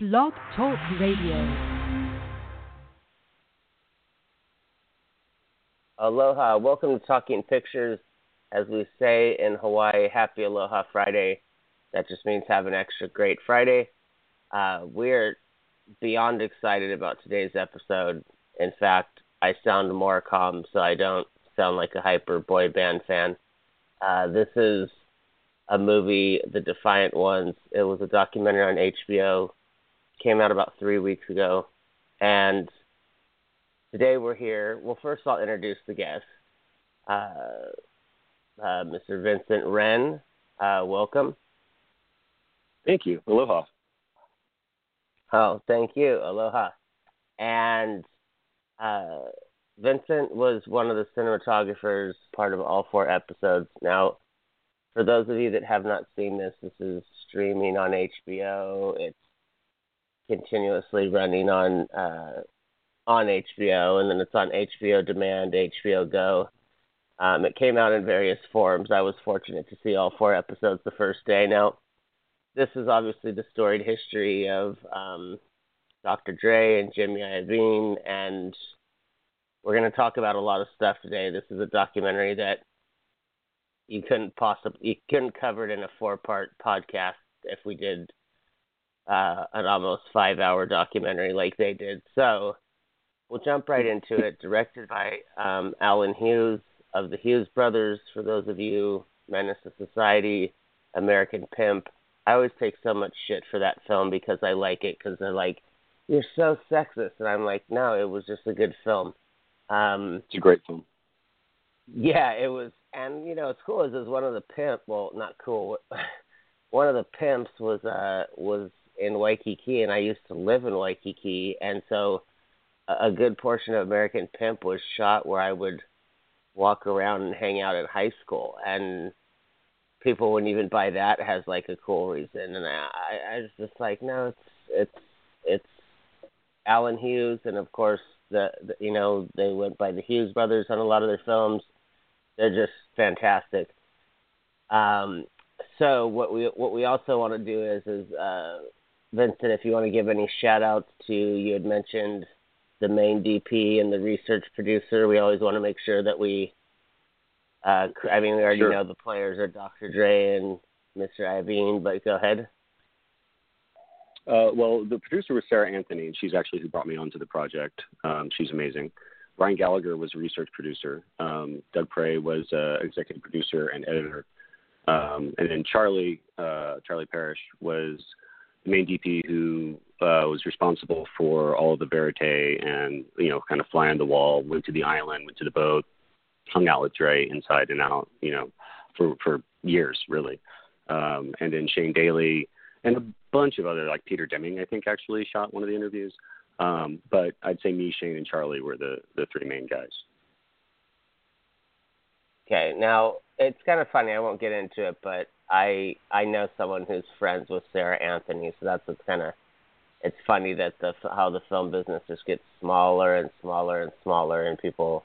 Blog 0.00 0.32
Talk 0.54 0.78
Radio. 1.00 1.34
Aloha. 5.98 6.56
Welcome 6.56 7.00
to 7.00 7.04
Talking 7.04 7.42
Pictures. 7.42 7.98
As 8.52 8.68
we 8.68 8.86
say 9.00 9.36
in 9.40 9.56
Hawaii, 9.56 10.08
happy 10.08 10.44
Aloha 10.44 10.84
Friday. 10.92 11.42
That 11.92 12.06
just 12.06 12.24
means 12.24 12.44
have 12.46 12.66
an 12.66 12.74
extra 12.74 13.08
great 13.08 13.40
Friday. 13.44 13.88
Uh, 14.52 14.82
we're 14.84 15.36
beyond 16.00 16.42
excited 16.42 16.92
about 16.92 17.16
today's 17.24 17.56
episode. 17.56 18.22
In 18.60 18.70
fact, 18.78 19.18
I 19.42 19.54
sound 19.64 19.92
more 19.92 20.20
calm 20.20 20.62
so 20.72 20.78
I 20.78 20.94
don't 20.94 21.26
sound 21.56 21.76
like 21.76 21.96
a 21.96 22.00
hyper 22.00 22.38
boy 22.38 22.68
band 22.68 23.00
fan. 23.08 23.36
Uh, 24.00 24.28
this 24.28 24.48
is 24.54 24.88
a 25.68 25.76
movie, 25.76 26.40
The 26.52 26.60
Defiant 26.60 27.14
Ones. 27.14 27.56
It 27.72 27.82
was 27.82 28.00
a 28.00 28.06
documentary 28.06 28.62
on 28.62 28.92
HBO 28.92 29.50
came 30.22 30.40
out 30.40 30.50
about 30.50 30.74
three 30.78 30.98
weeks 30.98 31.28
ago, 31.30 31.68
and 32.20 32.68
today 33.92 34.16
we're 34.16 34.34
here. 34.34 34.78
Well, 34.82 34.98
first 35.00 35.22
I'll 35.26 35.40
introduce 35.40 35.78
the 35.86 35.94
guest, 35.94 36.24
uh, 37.08 37.70
uh, 38.62 38.84
Mr. 38.84 39.22
Vincent 39.22 39.66
Wren. 39.66 40.20
Uh, 40.58 40.82
welcome. 40.84 41.36
Thank 42.84 43.06
you. 43.06 43.20
Aloha. 43.26 43.64
Oh, 45.32 45.62
thank 45.66 45.92
you. 45.94 46.20
Aloha. 46.22 46.70
And 47.38 48.04
uh, 48.80 49.20
Vincent 49.78 50.34
was 50.34 50.62
one 50.66 50.90
of 50.90 50.96
the 50.96 51.06
cinematographers, 51.16 52.14
part 52.34 52.52
of 52.52 52.60
all 52.60 52.86
four 52.90 53.08
episodes. 53.08 53.68
Now, 53.82 54.16
for 54.94 55.04
those 55.04 55.28
of 55.28 55.36
you 55.36 55.50
that 55.52 55.64
have 55.64 55.84
not 55.84 56.04
seen 56.16 56.38
this, 56.38 56.54
this 56.62 56.72
is 56.80 57.02
streaming 57.28 57.76
on 57.76 57.90
HBO. 57.90 58.96
It's 58.98 59.16
continuously 60.28 61.08
running 61.08 61.48
on 61.48 61.88
uh, 61.90 62.42
on 63.06 63.26
HBO, 63.26 64.00
and 64.00 64.10
then 64.10 64.20
it's 64.20 64.34
on 64.34 64.50
HBO 64.50 65.04
Demand, 65.04 65.54
HBO 65.54 66.10
Go. 66.10 66.50
Um, 67.18 67.44
it 67.44 67.56
came 67.56 67.76
out 67.76 67.92
in 67.92 68.04
various 68.04 68.38
forms. 68.52 68.90
I 68.92 69.00
was 69.00 69.14
fortunate 69.24 69.68
to 69.70 69.76
see 69.82 69.96
all 69.96 70.12
four 70.18 70.34
episodes 70.34 70.82
the 70.84 70.92
first 70.92 71.20
day. 71.26 71.46
Now, 71.48 71.78
this 72.54 72.68
is 72.76 72.86
obviously 72.86 73.32
the 73.32 73.44
storied 73.50 73.84
history 73.84 74.48
of 74.48 74.76
um, 74.94 75.38
Dr. 76.04 76.32
Dre 76.32 76.80
and 76.80 76.92
Jimmy 76.94 77.20
Iovine, 77.20 77.96
and 78.06 78.54
we're 79.64 79.76
going 79.76 79.90
to 79.90 79.96
talk 79.96 80.16
about 80.16 80.36
a 80.36 80.40
lot 80.40 80.60
of 80.60 80.68
stuff 80.76 80.96
today. 81.02 81.30
This 81.30 81.44
is 81.50 81.60
a 81.60 81.66
documentary 81.66 82.34
that 82.36 82.58
you 83.88 84.02
couldn't 84.02 84.36
possibly 84.36 84.78
you 84.82 84.94
couldn't 85.08 85.38
cover 85.38 85.68
it 85.68 85.72
in 85.72 85.82
a 85.82 85.88
four 85.98 86.18
part 86.18 86.50
podcast 86.64 87.14
if 87.44 87.58
we 87.64 87.74
did 87.74 88.10
uh, 89.08 89.44
an 89.54 89.66
almost 89.66 90.02
five 90.12 90.38
hour 90.38 90.66
documentary 90.66 91.32
like 91.32 91.56
they 91.56 91.72
did. 91.72 92.02
So 92.14 92.56
we'll 93.28 93.42
jump 93.44 93.68
right 93.68 93.86
into 93.86 94.16
it. 94.24 94.40
Directed 94.40 94.88
by 94.88 95.18
um, 95.42 95.74
Allen 95.80 96.14
Hughes 96.14 96.60
of 96.94 97.10
the 97.10 97.16
Hughes 97.16 97.48
Brothers. 97.54 97.98
For 98.12 98.22
those 98.22 98.46
of 98.48 98.58
you, 98.58 99.04
Menace 99.28 99.56
to 99.64 99.72
Society, 99.78 100.54
American 100.94 101.46
Pimp. 101.56 101.88
I 102.26 102.32
always 102.32 102.50
take 102.60 102.74
so 102.82 102.92
much 102.92 103.14
shit 103.26 103.42
for 103.50 103.58
that 103.60 103.78
film 103.86 104.10
because 104.10 104.38
I 104.42 104.52
like 104.52 104.84
it 104.84 104.98
because 104.98 105.18
they're 105.18 105.32
like, 105.32 105.62
you're 106.08 106.24
so 106.36 106.58
sexist, 106.70 107.12
and 107.18 107.28
I'm 107.28 107.44
like, 107.44 107.64
no, 107.68 107.98
it 107.98 108.08
was 108.08 108.24
just 108.26 108.46
a 108.46 108.52
good 108.52 108.74
film. 108.84 109.14
Um, 109.68 110.22
it's 110.26 110.34
a 110.36 110.40
great 110.40 110.60
film. 110.66 110.84
Yeah, 111.86 112.32
it 112.32 112.48
was, 112.48 112.72
and 112.94 113.26
you 113.26 113.34
know, 113.34 113.50
it's 113.50 113.60
cool. 113.64 113.84
Is 113.84 113.94
is 113.94 114.08
one 114.08 114.24
of 114.24 114.34
the 114.34 114.40
pimp. 114.40 114.82
Well, 114.86 115.10
not 115.14 115.36
cool. 115.42 115.78
one 116.70 116.88
of 116.88 116.94
the 116.94 117.04
pimps 117.18 117.50
was 117.58 117.82
uh 117.84 118.24
was 118.36 118.70
in 118.98 119.18
Waikiki, 119.18 119.82
and 119.82 119.92
I 119.92 119.98
used 119.98 120.20
to 120.28 120.34
live 120.34 120.64
in 120.64 120.76
Waikiki, 120.76 121.56
and 121.60 121.82
so 121.88 122.22
a 122.88 123.10
good 123.10 123.36
portion 123.36 123.74
of 123.74 123.86
American 123.86 124.28
Pimp 124.38 124.64
was 124.64 124.80
shot 124.96 125.26
where 125.26 125.40
I 125.40 125.52
would 125.52 125.82
walk 126.54 126.86
around 126.86 127.22
and 127.22 127.34
hang 127.34 127.60
out 127.60 127.76
at 127.76 127.86
high 127.86 128.12
school, 128.22 128.56
and 128.66 129.12
people 130.00 130.32
wouldn't 130.32 130.50
even 130.50 130.68
buy 130.68 130.90
that 130.90 131.20
as 131.20 131.42
like 131.46 131.66
a 131.68 131.76
cool 131.76 132.10
reason, 132.10 132.56
and 132.56 132.66
I, 132.66 132.88
I 133.34 133.38
was 133.40 133.50
just 133.58 133.78
like, 133.78 134.02
no, 134.02 134.28
it's 134.28 134.38
it's 134.70 135.04
it's 135.44 135.66
Allen 136.66 136.98
Hughes, 136.98 137.40
and 137.44 137.56
of 137.56 137.70
course 137.72 138.00
the, 138.30 138.50
the 138.66 138.74
you 138.80 138.92
know 138.92 139.28
they 139.36 139.52
went 139.52 139.78
by 139.78 139.92
the 139.92 140.02
Hughes 140.02 140.32
brothers 140.32 140.66
on 140.70 140.78
a 140.78 140.84
lot 140.84 141.02
of 141.02 141.08
their 141.08 141.20
films. 141.24 141.62
They're 142.36 142.54
just 142.54 142.72
fantastic. 142.96 143.68
Um, 144.70 145.24
so 145.78 146.06
what 146.06 146.32
we 146.32 146.44
what 146.54 146.72
we 146.72 146.84
also 146.84 147.18
want 147.18 147.32
to 147.32 147.38
do 147.38 147.64
is 147.64 147.82
is 147.86 148.12
uh, 148.12 148.58
Vincent, 149.12 149.52
if 149.52 149.64
you 149.64 149.72
want 149.72 149.86
to 149.86 149.90
give 149.90 150.08
any 150.08 150.30
shout 150.40 150.62
outs 150.62 150.90
to, 151.06 151.14
you 151.14 151.52
had 151.52 151.64
mentioned 151.64 152.26
the 152.80 152.88
main 152.88 153.22
DP 153.22 153.80
and 153.80 153.92
the 153.92 153.98
research 153.98 154.44
producer. 154.54 155.08
We 155.08 155.18
always 155.18 155.40
want 155.40 155.54
to 155.54 155.60
make 155.60 155.76
sure 155.84 156.02
that 156.02 156.18
we, 156.18 156.52
uh, 157.64 157.88
I 158.10 158.20
mean, 158.20 158.36
we 158.36 158.42
already 158.42 158.60
sure. 158.60 158.70
know 158.70 158.84
the 158.84 158.94
players 158.94 159.38
are 159.38 159.48
Dr. 159.48 159.90
Dre 159.90 160.36
and 160.36 160.58
Mr. 160.96 161.20
Iovine, 161.20 161.82
but 161.82 162.04
go 162.04 162.16
ahead. 162.16 162.48
Uh, 164.26 164.50
well, 164.54 164.84
the 164.84 164.98
producer 164.98 165.32
was 165.32 165.44
Sarah 165.48 165.72
Anthony, 165.72 166.06
and 166.06 166.16
she's 166.20 166.34
actually 166.34 166.60
who 166.60 166.68
brought 166.68 166.86
me 166.86 166.96
onto 166.96 167.18
the 167.18 167.26
project. 167.26 167.80
Um, 168.04 168.28
she's 168.36 168.50
amazing. 168.50 168.90
Ryan 169.38 169.56
Gallagher 169.56 169.96
was 169.96 170.10
a 170.14 170.18
research 170.18 170.50
producer. 170.52 171.04
Um, 171.18 171.62
Doug 171.72 171.88
Pray 171.88 172.18
was 172.18 172.44
uh, 172.52 172.84
executive 172.84 173.22
producer 173.22 173.68
and 173.68 173.84
editor. 173.88 174.26
Um, 174.86 175.32
and 175.38 175.50
then 175.50 175.64
Charlie, 175.70 176.20
uh, 176.36 176.76
Charlie 176.86 177.06
Parrish 177.06 177.38
was 177.60 178.00
main 178.68 178.86
DP 178.86 179.26
who 179.26 179.78
uh, 180.00 180.28
was 180.28 180.46
responsible 180.46 181.06
for 181.16 181.56
all 181.56 181.72
of 181.72 181.78
the 181.78 181.86
verite 181.86 182.60
and 182.64 183.04
you 183.18 183.28
know 183.28 183.40
kind 183.48 183.60
of 183.60 183.66
fly 183.68 183.88
on 183.88 183.98
the 183.98 184.04
wall. 184.04 184.42
Went 184.42 184.64
to 184.66 184.72
the 184.72 184.84
island, 184.84 185.24
went 185.26 185.38
to 185.38 185.44
the 185.44 185.50
boat, 185.50 185.84
hung 186.48 186.68
out 186.68 186.82
with 186.82 186.94
Dre 186.94 187.28
inside 187.28 187.70
and 187.70 187.80
out. 187.80 188.08
You 188.20 188.32
know, 188.32 188.50
for 188.96 189.14
for 189.22 189.42
years 189.62 189.98
really. 190.08 190.40
Um, 190.88 191.34
and 191.40 191.52
then 191.52 191.68
Shane 191.68 191.92
Daly 191.92 192.48
and 192.84 192.96
a 192.96 193.02
bunch 193.32 193.58
of 193.58 193.66
other 193.66 193.86
like 193.86 194.04
Peter 194.04 194.26
Deming, 194.26 194.58
I 194.58 194.64
think 194.64 194.86
actually 194.86 195.26
shot 195.30 195.52
one 195.52 195.62
of 195.62 195.68
the 195.68 195.74
interviews. 195.74 196.14
Um, 196.58 197.00
but 197.10 197.34
I'd 197.42 197.60
say 197.62 197.72
me, 197.72 197.94
Shane, 197.98 198.16
and 198.16 198.26
Charlie 198.26 198.60
were 198.60 198.76
the 198.76 198.96
the 199.16 199.26
three 199.32 199.46
main 199.46 199.66
guys. 199.66 199.88
Okay, 202.46 202.72
now 202.76 203.16
it's 203.38 203.58
kind 203.66 203.80
of 203.80 203.88
funny. 203.92 204.12
I 204.12 204.18
won't 204.18 204.40
get 204.40 204.52
into 204.52 204.88
it, 204.88 204.96
but 205.02 205.28
I 205.50 205.96
I 206.10 206.24
know 206.24 206.48
someone 206.56 206.84
who's 206.86 207.04
friends 207.18 207.48
with 207.48 207.64
Sarah 207.72 208.00
Anthony, 208.02 208.52
so 208.58 208.66
that's 208.66 208.86
what's 208.86 209.00
kind 209.06 209.22
of 209.22 209.32
it's 210.02 210.16
funny 210.26 210.54
that 210.54 210.74
the 210.80 210.92
how 211.02 211.30
the 211.30 211.40
film 211.48 211.70
business 211.70 212.02
just 212.06 212.24
gets 212.26 212.42
smaller 212.60 213.16
and 213.16 213.30
smaller 213.40 213.82
and 213.82 213.92
smaller, 214.02 214.46
and 214.46 214.58
people 214.58 215.04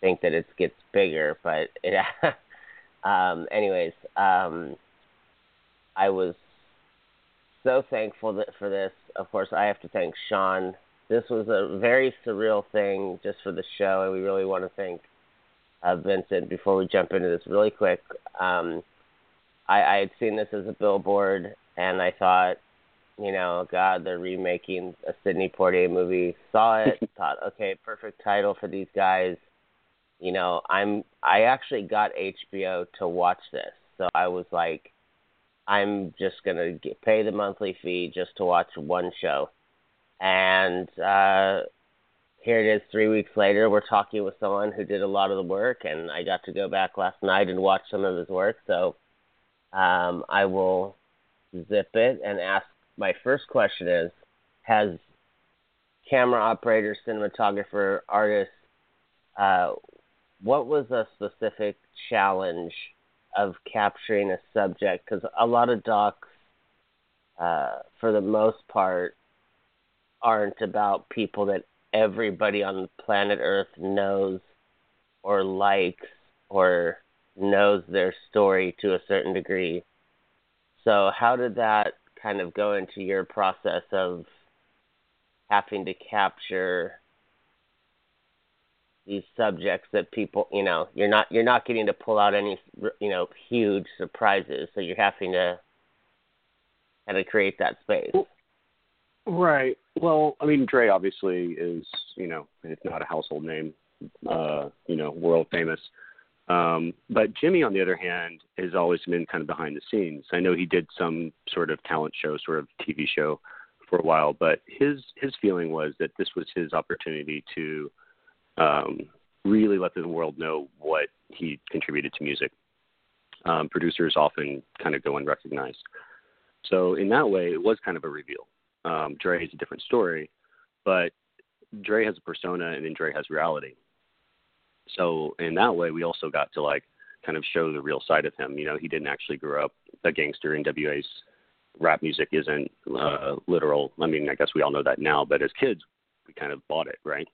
think 0.00 0.20
that 0.20 0.32
it 0.32 0.46
gets 0.58 0.74
bigger, 0.92 1.38
but 1.42 1.68
it. 1.82 1.94
um, 3.04 3.46
anyways, 3.50 3.92
um, 4.16 4.76
I 5.96 6.10
was 6.10 6.34
so 7.62 7.82
thankful 7.88 8.34
that 8.34 8.48
for 8.58 8.68
this. 8.68 8.92
Of 9.16 9.30
course, 9.30 9.48
I 9.52 9.64
have 9.64 9.80
to 9.80 9.88
thank 9.88 10.14
Sean. 10.28 10.74
This 11.08 11.24
was 11.30 11.48
a 11.48 11.78
very 11.78 12.14
surreal 12.26 12.64
thing 12.70 13.18
just 13.22 13.38
for 13.42 13.52
the 13.52 13.64
show, 13.78 14.02
and 14.02 14.12
we 14.12 14.20
really 14.20 14.44
want 14.44 14.64
to 14.64 14.70
thank 14.76 15.00
uh, 15.82 15.96
Vincent 15.96 16.50
before 16.50 16.76
we 16.76 16.86
jump 16.86 17.12
into 17.12 17.28
this 17.28 17.46
really 17.46 17.70
quick. 17.70 18.02
Um, 18.38 18.82
I, 19.68 19.82
I 19.82 19.96
had 19.96 20.10
seen 20.18 20.36
this 20.36 20.48
as 20.52 20.66
a 20.66 20.72
billboard, 20.72 21.54
and 21.76 22.00
I 22.00 22.12
thought, 22.18 22.56
you 23.18 23.32
know, 23.32 23.66
God, 23.70 24.04
they're 24.04 24.18
remaking 24.18 24.94
a 25.06 25.12
Sidney 25.24 25.52
Poitier 25.56 25.90
movie. 25.90 26.36
Saw 26.52 26.84
it, 26.84 27.10
thought, 27.16 27.36
okay, 27.46 27.76
perfect 27.84 28.22
title 28.22 28.56
for 28.58 28.68
these 28.68 28.86
guys. 28.94 29.36
You 30.20 30.32
know, 30.32 30.62
I'm 30.68 31.04
I 31.22 31.42
actually 31.42 31.82
got 31.82 32.10
HBO 32.14 32.86
to 32.98 33.06
watch 33.06 33.38
this, 33.52 33.72
so 33.98 34.08
I 34.14 34.28
was 34.28 34.46
like, 34.50 34.92
I'm 35.66 36.14
just 36.18 36.36
gonna 36.44 36.72
get, 36.72 37.00
pay 37.02 37.22
the 37.22 37.32
monthly 37.32 37.76
fee 37.82 38.10
just 38.12 38.30
to 38.36 38.44
watch 38.44 38.68
one 38.76 39.12
show, 39.20 39.50
and 40.20 40.88
uh, 40.98 41.60
here 42.40 42.60
it 42.60 42.76
is. 42.76 42.82
Three 42.90 43.08
weeks 43.08 43.30
later, 43.36 43.68
we're 43.70 43.86
talking 43.86 44.24
with 44.24 44.34
someone 44.40 44.72
who 44.72 44.84
did 44.84 45.02
a 45.02 45.06
lot 45.06 45.30
of 45.30 45.36
the 45.36 45.42
work, 45.42 45.82
and 45.84 46.10
I 46.10 46.22
got 46.24 46.42
to 46.44 46.52
go 46.52 46.68
back 46.68 46.96
last 46.96 47.22
night 47.22 47.48
and 47.48 47.60
watch 47.60 47.82
some 47.90 48.04
of 48.04 48.16
his 48.16 48.28
work. 48.28 48.56
So 48.66 48.96
um, 49.72 50.24
I 50.28 50.44
will 50.44 50.96
zip 51.68 51.90
it 51.94 52.20
and 52.24 52.40
ask 52.40 52.66
my 52.96 53.14
first 53.22 53.44
question 53.48 53.88
is 53.88 54.10
Has 54.62 54.98
camera 56.08 56.40
operator, 56.40 56.96
cinematographer, 57.06 58.00
artist, 58.08 58.50
uh, 59.38 59.72
what 60.42 60.66
was 60.66 60.90
a 60.90 61.06
specific 61.14 61.76
challenge 62.08 62.72
of 63.36 63.54
capturing 63.70 64.30
a 64.30 64.38
subject? 64.54 65.04
Because 65.08 65.24
a 65.38 65.46
lot 65.46 65.68
of 65.68 65.82
docs, 65.84 66.28
uh, 67.38 67.78
for 68.00 68.12
the 68.12 68.20
most 68.20 68.58
part, 68.68 69.16
aren't 70.22 70.60
about 70.60 71.08
people 71.10 71.46
that 71.46 71.64
everybody 71.92 72.62
on 72.62 72.88
planet 73.04 73.38
Earth 73.40 73.68
knows 73.78 74.40
or 75.22 75.44
likes 75.44 76.06
or 76.48 76.98
knows 77.40 77.82
their 77.88 78.14
story 78.28 78.76
to 78.80 78.94
a 78.94 79.00
certain 79.08 79.32
degree. 79.32 79.84
So, 80.84 81.10
how 81.16 81.36
did 81.36 81.54
that 81.56 81.94
kind 82.20 82.40
of 82.40 82.54
go 82.54 82.74
into 82.74 83.00
your 83.02 83.24
process 83.24 83.82
of 83.92 84.24
having 85.50 85.84
to 85.86 85.94
capture 85.94 86.92
these 89.06 89.22
subjects 89.36 89.88
that 89.92 90.12
people 90.12 90.46
you 90.52 90.62
know 90.62 90.86
you're 90.92 91.08
not 91.08 91.26
you're 91.30 91.42
not 91.42 91.64
getting 91.64 91.86
to 91.86 91.94
pull 91.94 92.18
out 92.18 92.34
any 92.34 92.60
you 93.00 93.08
know 93.08 93.26
huge 93.48 93.86
surprises 93.96 94.68
so 94.74 94.80
you're 94.80 94.96
having 94.96 95.32
to 95.32 95.58
kind 97.06 97.18
of 97.18 97.26
create 97.26 97.58
that 97.58 97.78
space? 97.80 98.12
Right. 99.26 99.78
Well 100.00 100.36
i 100.40 100.46
mean 100.46 100.66
dre 100.66 100.88
obviously 100.88 101.52
is 101.52 101.86
you 102.16 102.26
know 102.26 102.46
if 102.62 102.78
not 102.84 103.02
a 103.02 103.06
household 103.06 103.44
name 103.44 103.72
uh 104.28 104.68
you 104.86 104.96
know 104.96 105.10
world 105.10 105.46
famous 105.50 105.80
um 106.48 106.92
but 107.10 107.34
jimmy 107.34 107.62
on 107.62 107.72
the 107.72 107.80
other 107.80 107.96
hand 107.96 108.40
has 108.56 108.74
always 108.74 109.00
been 109.06 109.26
kind 109.26 109.42
of 109.42 109.46
behind 109.46 109.76
the 109.76 109.80
scenes 109.90 110.24
i 110.32 110.40
know 110.40 110.54
he 110.54 110.66
did 110.66 110.86
some 110.98 111.32
sort 111.48 111.70
of 111.70 111.82
talent 111.84 112.14
show 112.22 112.36
sort 112.44 112.58
of 112.58 112.68
tv 112.80 113.06
show 113.14 113.40
for 113.88 113.98
a 113.98 114.02
while 114.02 114.32
but 114.32 114.60
his 114.66 115.00
his 115.16 115.32
feeling 115.40 115.70
was 115.70 115.92
that 115.98 116.10
this 116.18 116.28
was 116.36 116.46
his 116.54 116.72
opportunity 116.72 117.44
to 117.54 117.90
um, 118.58 118.98
really 119.44 119.78
let 119.78 119.94
the 119.94 120.06
world 120.06 120.38
know 120.38 120.68
what 120.78 121.08
he 121.28 121.60
contributed 121.70 122.12
to 122.14 122.24
music. 122.24 122.52
Um, 123.44 123.68
producers 123.68 124.14
often 124.16 124.62
kind 124.82 124.94
of 124.94 125.02
go 125.02 125.16
unrecognized. 125.16 125.78
So 126.64 126.94
in 126.94 127.08
that 127.10 127.28
way, 127.28 127.52
it 127.52 127.62
was 127.62 127.78
kind 127.84 127.96
of 127.96 128.04
a 128.04 128.08
reveal. 128.08 128.46
Um, 128.84 129.16
Dre 129.20 129.44
is 129.44 129.50
a 129.52 129.56
different 129.56 129.82
story, 129.82 130.30
but 130.84 131.12
Dre 131.82 132.04
has 132.04 132.16
a 132.18 132.20
persona 132.20 132.72
and 132.72 132.84
then 132.84 132.94
Dre 132.94 133.12
has 133.12 133.30
reality. 133.30 133.74
So 134.96 135.34
in 135.38 135.54
that 135.54 135.74
way, 135.74 135.90
we 135.90 136.02
also 136.02 136.30
got 136.30 136.52
to 136.52 136.62
like 136.62 136.84
kind 137.24 137.36
of 137.36 137.44
show 137.52 137.72
the 137.72 137.80
real 137.80 138.02
side 138.06 138.24
of 138.24 138.34
him. 138.38 138.58
You 138.58 138.66
know, 138.66 138.78
he 138.78 138.88
didn't 138.88 139.08
actually 139.08 139.36
grow 139.36 139.66
up 139.66 139.72
a 140.04 140.12
gangster. 140.12 140.50
NWA's 140.50 141.06
rap 141.78 142.02
music 142.02 142.28
isn't 142.32 142.70
uh, 142.98 143.36
literal. 143.46 143.92
I 144.00 144.06
mean, 144.06 144.28
I 144.28 144.34
guess 144.34 144.48
we 144.54 144.62
all 144.62 144.70
know 144.70 144.82
that 144.82 144.98
now, 144.98 145.24
but 145.24 145.42
as 145.42 145.50
kids, 145.58 145.80
we 146.26 146.34
kind 146.34 146.52
of 146.52 146.66
bought 146.68 146.86
it, 146.86 146.98
right? 147.04 147.28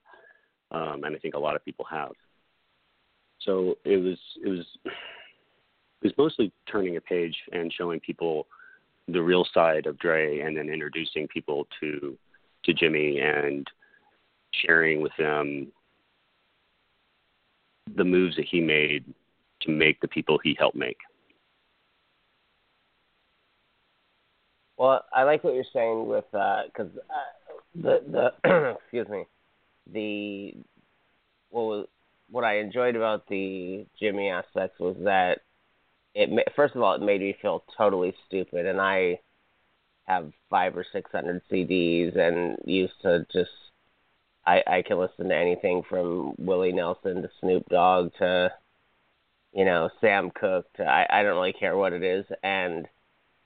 um, 0.75 1.05
and 1.05 1.15
I 1.15 1.19
think 1.19 1.35
a 1.35 1.39
lot 1.39 1.57
of 1.57 1.65
people 1.65 1.87
have. 1.91 2.13
So 3.41 3.79
it 3.85 3.99
was 3.99 4.19
it 4.43 4.49
was 4.49 4.67
it 4.85 4.93
was 6.03 6.13
mostly 6.19 6.53
turning 6.71 6.97
a 6.97 7.01
page 7.01 7.37
and 7.53 7.73
showing 7.73 8.01
people 8.01 8.47
the 9.09 9.23
real 9.23 9.47
side 9.53 9.87
of 9.87 9.99
Dre, 9.99 10.41
and 10.41 10.57
then 10.57 10.69
introducing 10.69 11.29
people 11.29 11.67
to 11.81 12.17
to 12.65 12.75
Jimmy 12.75 13.21
and 13.21 13.67
sharing 14.67 15.01
with 15.01 15.13
them 15.19 15.69
the 17.97 18.05
moves 18.05 18.37
that 18.37 18.47
he 18.51 18.61
made 18.61 19.05
to 19.63 19.71
make 19.71 20.01
the 20.01 20.09
people 20.09 20.39
he 20.43 20.57
helped 20.59 20.77
make. 20.77 20.99
Well, 24.77 25.05
I 25.13 25.23
like 25.23 25.45
what 25.45 25.55
you're 25.55 25.65
saying 25.73 26.07
with 26.07 26.25
because 26.33 26.91
uh, 27.09 27.13
uh, 27.13 28.01
the 28.11 28.33
the 28.45 28.77
excuse 28.83 29.09
me 29.09 29.25
the 29.93 30.55
what 31.51 31.63
was 31.63 31.87
what 32.31 32.45
I 32.45 32.59
enjoyed 32.59 32.97
about 32.97 33.29
the 33.29 33.87
Jimmy 34.01 34.29
aspects 34.29 34.81
was 34.81 34.97
that 35.05 35.41
it 36.15 36.31
first 36.57 36.75
of 36.75 36.83
all 36.83 36.95
it 36.95 37.03
made 37.03 37.21
me 37.21 37.37
feel 37.41 37.65
totally 37.77 38.15
stupid, 38.27 38.67
and 38.67 38.81
I 38.81 39.21
have 40.05 40.33
five 40.51 40.77
or 40.77 40.85
six 40.93 41.11
hundred 41.13 41.43
CDs 41.51 42.17
and 42.19 42.59
used 42.65 42.95
to 43.03 43.27
just 43.33 43.51
I 44.47 44.63
I 44.67 44.83
can 44.83 44.99
listen 44.99 45.29
to 45.29 45.37
anything 45.37 45.83
from 45.89 46.35
Willie 46.39 46.73
Nelson 46.73 47.23
to 47.23 47.31
Snoop 47.41 47.69
Dogg 47.69 48.13
to 48.19 48.53
you 49.53 49.65
know 49.65 49.91
Sam 50.01 50.31
Cooke 50.31 50.67
to 50.77 50.85
I 50.85 51.07
I 51.11 51.23
don't 51.23 51.37
really 51.37 51.53
care 51.53 51.77
what 51.77 51.93
it 51.93 52.03
is 52.03 52.25
and 52.43 52.87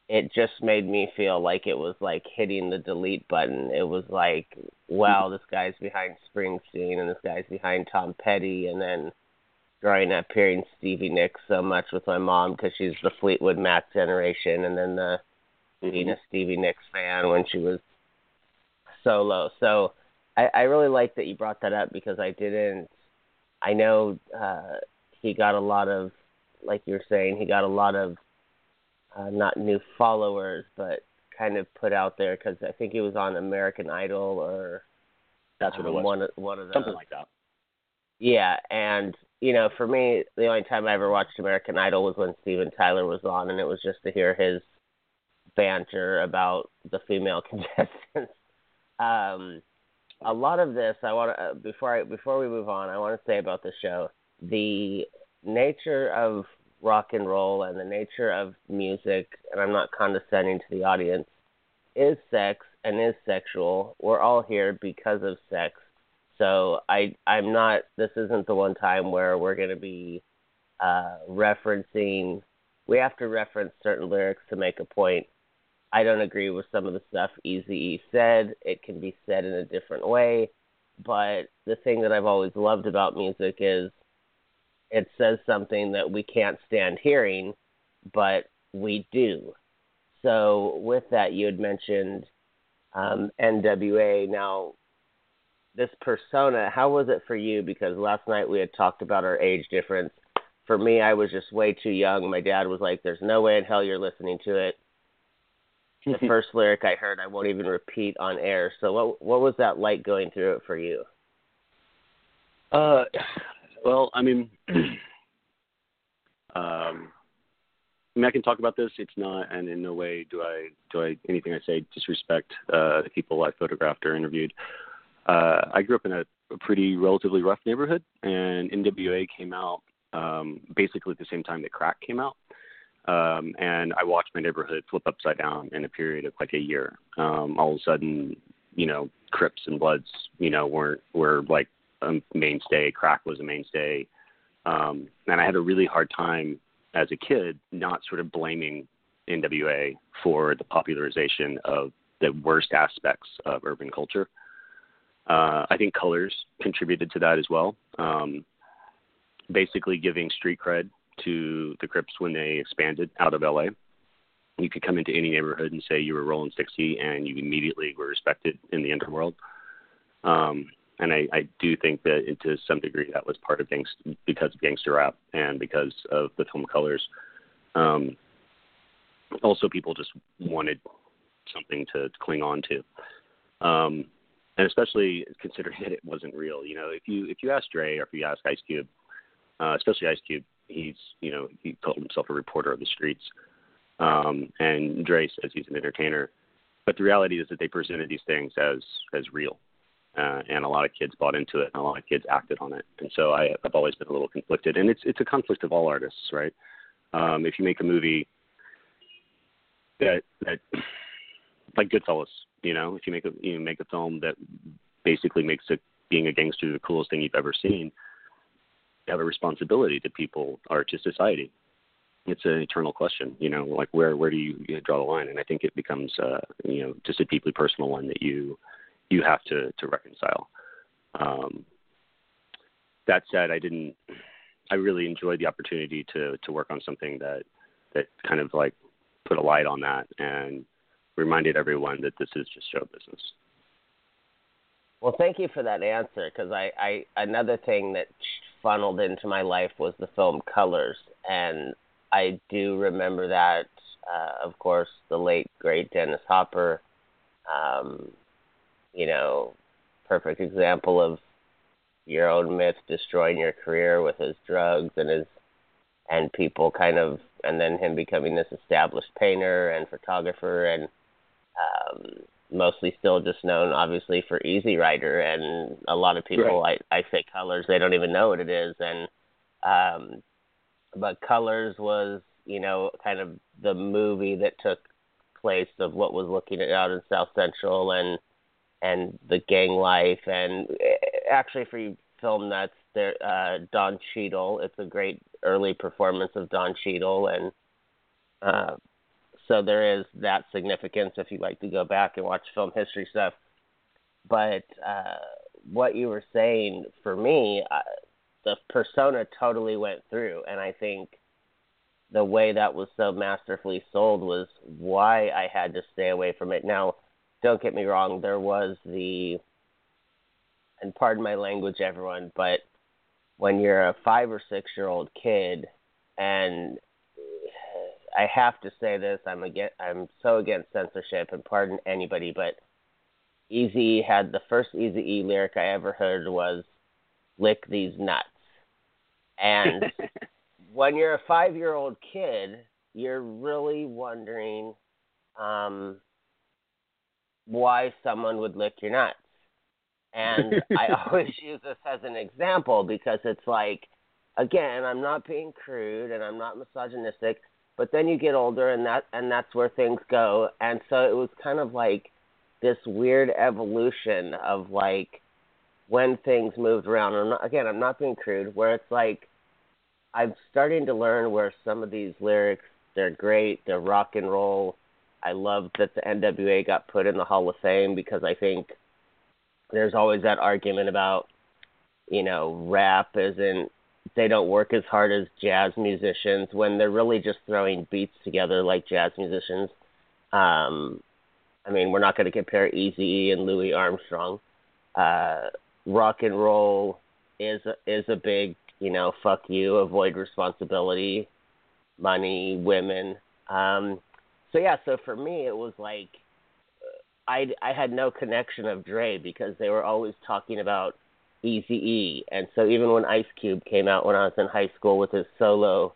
it 0.09 0.33
just 0.33 0.63
made 0.63 0.89
me 0.89 1.13
feel 1.17 1.41
like 1.41 1.67
it 1.67 1.77
was 1.77 1.95
like 2.01 2.25
hitting 2.35 2.71
the 2.71 2.79
delete 2.79 3.29
button. 3.29 3.71
It 3.71 3.87
was 3.87 4.05
like, 4.09 4.47
wow, 4.89 5.29
this 5.29 5.43
guy's 5.51 5.75
behind 5.81 6.17
Springsteen 6.35 6.99
and 6.99 7.09
this 7.09 7.19
guy's 7.23 7.45
behind 7.51 7.89
Tom 7.93 8.15
Petty, 8.19 8.69
and 8.69 8.81
then 8.81 9.13
growing 9.83 10.13
up 10.13 10.27
hearing 10.33 10.63
Stevie 10.79 11.11
Nicks 11.11 11.41
so 11.47 11.63
much 11.63 11.85
with 11.93 12.07
my 12.07 12.19
mom 12.19 12.53
because 12.53 12.73
she's 12.79 12.95
the 13.03 13.11
Fleetwood 13.21 13.59
Mac 13.59 13.93
generation, 13.93 14.65
and 14.65 14.79
then 14.79 14.97
the 14.97 15.21
mm-hmm. 15.83 15.91
being 15.91 16.11
a 16.11 16.17
Stevie 16.27 16.57
Nicks 16.57 16.85
fan 16.91 17.29
when 17.29 17.45
she 17.47 17.59
was 17.59 17.79
solo. 19.05 19.51
So 19.61 19.93
I, 20.39 20.49
I 20.55 20.63
really 20.63 20.89
like 20.89 21.17
that 21.17 21.27
you 21.27 21.35
brought 21.35 21.61
that 21.63 21.73
up 21.73 21.93
because 21.93 22.21
I 22.21 22.31
didn't. 22.31 22.89
I 23.61 23.73
know 23.73 24.19
uh, 24.39 24.75
he 25.21 25.35
got 25.35 25.57
a 25.57 25.61
lot 25.61 25.89
of, 25.89 26.13
like 26.63 26.83
you 26.87 26.95
were 26.95 27.05
saying, 27.09 27.39
he 27.39 27.45
got 27.45 27.65
a 27.65 27.69
lot 27.69 27.97
of 27.97 28.17
uh, 29.17 29.31
not 29.31 29.57
new 29.57 29.81
followers, 29.97 30.65
but 30.77 31.01
kind 31.37 31.57
of 31.57 31.67
put 31.75 31.93
out 31.93 32.17
there 32.17 32.37
because 32.37 32.57
I 32.63 32.71
think 32.71 32.93
he 32.93 33.01
was 33.01 33.17
on 33.17 33.37
American 33.37 33.91
Idol 33.91 34.39
or 34.39 34.85
that's 35.59 35.77
what 35.77 35.87
it 35.87 35.93
was. 35.93 36.05
One 36.05 36.23
of, 36.23 36.31
one 36.37 36.59
of 36.61 36.69
the, 36.69 36.75
something 36.75 36.95
like 36.95 37.11
that. 37.11 37.27
Yeah, 38.21 38.57
and 38.71 39.17
you 39.41 39.53
know, 39.53 39.71
for 39.77 39.89
me, 39.89 40.25
the 40.37 40.47
only 40.47 40.63
time 40.65 40.87
I 40.87 40.95
ever 40.95 41.11
watched 41.11 41.39
American 41.39 41.79
Idol 41.79 42.05
was 42.05 42.17
when 42.17 42.35
Steven 42.43 42.71
Tyler 42.77 43.07
was 43.07 43.25
on, 43.25 43.51
and 43.51 43.59
it 43.59 43.65
was 43.65 43.81
just 43.83 43.99
to 44.05 44.13
hear 44.13 44.35
his 44.35 44.63
banter 45.57 46.23
about 46.23 46.71
the 46.91 47.01
female 47.09 47.43
contestants. 47.51 48.33
um, 49.01 49.63
a 50.25 50.33
lot 50.33 50.59
of 50.59 50.75
this, 50.75 50.97
I 51.03 51.13
want 51.13 51.37
to 51.37 51.43
uh, 51.43 51.55
before 51.55 51.97
I 51.97 52.03
before 52.05 52.39
we 52.39 52.49
move 52.49 52.69
on, 52.69 52.89
I 52.89 52.99
want 52.99 53.19
to 53.19 53.31
say 53.31 53.39
about 53.39 53.63
the 53.63 53.73
show 53.83 54.09
the 54.43 55.05
nature 55.45 56.13
of 56.15 56.45
rock 56.81 57.09
and 57.13 57.27
roll 57.27 57.65
and 57.65 57.79
the 57.79 57.85
nature 57.85 58.31
of 58.31 58.55
music, 58.69 59.29
and 59.51 59.61
I'm 59.61 59.73
not 59.73 59.91
condescending 59.97 60.59
to 60.59 60.65
the 60.71 60.85
audience, 60.85 61.27
is 61.97 62.17
sex 62.31 62.65
and 62.85 63.01
is 63.01 63.15
sexual. 63.27 63.97
We're 64.01 64.21
all 64.21 64.43
here 64.43 64.79
because 64.81 65.23
of 65.23 65.39
sex. 65.51 65.75
So 66.39 66.81
I 66.89 67.15
I'm 67.27 67.53
not 67.53 67.83
this 67.97 68.11
isn't 68.17 68.47
the 68.47 68.55
one 68.55 68.75
time 68.75 69.11
where 69.11 69.37
we're 69.39 69.57
going 69.57 69.71
to 69.71 69.77
be 69.77 70.23
uh 70.81 71.19
referencing 71.29 72.43
we 72.87 72.97
have 72.99 73.17
to 73.19 73.29
reference 73.29 73.73
certain 73.83 74.09
lyrics 74.09 74.43
to 74.49 74.57
make 74.57 74.81
a 74.81 74.85
point. 74.85 75.27
I 75.93 76.03
don't 76.03 76.21
agree 76.21 76.51
with 76.51 76.67
some 76.71 76.87
of 76.87 76.93
the 76.93 77.03
stuff 77.09 77.31
Eazy-E 77.47 78.03
said. 78.13 78.55
It 78.63 78.83
can 78.83 79.01
be 79.01 79.17
said 79.27 79.45
in 79.45 79.53
a 79.53 79.65
different 79.65 80.07
way, 80.07 80.51
but 81.05 81.49
the 81.67 81.77
thing 81.85 82.03
that 82.03 82.13
I've 82.13 82.27
always 82.27 82.53
loved 82.55 82.87
about 82.87 83.17
music 83.17 83.57
is 83.61 83.91
it 84.91 85.09
says 85.17 85.39
something 85.47 85.93
that 85.93 86.11
we 86.11 86.23
can't 86.23 86.59
stand 86.67 86.99
hearing, 87.03 87.55
but 88.13 88.45
we 88.73 89.07
do. 89.13 89.53
So 90.23 90.81
with 90.83 91.05
that, 91.11 91.33
you 91.33 91.47
had 91.47 91.61
mentioned 91.61 92.27
um, 92.95 93.31
NWA. 93.41 94.29
Now, 94.29 94.75
this 95.75 95.91
persona, 96.01 96.71
how 96.75 96.91
was 96.91 97.09
it 97.09 97.23
for 97.27 97.37
you? 97.37 97.63
Because 97.63 97.97
last 97.97 98.27
night 98.27 98.49
we 98.49 98.59
had 98.59 98.71
talked 98.77 99.03
about 99.03 99.25
our 99.25 99.39
age 99.39 99.67
difference. 99.71 100.11
For 100.67 100.77
me, 100.77 101.01
I 101.01 101.15
was 101.15 101.31
just 101.31 101.53
way 101.53 101.73
too 101.73 101.91
young. 101.91 102.29
My 102.29 102.41
dad 102.41 102.67
was 102.67 102.81
like, 102.81 103.03
"There's 103.03 103.23
no 103.23 103.41
way 103.41 103.57
in 103.57 103.65
hell 103.65 103.83
you're 103.83 103.99
listening 103.99 104.39
to 104.45 104.57
it." 104.57 104.79
The 106.13 106.19
first 106.27 106.49
lyric 106.55 106.85
I 106.85 106.95
heard, 106.95 107.19
I 107.21 107.27
won't 107.27 107.49
even 107.49 107.67
repeat 107.67 108.17
on 108.19 108.39
air. 108.39 108.73
So, 108.81 108.93
what 108.93 109.23
what 109.23 109.41
was 109.41 109.55
that 109.59 109.79
like 109.79 110.03
going 110.03 110.31
through 110.31 110.55
it 110.55 110.63
for 110.67 110.77
you? 110.77 111.05
Uh, 112.73 113.05
well, 113.85 114.11
I 114.15 114.23
mean, 114.23 114.51
um, 114.69 114.99
I 116.55 118.21
mean, 118.21 118.25
I 118.25 118.31
can 118.31 118.43
talk 118.43 118.59
about 118.59 118.77
this. 118.77 118.91
It's 118.99 119.13
not, 119.17 119.53
and 119.53 119.69
in 119.69 119.81
no 119.83 119.95
way 119.95 120.27
do 120.31 120.43
I 120.43 120.69
do 120.91 121.03
I 121.03 121.17
anything 121.29 121.55
I 121.55 121.61
say 121.65 121.85
disrespect 121.95 122.53
uh, 122.73 123.03
the 123.03 123.11
people 123.15 123.43
I 123.45 123.51
photographed 123.59 124.05
or 124.05 124.17
interviewed. 124.17 124.53
Uh, 125.27 125.61
I 125.73 125.83
grew 125.83 125.97
up 125.97 126.07
in 126.07 126.13
a, 126.13 126.25
a 126.51 126.59
pretty 126.59 126.97
relatively 126.97 127.43
rough 127.43 127.61
neighborhood, 127.67 128.03
and 128.23 128.71
NWA 128.71 129.27
came 129.37 129.53
out 129.53 129.83
um, 130.13 130.61
basically 130.75 131.13
at 131.13 131.19
the 131.19 131.27
same 131.31 131.43
time 131.43 131.63
that 131.63 131.73
crack 131.73 132.01
came 132.01 132.19
out. 132.19 132.37
Um, 133.09 133.55
and 133.59 133.95
I 133.95 134.05
watched 134.05 134.31
my 134.35 134.43
neighborhood 134.43 134.85
flip 134.89 135.03
upside 135.07 135.39
down 135.39 135.71
in 135.73 135.87
a 135.87 135.89
period 135.89 136.27
of 136.27 136.35
like 136.39 136.53
a 136.53 136.59
year. 136.59 136.99
Um, 137.17 137.59
all 137.59 137.73
of 137.73 137.79
a 137.79 137.83
sudden, 137.83 138.37
you 138.75 138.87
know, 138.87 139.09
Crips 139.31 139.63
and 139.67 139.81
Bloods, 139.81 140.09
you 140.39 140.51
know, 140.51 140.67
weren't 140.67 141.01
were 141.15 141.43
like 141.49 141.69
a 142.03 142.21
mainstay. 142.35 142.91
Crack 142.91 143.23
was 143.25 143.41
a 143.41 143.43
mainstay. 143.43 144.07
Um, 144.67 145.09
and 145.27 145.41
I 145.41 145.45
had 145.45 145.55
a 145.55 145.61
really 145.61 145.87
hard 145.87 146.13
time 146.15 146.61
as 146.95 147.09
a 147.11 147.17
kid 147.17 147.59
not 147.73 148.03
sort 148.07 148.21
of 148.21 148.31
blaming 148.31 148.87
NWA 149.27 149.97
for 150.23 150.55
the 150.55 150.65
popularization 150.65 151.59
of 151.65 151.93
the 152.21 152.31
worst 152.31 152.73
aspects 152.73 153.29
of 153.47 153.65
urban 153.65 153.91
culture. 153.91 154.29
Uh, 155.29 155.65
I 155.71 155.77
think 155.79 155.95
colors 155.95 156.35
contributed 156.61 157.11
to 157.13 157.19
that 157.21 157.39
as 157.39 157.47
well. 157.49 157.75
Um, 157.99 158.45
basically, 159.51 159.97
giving 159.97 160.29
street 160.31 160.59
cred 160.59 160.91
to 161.25 161.77
the 161.81 161.89
Crips 161.89 162.15
when 162.19 162.33
they 162.33 162.59
expanded 162.59 163.11
out 163.19 163.35
of 163.35 163.43
LA. 163.43 163.67
You 164.59 164.69
could 164.69 164.83
come 164.83 164.99
into 164.99 165.13
any 165.13 165.31
neighborhood 165.31 165.73
and 165.73 165.83
say 165.89 166.01
you 166.01 166.15
were 166.15 166.25
Rolling 166.25 166.53
60, 166.57 166.99
and 166.99 167.27
you 167.27 167.37
immediately 167.37 167.95
were 167.97 168.07
respected 168.09 168.59
in 168.73 168.83
the 168.83 168.93
underworld. 168.93 169.35
Um, 170.25 170.67
and 170.99 171.13
I, 171.13 171.29
I 171.33 171.49
do 171.61 171.77
think 171.77 172.03
that 172.03 172.37
to 172.43 172.57
some 172.67 172.81
degree 172.81 173.11
that 173.13 173.27
was 173.27 173.37
part 173.47 173.61
of 173.61 173.71
gangster 173.71 174.17
because 174.27 174.53
of 174.53 174.61
gangster 174.61 174.95
rap 174.95 175.15
and 175.33 175.61
because 175.61 175.95
of 176.11 176.31
the 176.37 176.45
film 176.53 176.67
colors. 176.67 177.07
Um, 177.77 178.17
also, 179.43 179.69
people 179.69 179.95
just 179.95 180.11
wanted 180.41 180.81
something 181.53 181.87
to 181.93 182.09
cling 182.19 182.43
on 182.43 182.63
to. 182.63 183.67
Um, 183.67 184.07
and 184.57 184.67
especially 184.67 185.25
considering 185.41 185.77
that 185.83 185.93
it 185.93 186.05
wasn't 186.05 186.35
real. 186.35 186.65
You 186.65 186.75
know, 186.75 186.91
if 186.91 187.03
you 187.07 187.27
if 187.27 187.39
you 187.43 187.51
ask 187.51 187.71
Dre 187.71 187.99
or 187.99 188.03
if 188.03 188.09
you 188.13 188.25
ask 188.25 188.41
Ice 188.45 188.59
Cube, 188.67 188.87
uh, 189.61 189.75
especially 189.77 190.09
Ice 190.09 190.21
Cube, 190.27 190.45
he's 190.69 190.97
you 191.21 191.31
know 191.31 191.49
he 191.63 191.77
called 191.85 191.97
himself 191.97 192.27
a 192.31 192.35
reporter 192.35 192.73
of 192.73 192.81
the 192.81 192.87
streets, 192.87 193.23
um, 193.99 194.53
and 194.61 195.05
Dre 195.05 195.29
says 195.41 195.51
he's 195.55 195.67
an 195.69 195.77
entertainer. 195.77 196.31
But 196.87 196.97
the 196.97 197.05
reality 197.05 197.41
is 197.41 197.47
that 197.51 197.59
they 197.59 197.69
presented 197.69 198.09
these 198.09 198.21
things 198.27 198.53
as 198.57 198.79
as 199.15 199.25
real, 199.33 199.59
uh, 200.17 200.43
and 200.49 200.65
a 200.65 200.69
lot 200.69 200.85
of 200.85 200.91
kids 200.99 201.13
bought 201.19 201.35
into 201.35 201.61
it, 201.61 201.71
and 201.75 201.81
a 201.81 201.85
lot 201.85 201.99
of 201.99 202.07
kids 202.07 202.25
acted 202.31 202.59
on 202.61 202.73
it. 202.73 202.85
And 203.01 203.11
so 203.15 203.33
I, 203.33 203.55
I've 203.65 203.75
always 203.75 203.95
been 203.95 204.09
a 204.09 204.13
little 204.13 204.29
conflicted, 204.29 204.77
and 204.77 204.89
it's 204.89 205.03
it's 205.05 205.21
a 205.21 205.25
conflict 205.25 205.65
of 205.65 205.73
all 205.73 205.89
artists, 205.89 206.31
right? 206.33 206.55
Um, 207.13 207.47
if 207.47 207.59
you 207.59 207.65
make 207.65 207.81
a 207.81 207.85
movie 207.85 208.27
that 210.01 210.23
that 210.45 210.61
like 211.77 211.89
Goodfellas, 211.89 212.27
you 212.63 212.75
know, 212.75 212.97
if 212.97 213.07
you 213.07 213.13
make 213.13 213.25
a 213.25 213.33
you 213.41 213.61
make 213.61 213.81
a 213.81 213.85
film 213.87 214.21
that 214.21 214.37
basically 215.05 215.43
makes 215.43 215.65
it 215.71 215.81
being 216.09 216.27
a 216.27 216.33
gangster 216.33 216.73
the 216.73 216.79
coolest 216.79 217.11
thing 217.11 217.21
you've 217.21 217.35
ever 217.35 217.53
seen, 217.53 217.93
have 219.09 219.21
a 219.21 219.25
responsibility 219.25 220.01
to 220.01 220.11
people 220.11 220.61
or 220.71 220.85
to 220.85 220.99
society. 220.99 221.51
It's 222.27 222.45
an 222.45 222.61
eternal 222.61 222.93
question, 222.93 223.37
you 223.39 223.49
know, 223.49 223.65
like 223.65 223.89
where 223.93 224.17
where 224.17 224.31
do 224.31 224.37
you, 224.37 224.63
you 224.69 224.81
draw 224.83 224.99
the 224.99 225.11
line? 225.11 225.29
And 225.29 225.39
I 225.39 225.43
think 225.45 225.65
it 225.65 225.75
becomes, 225.75 226.13
uh, 226.19 226.41
you 226.65 226.83
know, 226.83 226.95
just 227.07 227.21
a 227.21 227.25
deeply 227.25 227.53
personal 227.53 227.89
one 227.89 228.07
that 228.09 228.23
you 228.23 228.59
you 229.11 229.23
have 229.23 229.43
to 229.45 229.73
to 229.79 229.87
reconcile. 229.87 230.49
Um, 231.15 231.65
that 233.07 233.23
said, 233.33 233.51
I 233.51 233.59
didn't. 233.59 233.95
I 234.71 234.75
really 234.75 235.07
enjoyed 235.07 235.41
the 235.41 235.47
opportunity 235.47 236.05
to 236.13 236.37
to 236.43 236.53
work 236.53 236.67
on 236.71 236.81
something 236.85 237.19
that 237.19 237.45
that 237.95 238.09
kind 238.27 238.41
of 238.41 238.53
like 238.53 238.75
put 239.25 239.39
a 239.39 239.43
light 239.43 239.67
on 239.67 239.81
that 239.81 240.07
and 240.19 240.65
reminded 241.17 241.57
everyone 241.57 242.01
that 242.03 242.13
this 242.19 242.29
is 242.37 242.47
just 242.55 242.71
show 242.71 242.87
business. 242.93 243.21
Well, 245.01 245.15
thank 245.17 245.39
you 245.39 245.49
for 245.55 245.63
that 245.63 245.83
answer 245.83 246.31
because 246.31 246.51
I, 246.53 246.71
I 246.79 247.05
another 247.17 247.57
thing 247.57 247.93
that 247.93 248.09
funneled 248.69 249.01
into 249.01 249.27
my 249.27 249.41
life 249.41 249.73
was 249.79 249.95
the 249.99 250.11
film 250.15 250.43
Colors, 250.53 250.99
and 251.27 251.73
I 252.13 252.39
do 252.51 252.77
remember 252.77 253.29
that. 253.29 253.67
Uh, 254.07 254.45
of 254.45 254.59
course, 254.59 254.91
the 255.09 255.17
late 255.17 255.51
great 255.59 255.91
Dennis 255.91 256.21
Hopper, 256.29 256.83
um, 257.51 258.11
you 258.93 259.07
know, 259.07 259.55
perfect 260.07 260.43
example 260.43 261.01
of 261.01 261.19
your 262.05 262.29
own 262.29 262.59
myth 262.59 262.77
destroying 262.87 263.39
your 263.39 263.53
career 263.53 264.03
with 264.03 264.19
his 264.19 264.37
drugs 264.47 264.93
and 264.99 265.09
his 265.09 265.27
and 266.11 266.31
people 266.35 266.71
kind 266.71 266.99
of 266.99 267.21
and 267.45 267.59
then 267.59 267.79
him 267.79 267.95
becoming 267.95 268.35
this 268.35 268.53
established 268.53 269.11
painter 269.19 269.71
and 269.71 269.89
photographer 269.89 270.67
and 270.67 270.89
um, 271.59 272.05
mostly 272.51 272.95
still 272.99 273.21
just 273.21 273.45
known 273.45 273.73
obviously 273.73 274.25
for 274.29 274.41
Easy 274.45 274.77
Rider, 274.77 275.21
and 275.21 275.77
a 275.87 275.97
lot 275.97 276.17
of 276.17 276.25
people 276.25 276.61
right. 276.61 276.81
I 276.91 276.99
I 276.99 277.03
say 277.11 277.25
Colors, 277.33 277.67
they 277.69 277.79
don't 277.79 277.95
even 277.95 278.13
know 278.13 278.29
what 278.29 278.41
it 278.41 278.49
is, 278.51 278.75
and 278.81 279.09
um, 279.63 280.23
but 280.97 281.21
Colors 281.21 281.77
was 281.79 282.23
you 282.45 282.61
know 282.61 282.91
kind 283.03 283.21
of 283.21 283.39
the 283.63 283.75
movie 283.75 284.37
that 284.37 284.55
took 284.63 284.79
place 285.41 285.69
of 285.79 285.95
what 285.95 286.13
was 286.13 286.27
looking 286.29 286.61
at 286.61 286.71
out 286.71 286.91
in 286.91 287.01
South 287.09 287.29
Central 287.35 287.93
and 287.93 288.19
and 288.83 289.19
the 289.29 289.41
gang 289.49 289.71
life, 289.71 290.21
and 290.27 290.69
eh, 290.81 290.95
actually 291.31 291.65
for 291.67 291.79
you 291.79 291.97
film 292.21 292.49
that's 292.49 292.73
there 292.95 293.15
uh 293.25 293.59
Don 293.73 293.99
Cheadle, 294.13 294.61
it's 294.61 294.79
a 294.79 294.85
great 294.85 295.21
early 295.45 295.75
performance 295.75 296.33
of 296.35 296.49
Don 296.49 296.75
Cheadle 296.83 297.29
and 297.29 297.53
uh 298.43 298.77
so 299.49 299.63
there 299.63 299.99
is 299.99 300.05
that 300.15 300.45
significance 300.53 301.15
if 301.17 301.31
you 301.31 301.39
like 301.39 301.59
to 301.61 301.69
go 301.69 301.85
back 301.85 302.17
and 302.17 302.27
watch 302.27 302.43
film 302.55 302.71
history 302.75 303.09
stuff. 303.11 303.33
But 304.29 304.65
uh, 304.87 305.17
what 305.71 305.97
you 305.97 306.09
were 306.09 306.25
saying 306.33 306.85
for 307.03 307.17
me, 307.17 307.65
uh, 307.71 307.79
the 308.45 308.57
persona 308.69 309.27
totally 309.41 309.77
went 309.77 310.01
through, 310.11 310.43
and 310.49 310.61
I 310.61 310.73
think 310.73 311.09
the 312.13 312.25
way 312.25 312.53
that 312.53 312.75
was 312.75 312.89
so 312.97 313.13
masterfully 313.13 313.83
sold 313.93 314.21
was 314.21 314.47
why 314.63 315.29
I 315.31 315.49
had 315.53 315.75
to 315.75 315.83
stay 315.93 316.09
away 316.09 316.35
from 316.39 316.53
it. 316.53 316.65
Now, 316.65 316.97
don't 317.43 317.63
get 317.63 317.75
me 317.75 317.85
wrong, 317.85 318.21
there 318.21 318.41
was 318.41 318.77
the, 318.85 319.39
and 320.81 320.95
pardon 320.95 321.23
my 321.23 321.35
language, 321.35 321.81
everyone, 321.81 322.33
but 322.35 322.61
when 323.37 323.61
you're 323.61 323.89
a 323.89 323.97
five 324.05 324.31
or 324.31 324.43
six 324.49 324.71
year 324.77 324.89
old 324.89 325.11
kid 325.21 325.67
and 326.19 326.79
I 328.19 328.27
have 328.35 328.61
to 328.63 328.71
say 328.81 328.99
this. 328.99 329.21
I'm 329.27 329.45
against. 329.45 329.75
I'm 329.79 330.09
so 330.23 330.39
against 330.39 330.73
censorship, 330.73 331.29
and 331.31 331.45
pardon 331.45 331.79
anybody, 331.87 332.33
but 332.35 332.57
Eazy 333.51 334.05
had 334.05 334.33
the 334.33 334.41
first 334.49 334.71
Easy 334.75 335.19
E 335.19 335.23
lyric 335.23 335.53
I 335.57 335.69
ever 335.69 335.93
heard 335.93 336.27
was 336.27 336.65
"lick 337.39 337.65
these 337.69 337.93
nuts," 337.97 338.27
and 339.39 339.85
when 340.73 340.97
you're 340.97 341.15
a 341.15 341.21
five 341.29 341.55
year 341.55 341.75
old 341.75 341.97
kid, 342.13 342.59
you're 342.93 343.23
really 343.23 343.87
wondering 343.87 344.75
um, 345.39 345.99
why 347.47 347.95
someone 348.03 348.39
would 348.39 348.57
lick 348.57 348.75
your 348.83 348.91
nuts. 348.91 349.15
And 350.13 350.61
I 350.77 350.89
always 351.07 351.33
use 351.41 351.61
this 351.63 351.77
as 351.87 352.01
an 352.03 352.17
example 352.17 352.83
because 352.83 353.21
it's 353.25 353.47
like, 353.47 353.87
again, 354.37 354.83
I'm 354.83 355.01
not 355.01 355.25
being 355.25 355.53
crude 355.53 356.11
and 356.11 356.23
I'm 356.23 356.39
not 356.39 356.59
misogynistic, 356.59 357.41
but 357.79 357.93
then 357.93 358.09
you 358.09 358.19
get 358.19 358.35
older 358.35 358.71
and 358.71 358.85
that 358.85 359.05
and 359.15 359.31
that's 359.31 359.55
where 359.55 359.71
things 359.71 360.01
go. 360.11 360.51
And 360.61 360.81
so 360.91 361.09
it 361.09 361.17
was 361.17 361.31
kind 361.43 361.61
of 361.61 361.73
like 361.73 362.11
this 362.61 362.77
weird 362.85 363.31
evolution 363.31 364.35
of 364.35 364.71
like 364.71 365.23
when 365.89 366.19
things 366.19 366.53
moved 366.59 366.87
around. 366.87 367.15
And 367.15 367.39
again 367.43 367.67
i'm 367.67 367.79
not 367.79 367.99
being 367.99 368.17
crude 368.17 368.55
where 368.55 368.75
it's 368.75 368.91
like 368.91 369.29
i'm 370.13 370.35
starting 370.51 370.85
to 370.87 370.95
learn 370.95 371.31
where 371.31 371.55
some 371.65 371.83
of 371.83 371.91
these 371.91 372.13
lyrics 372.21 372.65
they're 372.95 373.11
great 373.11 373.61
they're 373.65 373.81
rock 373.81 374.17
and 374.17 374.29
roll. 374.31 374.77
I 375.23 375.33
love 375.33 375.71
that 375.79 375.95
the 375.95 376.03
nwa 376.03 376.67
got 376.67 376.89
put 376.89 377.07
in 377.07 377.17
the 377.17 377.25
hall 377.25 377.49
of 377.49 377.57
fame 377.63 377.95
because 377.95 378.25
i 378.25 378.35
think 378.35 378.69
there's 379.71 379.95
always 379.95 380.23
that 380.23 380.39
argument 380.39 380.89
about 380.89 381.29
you 382.11 382.25
know 382.25 382.67
rap 382.69 383.11
isn't 383.15 383.71
they 384.15 384.29
don't 384.29 384.49
work 384.49 384.73
as 384.73 384.85
hard 384.91 385.13
as 385.13 385.27
jazz 385.41 385.73
musicians 385.77 386.49
when 386.53 386.79
they're 386.79 386.91
really 386.91 387.19
just 387.19 387.39
throwing 387.47 387.87
beats 387.91 388.15
together 388.25 388.63
like 388.63 388.87
jazz 388.87 389.13
musicians. 389.19 389.71
Um, 390.33 391.03
I 391.67 391.71
mean, 391.71 391.91
we're 391.91 391.99
not 391.99 392.17
going 392.17 392.27
to 392.27 392.31
compare 392.31 392.71
Eazy 392.71 393.33
and 393.33 393.43
Louis 393.43 393.73
Armstrong. 393.73 394.41
Uh, 394.95 395.49
rock 395.87 396.23
and 396.23 396.39
roll 396.39 397.01
is 397.39 397.61
is 397.87 398.05
a 398.09 398.17
big, 398.17 398.57
you 398.81 398.91
know, 398.91 399.13
fuck 399.23 399.43
you, 399.49 399.77
avoid 399.77 400.17
responsibility, 400.17 401.29
money, 401.99 402.57
women. 402.57 403.17
Um, 403.49 404.01
so 404.53 404.59
yeah, 404.59 404.77
so 404.85 404.97
for 405.05 405.17
me, 405.17 405.47
it 405.47 405.57
was 405.57 405.73
like 405.79 406.09
I 407.27 407.49
I 407.63 407.73
had 407.73 407.93
no 407.93 408.11
connection 408.11 408.67
of 408.67 408.85
Dre 408.85 409.19
because 409.19 409.55
they 409.59 409.69
were 409.69 409.85
always 409.85 410.15
talking 410.27 410.61
about 410.61 410.97
Easy 411.43 411.75
E. 411.75 412.25
And 412.31 412.49
so 412.55 412.67
even 412.67 412.93
when 412.93 413.05
Ice 413.05 413.27
Cube 413.41 413.65
came 413.65 413.89
out 413.89 414.05
when 414.05 414.17
I 414.17 414.25
was 414.25 414.33
in 414.39 414.47
high 414.47 414.71
school 414.77 414.99
with 414.99 415.11
his 415.13 415.27
solo 415.39 415.95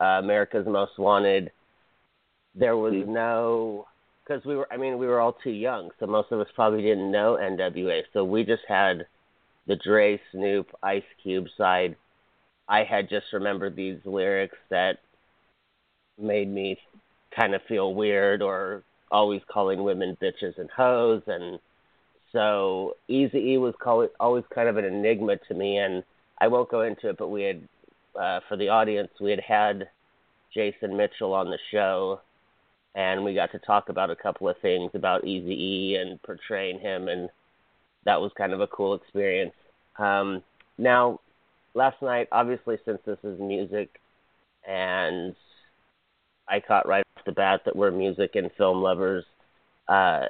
uh, 0.00 0.20
America's 0.22 0.66
Most 0.66 0.98
Wanted, 0.98 1.52
there 2.54 2.76
was 2.76 2.92
mm-hmm. 2.92 3.12
no 3.12 3.86
because 4.26 4.44
we 4.44 4.56
were 4.56 4.66
I 4.72 4.76
mean 4.76 4.98
we 4.98 5.06
were 5.06 5.20
all 5.20 5.36
too 5.44 5.50
young, 5.50 5.90
so 5.98 6.06
most 6.06 6.32
of 6.32 6.40
us 6.40 6.48
probably 6.54 6.82
didn't 6.82 7.10
know 7.10 7.38
NWA. 7.40 8.02
So 8.12 8.24
we 8.24 8.44
just 8.44 8.62
had 8.68 9.06
the 9.66 9.76
Dre, 9.76 10.20
Snoop, 10.32 10.68
Ice 10.82 11.02
Cube 11.22 11.46
side. 11.56 11.96
I 12.68 12.84
had 12.84 13.08
just 13.08 13.26
remembered 13.32 13.76
these 13.76 13.98
lyrics 14.04 14.56
that 14.70 14.98
made 16.18 16.48
me 16.48 16.78
kind 17.36 17.54
of 17.54 17.62
feel 17.68 17.94
weird 17.94 18.42
or 18.42 18.82
always 19.10 19.42
calling 19.50 19.82
women 19.82 20.16
bitches 20.20 20.58
and 20.58 20.70
hoes 20.70 21.22
and 21.26 21.58
so 22.32 22.96
Easy 23.08 23.52
E 23.52 23.58
was 23.58 23.74
always 24.18 24.44
kind 24.54 24.68
of 24.68 24.76
an 24.76 24.84
enigma 24.84 25.36
to 25.48 25.54
me, 25.54 25.78
and 25.78 26.02
I 26.40 26.48
won't 26.48 26.70
go 26.70 26.82
into 26.82 27.08
it, 27.08 27.18
but 27.18 27.28
we 27.28 27.42
had, 27.42 27.68
uh, 28.18 28.40
for 28.48 28.56
the 28.56 28.68
audience, 28.68 29.10
we 29.20 29.30
had 29.30 29.40
had 29.40 29.88
Jason 30.52 30.96
Mitchell 30.96 31.32
on 31.34 31.50
the 31.50 31.58
show, 31.70 32.20
and 32.94 33.24
we 33.24 33.34
got 33.34 33.52
to 33.52 33.58
talk 33.58 33.88
about 33.88 34.10
a 34.10 34.16
couple 34.16 34.48
of 34.48 34.56
things 34.60 34.90
about 34.94 35.24
Easy 35.24 35.54
E 35.54 35.96
and 35.96 36.22
portraying 36.22 36.78
him, 36.78 37.08
and 37.08 37.28
that 38.04 38.20
was 38.20 38.32
kind 38.36 38.52
of 38.52 38.60
a 38.60 38.66
cool 38.66 38.94
experience. 38.94 39.54
Um, 39.98 40.42
now, 40.78 41.20
last 41.74 42.00
night, 42.02 42.28
obviously, 42.32 42.78
since 42.84 42.98
this 43.06 43.18
is 43.22 43.38
music, 43.38 44.00
and 44.66 45.34
I 46.48 46.60
caught 46.60 46.88
right 46.88 47.04
off 47.16 47.24
the 47.24 47.32
bat 47.32 47.62
that 47.64 47.76
we're 47.76 47.90
music 47.90 48.32
and 48.34 48.50
film 48.58 48.82
lovers. 48.82 49.24
Uh, 49.88 50.26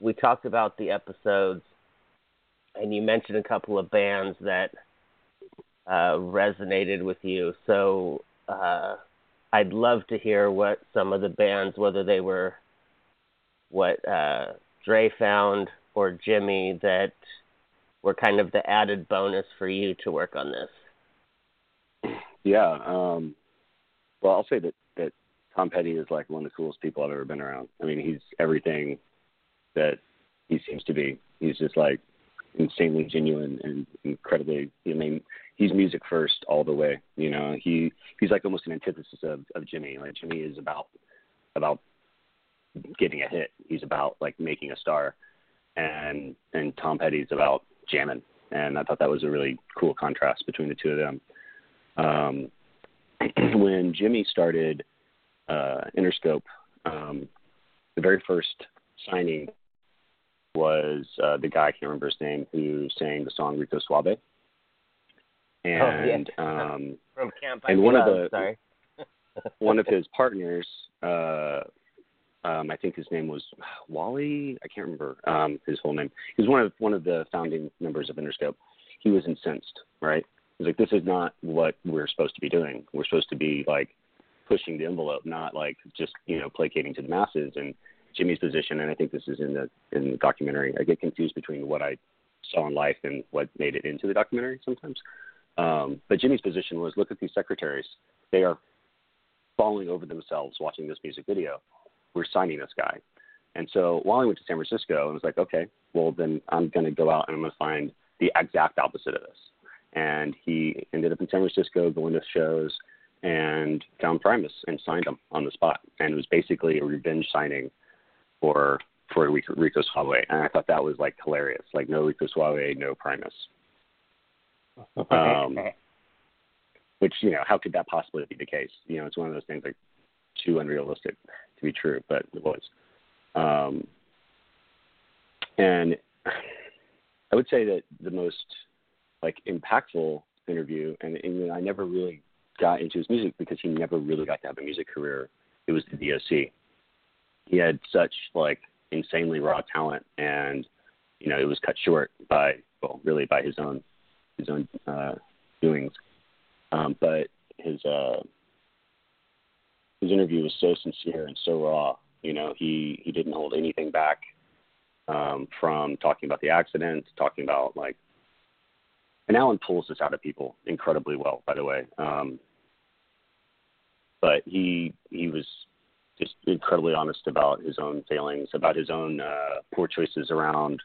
we 0.00 0.14
talked 0.14 0.46
about 0.46 0.76
the 0.78 0.90
episodes, 0.90 1.62
and 2.74 2.94
you 2.94 3.02
mentioned 3.02 3.38
a 3.38 3.42
couple 3.42 3.78
of 3.78 3.90
bands 3.90 4.36
that 4.40 4.70
uh, 5.86 6.16
resonated 6.16 7.02
with 7.02 7.18
you. 7.22 7.52
So 7.66 8.24
uh, 8.48 8.96
I'd 9.52 9.72
love 9.72 10.06
to 10.08 10.18
hear 10.18 10.50
what 10.50 10.80
some 10.94 11.12
of 11.12 11.20
the 11.20 11.28
bands, 11.28 11.76
whether 11.76 12.02
they 12.02 12.20
were 12.20 12.54
what 13.70 14.06
uh, 14.08 14.54
Dre 14.84 15.10
found 15.18 15.68
or 15.94 16.18
Jimmy 16.24 16.78
that 16.82 17.12
were 18.02 18.14
kind 18.14 18.40
of 18.40 18.50
the 18.52 18.68
added 18.68 19.08
bonus 19.08 19.46
for 19.58 19.68
you 19.68 19.94
to 20.04 20.10
work 20.10 20.34
on 20.34 20.52
this? 20.52 22.12
Yeah. 22.44 22.78
Um, 22.86 23.34
well, 24.22 24.32
I'll 24.32 24.46
say 24.48 24.58
that 24.60 24.74
that 24.96 25.12
Tom 25.54 25.70
Petty 25.70 25.92
is 25.92 26.06
like 26.10 26.30
one 26.30 26.44
of 26.44 26.50
the 26.50 26.56
coolest 26.56 26.80
people 26.80 27.02
I've 27.02 27.10
ever 27.10 27.24
been 27.24 27.40
around. 27.40 27.68
I 27.82 27.86
mean, 27.86 28.00
he's 28.00 28.20
everything 28.38 28.98
that 29.74 29.98
he 30.48 30.60
seems 30.68 30.82
to 30.84 30.92
be. 30.92 31.18
He's 31.38 31.58
just 31.58 31.76
like 31.76 32.00
insanely 32.54 33.04
genuine 33.04 33.58
and 33.62 33.86
incredibly. 34.04 34.70
I 34.86 34.92
mean, 34.92 35.20
he's 35.56 35.72
music 35.72 36.02
first 36.08 36.44
all 36.48 36.64
the 36.64 36.72
way. 36.72 37.00
You 37.16 37.30
know, 37.30 37.56
he 37.60 37.92
he's 38.18 38.30
like 38.30 38.44
almost 38.44 38.66
an 38.66 38.72
antithesis 38.72 39.20
of 39.22 39.40
of 39.54 39.66
Jimmy. 39.66 39.98
Like 39.98 40.14
Jimmy 40.14 40.38
is 40.38 40.58
about 40.58 40.88
about 41.56 41.80
getting 42.98 43.22
a 43.22 43.28
hit. 43.28 43.50
He's 43.68 43.82
about 43.82 44.16
like 44.20 44.38
making 44.38 44.72
a 44.72 44.76
star, 44.76 45.14
and 45.76 46.34
and 46.52 46.76
Tom 46.76 46.98
Petty's 46.98 47.28
about 47.30 47.64
jamming. 47.88 48.22
And 48.52 48.78
I 48.78 48.82
thought 48.82 48.98
that 48.98 49.08
was 49.08 49.22
a 49.22 49.30
really 49.30 49.58
cool 49.78 49.94
contrast 49.94 50.44
between 50.46 50.68
the 50.68 50.74
two 50.74 50.90
of 50.90 50.98
them. 50.98 51.20
Um, 51.96 52.50
when 53.60 53.94
Jimmy 53.94 54.24
started 54.28 54.82
uh, 55.48 55.82
Interscope, 55.96 56.42
um, 56.84 57.28
the 57.94 58.02
very 58.02 58.22
first 58.26 58.66
signing 59.08 59.48
was 60.54 61.06
uh, 61.22 61.36
the 61.36 61.48
guy 61.48 61.68
I 61.68 61.72
can't 61.72 61.82
remember 61.82 62.06
his 62.06 62.16
name 62.20 62.46
who 62.52 62.88
sang 62.98 63.24
the 63.24 63.30
song 63.34 63.58
Rico 63.58 63.78
Suave. 63.78 64.18
And 65.64 65.82
oh, 65.82 66.04
yeah. 66.04 66.72
um, 66.72 66.96
from 67.14 67.30
Camp 67.40 67.64
and 67.68 67.82
one 67.82 67.94
Love, 67.94 68.08
of 68.08 68.14
the 68.14 68.28
sorry. 68.30 68.58
one 69.58 69.78
of 69.78 69.86
his 69.86 70.06
partners, 70.16 70.66
uh, 71.02 71.60
um, 72.42 72.70
I 72.70 72.76
think 72.80 72.96
his 72.96 73.06
name 73.10 73.28
was 73.28 73.44
Wally. 73.88 74.58
I 74.64 74.68
can't 74.68 74.86
remember 74.86 75.16
um, 75.26 75.60
his 75.66 75.78
whole 75.82 75.92
name. 75.92 76.10
He 76.36 76.42
was 76.42 76.48
one 76.48 76.62
of 76.62 76.72
one 76.78 76.94
of 76.94 77.04
the 77.04 77.26
founding 77.30 77.70
members 77.80 78.08
of 78.08 78.16
Interscope. 78.16 78.54
He 79.00 79.10
was 79.10 79.24
incensed, 79.26 79.80
right? 80.00 80.24
He's 80.58 80.66
like, 80.66 80.78
"This 80.78 80.92
is 80.92 81.04
not 81.04 81.34
what 81.42 81.76
we're 81.84 82.08
supposed 82.08 82.34
to 82.36 82.40
be 82.40 82.48
doing. 82.48 82.84
We're 82.94 83.04
supposed 83.04 83.28
to 83.28 83.36
be 83.36 83.64
like 83.68 83.90
pushing 84.48 84.78
the 84.78 84.86
envelope, 84.86 85.26
not 85.26 85.54
like 85.54 85.76
just 85.96 86.12
you 86.26 86.38
know 86.38 86.48
placating 86.48 86.94
to 86.94 87.02
the 87.02 87.08
masses." 87.08 87.52
And 87.56 87.74
Jimmy's 88.16 88.38
position, 88.38 88.80
and 88.80 88.90
I 88.90 88.94
think 88.94 89.12
this 89.12 89.26
is 89.26 89.40
in 89.40 89.54
the 89.54 89.70
in 89.92 90.12
the 90.12 90.16
documentary. 90.16 90.74
I 90.78 90.84
get 90.84 91.00
confused 91.00 91.34
between 91.34 91.68
what 91.68 91.82
I 91.82 91.96
saw 92.52 92.66
in 92.66 92.74
life 92.74 92.96
and 93.04 93.24
what 93.30 93.48
made 93.58 93.76
it 93.76 93.84
into 93.84 94.06
the 94.06 94.14
documentary 94.14 94.60
sometimes. 94.64 95.00
Um, 95.58 96.00
but 96.08 96.20
Jimmy's 96.20 96.40
position 96.40 96.80
was, 96.80 96.94
look 96.96 97.10
at 97.10 97.20
these 97.20 97.32
secretaries. 97.34 97.86
They 98.32 98.44
are 98.44 98.58
falling 99.56 99.88
over 99.88 100.06
themselves 100.06 100.56
watching 100.60 100.88
this 100.88 100.98
music 101.04 101.26
video. 101.26 101.60
We're 102.14 102.24
signing 102.32 102.58
this 102.58 102.70
guy. 102.76 102.98
And 103.54 103.68
so 103.72 104.00
while 104.04 104.18
Wally 104.18 104.26
went 104.28 104.38
to 104.38 104.44
San 104.46 104.56
Francisco 104.56 105.06
and 105.06 105.14
was 105.14 105.24
like, 105.24 105.38
okay, 105.38 105.66
well 105.92 106.12
then 106.12 106.40
I'm 106.48 106.68
going 106.68 106.86
to 106.86 106.92
go 106.92 107.10
out 107.10 107.26
and 107.28 107.34
I'm 107.34 107.42
going 107.42 107.50
to 107.50 107.56
find 107.56 107.92
the 108.20 108.32
exact 108.36 108.78
opposite 108.78 109.14
of 109.14 109.22
this. 109.22 109.36
And 109.92 110.36
he 110.44 110.86
ended 110.94 111.12
up 111.12 111.20
in 111.20 111.28
San 111.28 111.40
Francisco 111.40 111.90
going 111.90 112.14
to 112.14 112.20
shows 112.32 112.76
and 113.22 113.84
found 114.00 114.20
Primus 114.20 114.52
and 114.66 114.80
signed 114.86 115.06
him 115.06 115.18
on 115.32 115.44
the 115.44 115.50
spot. 115.50 115.80
And 115.98 116.12
it 116.12 116.16
was 116.16 116.26
basically 116.26 116.78
a 116.78 116.84
revenge 116.84 117.28
signing 117.32 117.70
for 118.40 118.78
for 119.12 119.28
Rico, 119.28 119.82
Suave, 119.92 120.24
and 120.28 120.42
I 120.42 120.48
thought 120.48 120.68
that 120.68 120.82
was 120.82 120.96
like 120.98 121.16
hilarious. 121.24 121.64
Like 121.74 121.88
no 121.88 122.02
Rico 122.02 122.26
Suave, 122.28 122.76
no 122.76 122.94
Primus. 122.94 123.34
Um, 125.10 125.58
which 127.00 127.14
you 127.20 127.30
know, 127.32 127.42
how 127.46 127.58
could 127.58 127.72
that 127.72 127.86
possibly 127.88 128.24
be 128.28 128.36
the 128.36 128.46
case? 128.46 128.70
You 128.86 128.98
know, 128.98 129.06
it's 129.06 129.16
one 129.16 129.28
of 129.28 129.34
those 129.34 129.44
things 129.46 129.62
like 129.64 129.76
too 130.44 130.60
unrealistic 130.60 131.16
to 131.24 131.62
be 131.62 131.72
true, 131.72 132.00
but 132.08 132.24
it 132.34 132.42
was. 132.44 132.60
Um, 133.34 133.86
and 135.58 135.96
I 137.32 137.36
would 137.36 137.46
say 137.50 137.64
that 137.64 137.82
the 138.02 138.10
most 138.10 138.36
like 139.22 139.36
impactful 139.48 140.22
interview, 140.46 140.96
and, 141.00 141.16
and 141.16 141.52
I 141.52 141.60
never 141.60 141.84
really 141.84 142.22
got 142.58 142.80
into 142.80 142.98
his 142.98 143.08
music 143.08 143.34
because 143.38 143.58
he 143.60 143.68
never 143.68 143.98
really 143.98 144.26
got 144.26 144.40
to 144.42 144.48
have 144.48 144.58
a 144.58 144.62
music 144.62 144.88
career. 144.88 145.28
It 145.66 145.72
was 145.72 145.84
the 145.90 145.96
DOC 145.96 146.52
he 147.46 147.56
had 147.56 147.78
such 147.92 148.12
like 148.34 148.60
insanely 148.92 149.40
raw 149.40 149.60
talent, 149.72 150.04
and 150.18 150.66
you 151.18 151.28
know 151.28 151.38
it 151.38 151.44
was 151.44 151.58
cut 151.64 151.76
short 151.84 152.10
by 152.28 152.54
well, 152.82 153.00
really 153.04 153.26
by 153.26 153.42
his 153.42 153.54
own 153.58 153.82
his 154.38 154.48
own 154.48 154.68
uh, 154.86 155.14
doings. 155.60 155.92
Um, 156.72 156.96
but 157.00 157.28
his 157.58 157.84
uh, 157.84 158.22
his 160.00 160.10
interview 160.10 160.42
was 160.42 160.54
so 160.60 160.74
sincere 160.82 161.26
and 161.26 161.38
so 161.44 161.62
raw. 161.64 161.96
You 162.22 162.32
know, 162.32 162.54
he 162.56 163.00
he 163.04 163.12
didn't 163.12 163.32
hold 163.32 163.54
anything 163.54 163.90
back 163.90 164.20
um, 165.08 165.48
from 165.58 165.96
talking 165.98 166.28
about 166.28 166.40
the 166.40 166.50
accident, 166.50 167.04
talking 167.16 167.44
about 167.44 167.76
like. 167.76 167.96
And 169.28 169.36
Allen 169.36 169.60
pulls 169.64 169.86
this 169.88 170.00
out 170.00 170.12
of 170.12 170.20
people 170.20 170.56
incredibly 170.66 171.14
well, 171.14 171.44
by 171.46 171.54
the 171.54 171.62
way. 171.62 171.86
Um, 171.98 172.40
but 174.20 174.42
he 174.44 174.92
he 175.10 175.28
was 175.28 175.46
just 176.20 176.34
incredibly 176.46 176.94
honest 176.94 177.20
about 177.26 177.62
his 177.62 177.78
own 177.80 178.04
failings, 178.08 178.48
about 178.54 178.76
his 178.76 178.90
own 178.90 179.20
uh, 179.20 179.60
poor 179.74 179.88
choices 179.88 180.30
around 180.30 180.80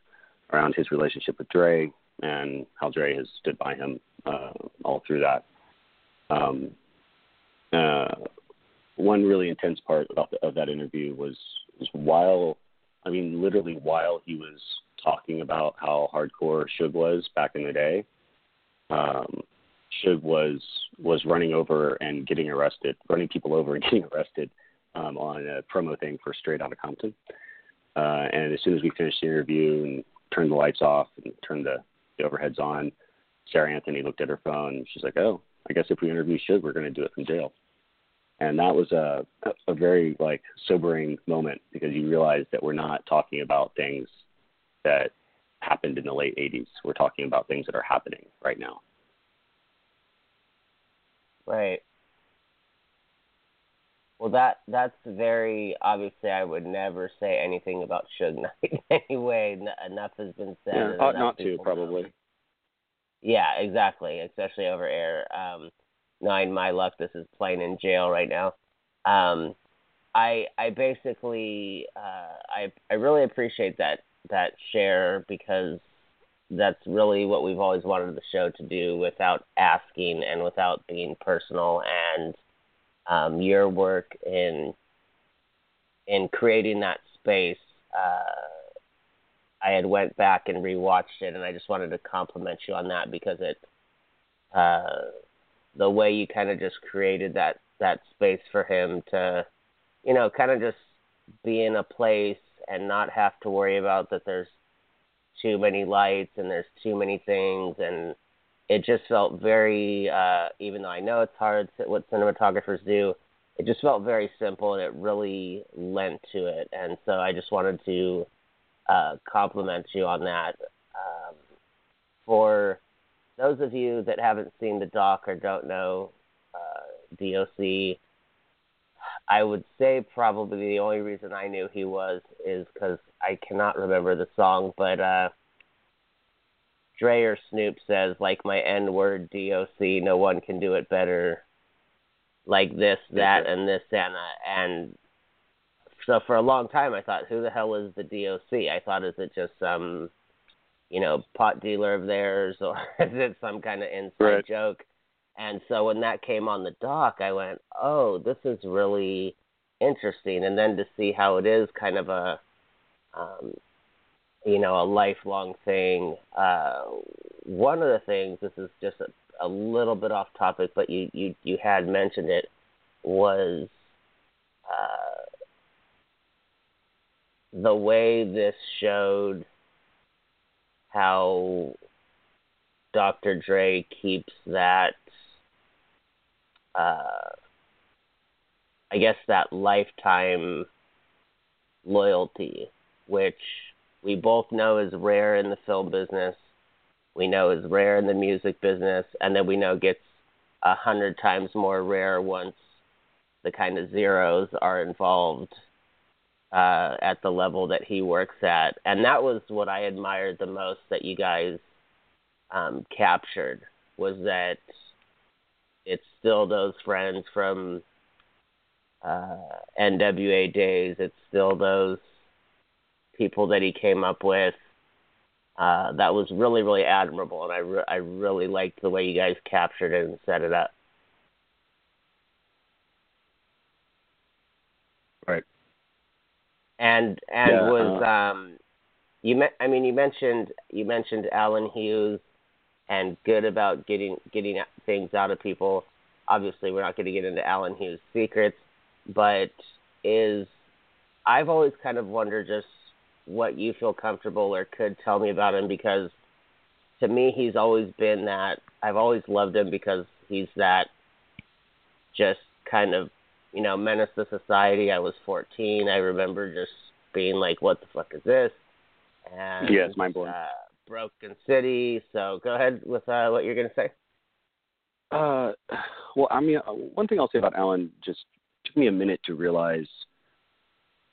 around 0.53 0.75
his 0.75 0.91
relationship 0.91 1.37
with 1.37 1.49
Dre, 1.49 1.91
and 2.21 2.65
how 2.79 2.89
Dre 2.89 3.15
has 3.15 3.27
stood 3.39 3.57
by 3.57 3.75
him 3.75 3.99
uh, 4.25 4.51
all 4.83 5.03
through 5.05 5.21
that. 5.21 5.45
Um, 6.29 6.71
uh, 7.73 8.15
one 8.95 9.23
really 9.23 9.49
intense 9.49 9.79
part 9.85 10.07
about 10.09 10.31
the, 10.31 10.45
of 10.45 10.55
that 10.55 10.69
interview 10.69 11.13
was, 11.15 11.35
was 11.79 11.89
while, 11.93 12.57
I 13.05 13.09
mean, 13.09 13.41
literally 13.41 13.79
while 13.81 14.21
he 14.25 14.35
was 14.35 14.59
talking 15.03 15.41
about 15.41 15.75
how 15.77 16.09
hardcore 16.13 16.65
Suge 16.79 16.93
was 16.93 17.27
back 17.35 17.51
in 17.55 17.65
the 17.65 17.73
day, 17.73 18.05
um, 18.89 19.41
Suge 20.03 20.21
was 20.21 20.61
was 20.97 21.25
running 21.25 21.53
over 21.53 21.95
and 21.95 22.25
getting 22.25 22.49
arrested, 22.49 22.95
running 23.09 23.27
people 23.27 23.53
over 23.53 23.75
and 23.75 23.83
getting 23.83 24.05
arrested 24.13 24.49
um, 24.95 25.17
on 25.17 25.47
a 25.47 25.61
promo 25.63 25.99
thing 25.99 26.17
for 26.23 26.33
Straight 26.33 26.61
Outta 26.61 26.75
Compton. 26.75 27.13
Uh, 27.95 28.27
and 28.33 28.53
as 28.53 28.59
soon 28.63 28.75
as 28.75 28.83
we 28.83 28.91
finished 28.97 29.19
the 29.21 29.27
interview 29.27 29.83
and 29.83 30.03
turned 30.33 30.51
the 30.51 30.55
lights 30.55 30.81
off 30.81 31.07
and 31.23 31.33
turned 31.47 31.65
the, 31.65 31.77
the 32.17 32.23
overheads 32.23 32.59
on, 32.59 32.91
Sarah 33.51 33.73
Anthony 33.73 34.01
looked 34.01 34.21
at 34.21 34.29
her 34.29 34.39
phone. 34.43 34.75
And 34.75 34.87
she's 34.91 35.03
like, 35.03 35.17
"Oh, 35.17 35.41
I 35.69 35.73
guess 35.73 35.85
if 35.89 36.01
we 36.01 36.09
interview 36.09 36.37
Suge, 36.49 36.61
we're 36.61 36.73
going 36.73 36.85
to 36.85 36.91
do 36.91 37.03
it 37.03 37.13
from 37.13 37.25
jail." 37.25 37.53
And 38.39 38.59
that 38.59 38.75
was 38.75 38.91
a 38.91 39.25
a 39.67 39.73
very 39.73 40.15
like 40.19 40.41
sobering 40.67 41.17
moment 41.25 41.61
because 41.71 41.93
you 41.93 42.09
realize 42.09 42.45
that 42.51 42.61
we're 42.61 42.73
not 42.73 43.05
talking 43.05 43.41
about 43.41 43.73
things 43.75 44.07
that 44.83 45.11
happened 45.61 45.97
in 45.97 46.05
the 46.05 46.13
late 46.13 46.35
80s. 46.37 46.67
We're 46.83 46.93
talking 46.93 47.25
about 47.25 47.47
things 47.47 47.65
that 47.65 47.75
are 47.75 47.85
happening 47.87 48.25
right 48.43 48.59
now. 48.59 48.81
Right. 51.45 51.81
Well, 54.19 54.31
that 54.31 54.61
that's 54.67 54.95
very 55.05 55.75
obviously. 55.81 56.29
I 56.29 56.43
would 56.43 56.65
never 56.65 57.11
say 57.19 57.37
anything 57.37 57.83
about 57.83 58.05
Suge 58.19 58.35
Knight 58.41 58.83
anyway. 59.09 59.57
N- 59.59 59.91
enough 59.91 60.11
has 60.17 60.33
been 60.35 60.55
said. 60.63 60.73
Yeah, 60.75 60.97
ought 60.99 61.15
not 61.15 61.37
to 61.37 61.57
probably. 61.61 62.03
Know. 62.03 62.09
Yeah, 63.21 63.59
exactly. 63.59 64.21
Especially 64.21 64.67
over 64.67 64.87
air. 64.87 65.25
Um, 65.35 65.69
nine 66.21 66.53
my 66.53 66.71
luck, 66.71 66.93
this 66.97 67.11
is 67.13 67.27
playing 67.37 67.61
in 67.61 67.77
jail 67.81 68.09
right 68.09 68.29
now. 68.29 68.53
Um, 69.05 69.55
I 70.13 70.45
I 70.57 70.69
basically 70.69 71.87
uh, 71.95 72.37
I 72.49 72.71
I 72.89 72.95
really 72.95 73.23
appreciate 73.23 73.77
that 73.79 73.99
that 74.29 74.53
share 74.71 75.25
because 75.27 75.79
that's 76.51 76.79
really 76.85 77.25
what 77.25 77.43
we've 77.43 77.59
always 77.59 77.83
wanted 77.83 78.15
the 78.15 78.21
show 78.31 78.49
to 78.49 78.63
do 78.63 78.97
without 78.97 79.45
asking 79.57 80.23
and 80.23 80.43
without 80.43 80.85
being 80.87 81.15
personal 81.19 81.81
and 82.15 82.33
um, 83.07 83.41
your 83.41 83.69
work 83.69 84.15
in 84.25 84.73
in 86.07 86.29
creating 86.29 86.79
that 86.81 86.99
space. 87.15 87.57
Uh, 87.95 88.21
I 89.63 89.71
had 89.71 89.85
went 89.85 90.15
back 90.15 90.43
and 90.47 90.57
rewatched 90.57 91.21
it, 91.21 91.33
and 91.33 91.43
I 91.43 91.51
just 91.51 91.69
wanted 91.69 91.89
to 91.89 91.97
compliment 91.97 92.59
you 92.67 92.75
on 92.75 92.87
that 92.89 93.09
because 93.09 93.37
it, 93.41 93.57
uh, 94.53 95.09
the 95.75 95.89
way 95.89 96.13
you 96.13 96.27
kind 96.27 96.49
of 96.49 96.59
just 96.59 96.75
created 96.89 97.33
that 97.33 97.59
that 97.79 98.01
space 98.11 98.39
for 98.51 98.63
him 98.63 99.03
to, 99.11 99.45
you 100.03 100.13
know, 100.13 100.29
kind 100.29 100.51
of 100.51 100.59
just 100.61 100.77
be 101.43 101.65
in 101.65 101.75
a 101.75 101.83
place 101.83 102.37
and 102.67 102.87
not 102.87 103.09
have 103.09 103.39
to 103.41 103.49
worry 103.49 103.77
about 103.77 104.09
that 104.09 104.23
there's 104.25 104.47
too 105.41 105.57
many 105.57 105.83
lights 105.83 106.31
and 106.37 106.49
there's 106.49 106.65
too 106.81 106.95
many 106.95 107.21
things 107.25 107.75
and 107.79 108.15
it 108.69 108.83
just 108.83 109.03
felt 109.07 109.41
very, 109.41 110.09
uh, 110.09 110.49
even 110.59 110.81
though 110.81 110.89
I 110.89 110.99
know 110.99 111.21
it's 111.21 111.35
hard 111.37 111.69
what 111.85 112.09
cinematographers 112.09 112.83
do, 112.85 113.13
it 113.57 113.65
just 113.65 113.81
felt 113.81 114.03
very 114.03 114.29
simple 114.39 114.73
and 114.73 114.83
it 114.83 114.93
really 114.95 115.63
lent 115.75 116.21
to 116.33 116.47
it. 116.47 116.67
And 116.73 116.97
so 117.05 117.13
I 117.13 117.31
just 117.31 117.51
wanted 117.51 117.79
to 117.85 118.25
uh, 118.89 119.15
compliment 119.29 119.85
you 119.93 120.05
on 120.05 120.21
that. 120.21 120.55
Um, 120.95 121.35
for 122.25 122.79
those 123.37 123.59
of 123.61 123.73
you 123.73 124.03
that 124.03 124.19
haven't 124.19 124.51
seen 124.59 124.79
the 124.79 124.87
doc 124.87 125.23
or 125.27 125.35
don't 125.35 125.67
know 125.67 126.11
uh, 126.53 127.15
DOC, 127.17 127.97
I 129.27 129.43
would 129.43 129.63
say 129.77 130.05
probably 130.13 130.69
the 130.69 130.79
only 130.79 130.99
reason 130.99 131.33
I 131.33 131.47
knew 131.47 131.69
he 131.71 131.85
was 131.85 132.21
is 132.45 132.65
because 132.73 132.99
I 133.21 133.37
cannot 133.47 133.77
remember 133.77 134.15
the 134.15 134.27
song, 134.35 134.73
but 134.77 134.99
Dre 136.99 137.23
or 137.23 137.37
Snoop 137.49 137.75
says 137.87 138.15
like 138.19 138.45
my 138.45 138.59
N 138.59 138.93
word 138.93 139.29
DOC, 139.29 140.03
no 140.03 140.17
one 140.17 140.41
can 140.41 140.59
do 140.59 140.75
it 140.75 140.89
better. 140.89 141.43
Like 142.47 142.75
this, 142.77 142.99
that, 143.11 143.47
and 143.47 143.67
this, 143.67 143.81
and 143.91 144.13
and 144.47 144.97
so 146.05 146.19
for 146.27 146.35
a 146.35 146.41
long 146.41 146.67
time 146.67 146.93
I 146.93 147.01
thought, 147.01 147.23
who 147.27 147.41
the 147.41 147.49
hell 147.49 147.73
is 147.75 147.91
the 147.95 148.03
DOC? 148.03 148.69
I 148.71 148.79
thought, 148.83 149.03
is 149.03 149.15
it 149.17 149.33
just 149.33 149.53
some, 149.59 150.09
you 150.89 150.99
know, 150.99 151.23
pot 151.35 151.59
dealer 151.59 151.95
of 151.95 152.05
theirs, 152.05 152.57
or 152.61 152.77
is 152.99 153.11
it 153.13 153.37
some 153.41 153.61
kind 153.61 153.81
of 153.81 153.89
inside 153.89 154.25
right. 154.25 154.47
joke? 154.47 154.83
And 155.37 155.59
so 155.67 155.85
when 155.85 155.99
that 156.01 156.21
came 156.21 156.47
on 156.47 156.63
the 156.63 156.75
dock, 156.81 157.17
I 157.19 157.33
went, 157.33 157.59
oh, 157.81 158.19
this 158.19 158.37
is 158.45 158.59
really 158.63 159.35
interesting. 159.81 160.45
And 160.45 160.57
then 160.57 160.77
to 160.77 160.85
see 160.95 161.11
how 161.11 161.37
it 161.37 161.45
is 161.45 161.67
kind 161.77 161.97
of 161.97 162.09
a, 162.09 162.39
um, 163.13 163.53
you 164.45 164.59
know, 164.59 164.81
a 164.81 164.85
lifelong 164.85 165.55
thing. 165.65 166.15
Uh, 166.37 166.83
one 167.43 167.81
of 167.81 167.89
the 167.89 168.01
things, 168.05 168.37
this 168.41 168.51
is 168.57 168.69
just 168.81 168.97
a, 169.01 169.45
a 169.45 169.47
little 169.47 169.95
bit 169.95 170.11
off 170.11 170.27
topic, 170.37 170.71
but 170.75 170.89
you, 170.89 171.09
you, 171.13 171.35
you 171.43 171.57
had 171.61 171.87
mentioned 171.87 172.29
it, 172.29 172.45
was 173.03 173.67
uh, 174.69 175.25
the 177.53 177.75
way 177.75 178.23
this 178.23 178.55
showed 178.79 179.45
how 180.89 181.73
Dr. 182.93 183.41
Dre 183.45 183.85
keeps 184.01 184.33
that 184.47 184.95
uh, 186.73 187.29
I 188.91 188.97
guess 188.97 189.15
that 189.27 189.51
lifetime 189.51 190.65
loyalty, 191.85 192.69
which 193.07 193.35
we 194.05 194.15
both 194.15 194.45
know 194.51 194.77
is 194.77 194.93
rare 194.93 195.35
in 195.35 195.49
the 195.49 195.57
film 195.65 195.89
business, 195.89 196.35
we 197.15 197.27
know 197.27 197.49
is 197.49 197.65
rare 197.69 197.97
in 197.97 198.05
the 198.05 198.13
music 198.13 198.61
business, 198.61 199.05
and 199.19 199.35
then 199.35 199.47
we 199.47 199.57
know 199.57 199.75
gets 199.75 199.99
a 200.63 200.75
hundred 200.75 201.17
times 201.17 201.49
more 201.55 201.83
rare 201.83 202.21
once 202.21 202.55
the 203.43 203.51
kind 203.51 203.79
of 203.79 203.89
zeros 203.89 204.47
are 204.61 204.83
involved 204.83 205.53
uh, 206.51 206.95
at 207.01 207.21
the 207.23 207.31
level 207.31 207.67
that 207.67 207.83
he 207.83 208.01
works 208.01 208.35
at. 208.43 208.77
And 208.85 209.03
that 209.05 209.23
was 209.23 209.41
what 209.47 209.69
I 209.69 209.81
admired 209.81 210.37
the 210.39 210.45
most 210.45 210.81
that 210.91 211.03
you 211.03 211.15
guys 211.15 211.57
um, 212.51 212.85
captured 212.95 213.61
was 213.97 214.17
that 214.23 214.59
it's 215.85 216.03
still 216.19 216.47
those 216.47 216.73
friends 216.83 217.25
from 217.33 217.81
uh, 219.03 219.37
NWA 219.79 220.53
days. 220.53 220.95
It's 220.99 221.15
still 221.27 221.55
those 221.55 221.97
people 223.17 223.47
that 223.47 223.61
he 223.61 223.71
came 223.71 224.03
up 224.03 224.23
with. 224.23 224.53
Uh, 225.57 225.93
that 225.93 226.13
was 226.13 226.27
really, 226.31 226.63
really 226.63 226.83
admirable, 226.83 227.43
and 227.43 227.53
I, 227.53 227.57
re- 227.59 227.83
I 227.87 227.95
really 227.95 228.47
liked 228.47 228.81
the 228.81 228.89
way 228.89 229.05
you 229.05 229.15
guys 229.15 229.35
captured 229.49 229.93
it 229.93 230.05
and 230.05 230.19
set 230.25 230.41
it 230.41 230.51
up. 230.51 230.71
Right. 235.25 235.43
And 236.77 237.17
and 237.33 237.51
yeah, 237.51 237.69
was 237.69 238.01
uh, 238.03 238.05
um, 238.05 238.57
you 239.21 239.35
me- 239.37 239.47
I 239.61 239.67
mean 239.67 239.85
you 239.85 239.93
mentioned 239.93 240.49
you 240.69 240.83
mentioned 240.83 241.27
Allen 241.31 241.69
Hughes 241.73 242.19
and 242.89 243.17
good 243.25 243.45
about 243.45 243.87
getting 243.87 244.17
getting 244.33 244.61
things 244.85 245.13
out 245.13 245.31
of 245.31 245.39
people. 245.39 245.85
Obviously, 246.27 246.71
we're 246.71 246.81
not 246.81 246.95
going 246.95 247.05
to 247.05 247.11
get 247.11 247.23
into 247.23 247.45
Allen 247.47 247.75
Hughes' 247.75 247.99
secrets, 248.13 248.57
but 249.13 249.51
is 250.03 250.47
I've 251.25 251.49
always 251.49 251.73
kind 251.81 251.97
of 251.97 252.07
wondered 252.07 252.47
just 252.47 252.67
what 253.25 253.57
you 253.57 253.73
feel 253.79 253.93
comfortable 253.93 254.55
or 254.55 254.65
could 254.65 254.95
tell 255.03 255.19
me 255.19 255.29
about 255.29 255.55
him 255.55 255.67
because 255.67 256.11
to 256.99 257.07
me 257.07 257.33
he's 257.35 257.55
always 257.55 257.91
been 257.97 258.25
that 258.25 258.59
I've 258.83 258.95
always 258.95 259.23
loved 259.27 259.55
him 259.55 259.69
because 259.69 260.05
he's 260.29 260.47
that 260.55 260.87
just 262.15 262.39
kind 262.69 262.93
of 262.93 263.09
you 263.51 263.61
know 263.61 263.75
menace 263.77 264.09
to 264.15 264.27
society. 264.29 264.91
I 264.91 264.99
was 264.99 265.13
14. 265.25 265.87
I 265.87 265.97
remember 265.97 266.53
just 266.53 266.71
being 267.13 267.35
like, 267.35 267.61
"What 267.61 267.79
the 267.79 267.87
fuck 267.93 268.11
is 268.13 268.21
this?" 268.23 268.51
And 269.33 269.69
yeah, 269.69 269.85
it's 269.85 269.97
mind 269.97 270.13
blowing. 270.13 270.29
Uh, 270.29 270.47
Broken 270.87 271.35
City. 271.47 272.01
So 272.13 272.39
go 272.43 272.55
ahead 272.55 272.81
with 272.85 273.07
uh, 273.09 273.29
what 273.29 273.43
you're 273.43 273.55
to 273.55 273.71
say. 273.75 273.89
Uh, 275.11 275.53
well, 276.15 276.27
I 276.31 276.41
mean, 276.41 276.57
uh, 276.57 276.71
one 276.71 277.07
thing 277.07 277.19
I'll 277.19 277.29
say 277.31 277.39
about 277.39 277.55
Allen 277.55 277.91
just 278.03 278.19
took 278.65 278.77
me 278.77 278.87
a 278.87 278.91
minute 278.91 279.21
to 279.25 279.35
realize. 279.35 279.87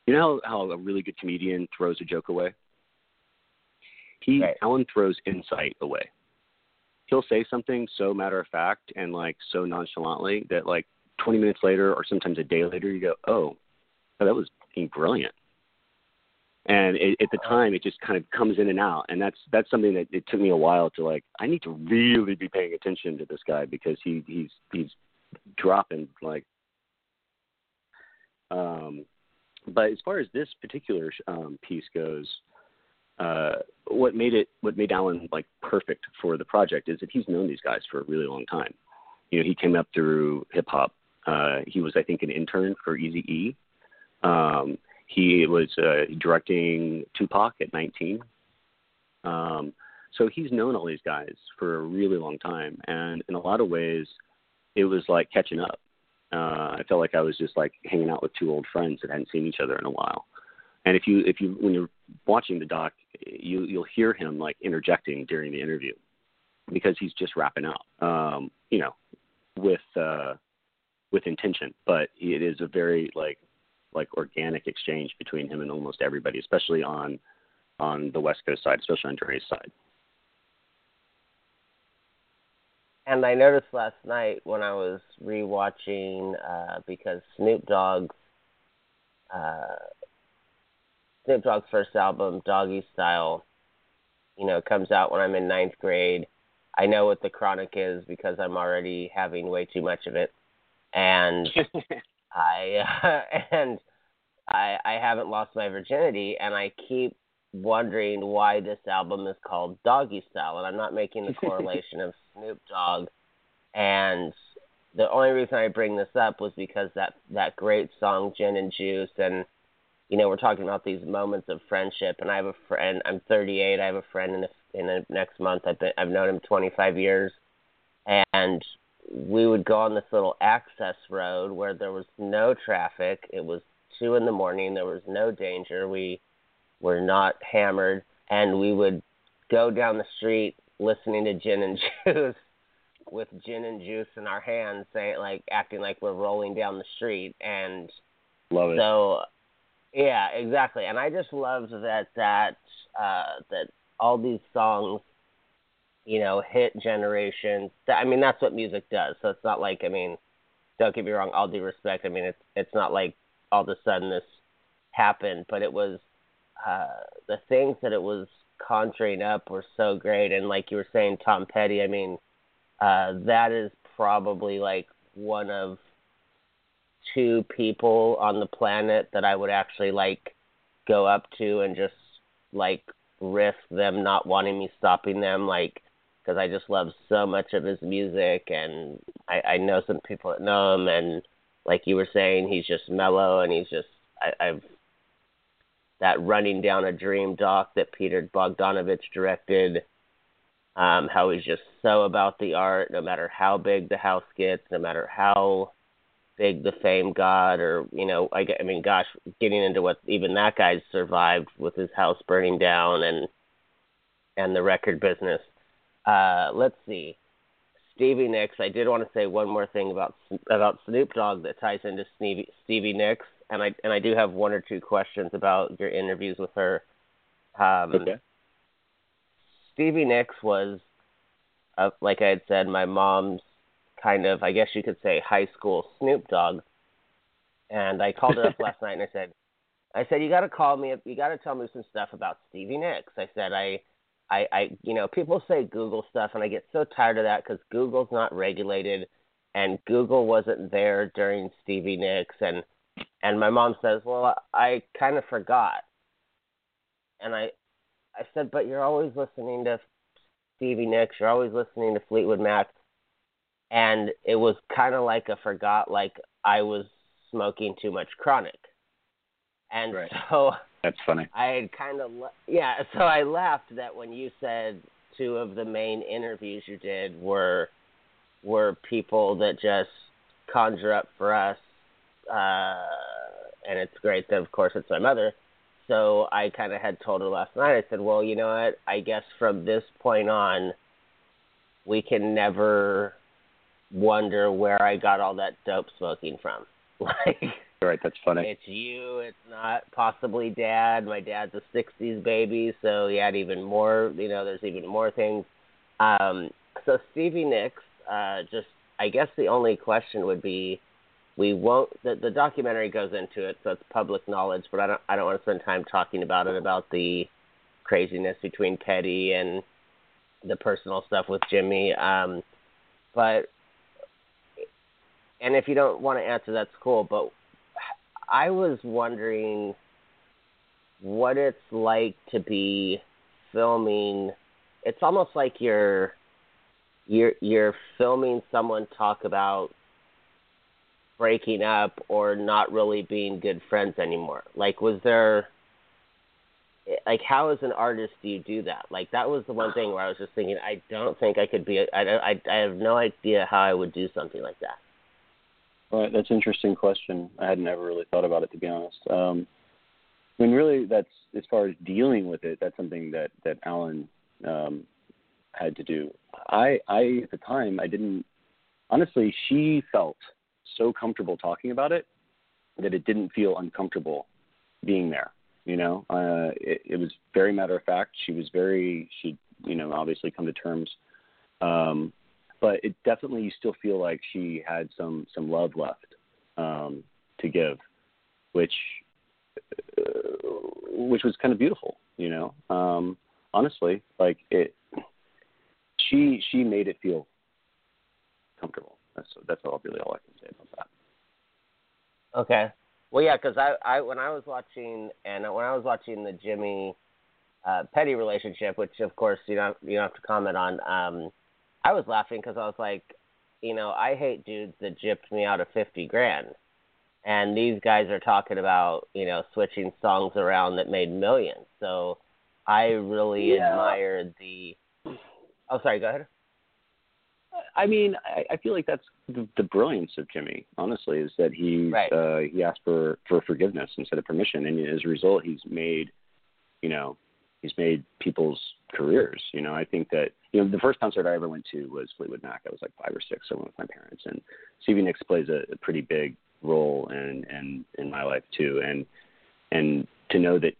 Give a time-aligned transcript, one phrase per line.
[0.07, 2.55] You know how, how a really good comedian throws a joke away.
[4.21, 4.57] He right.
[4.63, 6.09] Allen throws insight away.
[7.07, 10.87] He'll say something so matter of fact and like so nonchalantly that like
[11.23, 13.57] 20 minutes later or sometimes a day later you go, oh,
[14.19, 14.49] that was
[14.95, 15.35] brilliant
[16.67, 19.39] and it, at the time it just kind of comes in and out and that's
[19.51, 22.49] that's something that it took me a while to like i need to really be
[22.49, 24.91] paying attention to this guy because he he's he's
[25.57, 26.45] dropping like
[28.51, 29.05] um
[29.69, 32.27] but as far as this particular um piece goes
[33.19, 33.55] uh
[33.89, 37.47] what made it what made Allen like perfect for the project is that he's known
[37.47, 38.73] these guys for a really long time
[39.31, 40.95] you know he came up through hip hop
[41.27, 43.57] uh he was i think an intern for easy e
[44.23, 44.79] um
[45.15, 48.21] he was uh, directing Tupac at 19.
[49.25, 49.73] Um,
[50.17, 53.61] so he's known all these guys for a really long time, and in a lot
[53.61, 54.07] of ways,
[54.75, 55.79] it was like catching up.
[56.33, 59.11] Uh, I felt like I was just like hanging out with two old friends that
[59.11, 60.27] hadn't seen each other in a while.
[60.85, 61.91] And if you if you when you're
[62.27, 65.93] watching the doc, you you'll hear him like interjecting during the interview
[66.73, 67.83] because he's just wrapping up.
[68.01, 68.95] Um, you know,
[69.57, 70.35] with uh,
[71.13, 73.39] with intention, but it is a very like
[73.95, 77.19] like organic exchange between him and almost everybody, especially on
[77.79, 79.71] on the West Coast side, especially on Dre's side.
[83.07, 88.15] And I noticed last night when I was rewatching uh, because Snoop Dogg's
[89.35, 89.77] uh,
[91.25, 93.45] Snoop Dogg's first album, Doggy Style,
[94.37, 96.27] you know, comes out when I'm in ninth grade.
[96.77, 100.33] I know what the chronic is because I'm already having way too much of it,
[100.95, 101.49] and
[102.33, 103.79] I uh, and
[104.49, 107.17] I I haven't lost my virginity, and I keep
[107.53, 112.15] wondering why this album is called Doggy Style, and I'm not making the correlation of
[112.35, 113.09] Snoop Dogg
[113.75, 114.33] and
[114.95, 118.73] the only reason I bring this up was because that that great song Gin and
[118.77, 119.45] Juice and
[120.09, 123.21] you know we're talking about these moments of friendship and I have a friend I'm
[123.29, 126.29] 38 I have a friend in the in the next month I've been I've known
[126.29, 127.33] him 25 years
[128.07, 128.65] and
[129.11, 133.29] we would go on this little access road where there was no traffic.
[133.33, 133.61] It was
[133.99, 134.75] two in the morning.
[134.75, 135.89] There was no danger.
[135.89, 136.21] We
[136.81, 139.03] were not hammered, and we would
[139.51, 142.37] go down the street listening to Gin and Juice
[143.11, 146.85] with gin and juice in our hands, saying like acting like we're rolling down the
[146.97, 147.91] street, and
[148.51, 148.79] Love it.
[148.79, 149.21] so
[149.93, 150.87] yeah, exactly.
[150.87, 152.57] And I just loved that that
[152.99, 153.69] uh, that
[154.01, 155.01] all these songs,
[156.05, 157.71] you know, hit generations.
[157.87, 159.15] That, I mean, that's what music does.
[159.23, 160.17] So it's not like I mean,
[160.79, 161.31] don't get me wrong.
[161.35, 162.07] All due respect.
[162.07, 163.15] I mean, it's it's not like
[163.51, 164.25] all of a sudden this
[164.93, 166.01] happened, but it was
[166.67, 166.87] uh,
[167.29, 168.27] the things that it was
[168.59, 170.33] conjuring up were so great.
[170.33, 171.83] And like you were saying, Tom Petty.
[171.83, 172.19] I mean,
[172.81, 175.79] uh, that is probably like one of
[177.15, 180.35] two people on the planet that I would actually like
[180.89, 181.95] go up to and just
[182.53, 182.83] like
[183.21, 185.81] risk them not wanting me stopping them like
[186.23, 190.31] because I just love so much of his music and I, I know some people
[190.31, 191.23] that know him and
[191.65, 193.89] like you were saying he's just mellow and he's just
[194.21, 194.63] I, I've
[196.03, 199.85] that running down a dream doc that Peter Bogdanovich directed
[200.75, 204.63] um how he's just so about the art no matter how big the house gets
[204.71, 205.71] no matter how
[206.37, 209.07] big the fame got or you know I, I mean gosh
[209.41, 213.29] getting into what even that guy's survived with his house burning down and
[214.37, 215.41] and the record business.
[216.05, 217.17] Uh let's see.
[217.95, 220.17] Stevie Nicks I did want to say one more thing about
[220.51, 224.33] about Snoop Dogg that ties into Stevie Stevie Nicks and I and I do have
[224.33, 226.83] one or two questions about your interviews with her
[227.59, 228.17] um okay.
[229.73, 230.81] Stevie Nicks was,
[231.79, 233.41] uh, like I had said, my mom's
[234.03, 236.61] kind of, I guess you could say, high school Snoop Dogg.
[237.71, 239.33] And I called her up last night and I said,
[239.95, 240.93] I said you got to call me.
[240.93, 243.13] Up you got to tell me some stuff about Stevie Nicks.
[243.17, 243.81] I said I,
[244.31, 247.45] I, I, you know, people say Google stuff, and I get so tired of that
[247.45, 249.07] because Google's not regulated,
[249.55, 252.63] and Google wasn't there during Stevie Nicks, and
[253.23, 255.83] and my mom says, well, I kind of forgot,
[257.21, 257.51] and I,
[258.15, 259.79] I said, but you're always listening to
[260.57, 261.17] Stevie Nicks.
[261.19, 262.69] You're always listening to Fleetwood Mac.
[263.71, 266.13] And it was kind of like a forgot, like
[266.45, 266.85] I was
[267.31, 268.59] smoking too much chronic.
[269.71, 270.13] And Right.
[270.31, 270.53] so
[270.83, 271.27] That's funny.
[271.35, 272.11] I had kind of,
[272.47, 274.83] yeah, so I laughed that when you said
[275.17, 277.69] two of the main interviews you did were
[278.43, 279.91] were people that just
[280.53, 281.57] conjure up for us
[282.31, 282.75] uh
[283.69, 285.33] and it's great that of course it's my mother
[285.89, 287.77] so I kind of had told her last night.
[287.77, 288.79] I said, "Well, you know what?
[288.87, 290.73] I guess from this point on,
[291.85, 293.15] we can never
[293.93, 296.65] wonder where I got all that dope smoking from.
[297.01, 297.43] Like,
[297.83, 297.99] Right.
[298.01, 298.43] That's funny.
[298.49, 299.19] it's you.
[299.19, 301.05] It's not possibly dad.
[301.05, 304.13] My dad's a '60s baby, so he had even more.
[304.17, 305.45] You know, there's even more things.
[305.99, 306.51] Um,
[306.87, 308.69] so Stevie Nicks, uh, just
[309.01, 310.81] I guess the only question would be,
[311.37, 311.91] we won't.
[312.03, 314.65] The, the documentary goes into it, so it's public knowledge.
[314.71, 315.01] But I don't.
[315.09, 317.27] I don't want to spend time talking about it about the
[317.85, 319.63] craziness between Petty and
[320.45, 321.95] the personal stuff with Jimmy.
[321.95, 322.43] Um,
[323.15, 323.47] but
[325.41, 327.05] and if you don't want to answer, that's cool.
[327.05, 327.31] But
[328.31, 329.75] I was wondering
[331.01, 332.99] what it's like to be
[333.53, 334.31] filming.
[334.85, 336.13] It's almost like you're
[337.07, 339.71] you're you're filming someone talk about
[341.23, 344.43] breaking up or not really being good friends anymore.
[344.57, 345.47] Like, was there
[347.07, 348.87] like how as an artist do you do that?
[348.91, 351.47] Like that was the one thing where I was just thinking I don't think I
[351.47, 351.79] could be.
[351.95, 354.79] I I I have no idea how I would do something like that.
[355.97, 357.31] Right, that's an interesting question.
[357.39, 358.99] I hadn't ever really thought about it to be honest.
[359.09, 359.47] Um,
[360.41, 361.07] I mean, really, that's
[361.37, 362.59] as far as dealing with it.
[362.61, 364.09] That's something that that Allen
[364.45, 364.83] um,
[365.53, 366.13] had to do.
[366.49, 368.25] I, I at the time, I didn't.
[368.91, 370.17] Honestly, she felt
[370.77, 372.07] so comfortable talking about it
[372.79, 374.27] that it didn't feel uncomfortable
[374.85, 375.33] being there.
[375.65, 378.13] You know, uh, it, it was very matter of fact.
[378.27, 379.09] She was very.
[379.21, 380.91] She, you know, obviously come to terms.
[381.61, 382.13] Um,
[382.61, 386.15] but it definitely you still feel like she had some some love left
[386.57, 387.05] um,
[387.41, 387.79] to give,
[388.53, 388.73] which
[389.99, 390.49] uh,
[390.91, 392.55] which was kind of beautiful, you know.
[392.71, 393.17] Um,
[393.55, 394.75] honestly, like it,
[396.09, 397.27] she she made it feel
[398.61, 398.97] comfortable.
[399.17, 400.87] That's that's all really all I can say about that.
[402.41, 402.73] Okay.
[403.11, 406.33] Well, yeah, because I, I when I was watching and when I was watching the
[406.33, 406.97] Jimmy
[407.67, 410.75] uh, Petty relationship, which of course you don't you don't have to comment on.
[410.87, 411.31] Um,
[411.85, 413.03] I was laughing because I was like,
[413.61, 416.49] you know, I hate dudes that gypped me out of fifty grand,
[417.25, 421.67] and these guys are talking about you know switching songs around that made millions.
[421.81, 422.19] So
[422.67, 423.73] I really Yeah.
[423.73, 424.77] admired the.
[425.69, 426.01] Oh, sorry.
[426.01, 426.27] Go ahead.
[427.77, 430.67] I mean, I, I feel like that's the, the brilliance of Jimmy.
[430.79, 432.13] Honestly, is that he Right.
[432.13, 436.11] uh, he asked for for forgiveness instead of permission, and as a result, he's made,
[436.83, 437.17] you know,
[437.61, 438.61] he's made people's
[438.93, 439.43] careers.
[439.53, 442.09] You know, I think that you know the first concert I ever went to was
[442.17, 442.63] Fleetwood Mac.
[442.67, 443.47] I was like five or six.
[443.51, 444.41] I went with my parents, and
[444.83, 448.83] Stevie Nicks plays a, a pretty big role in in in my life too.
[448.85, 449.07] And
[449.73, 450.75] and to know that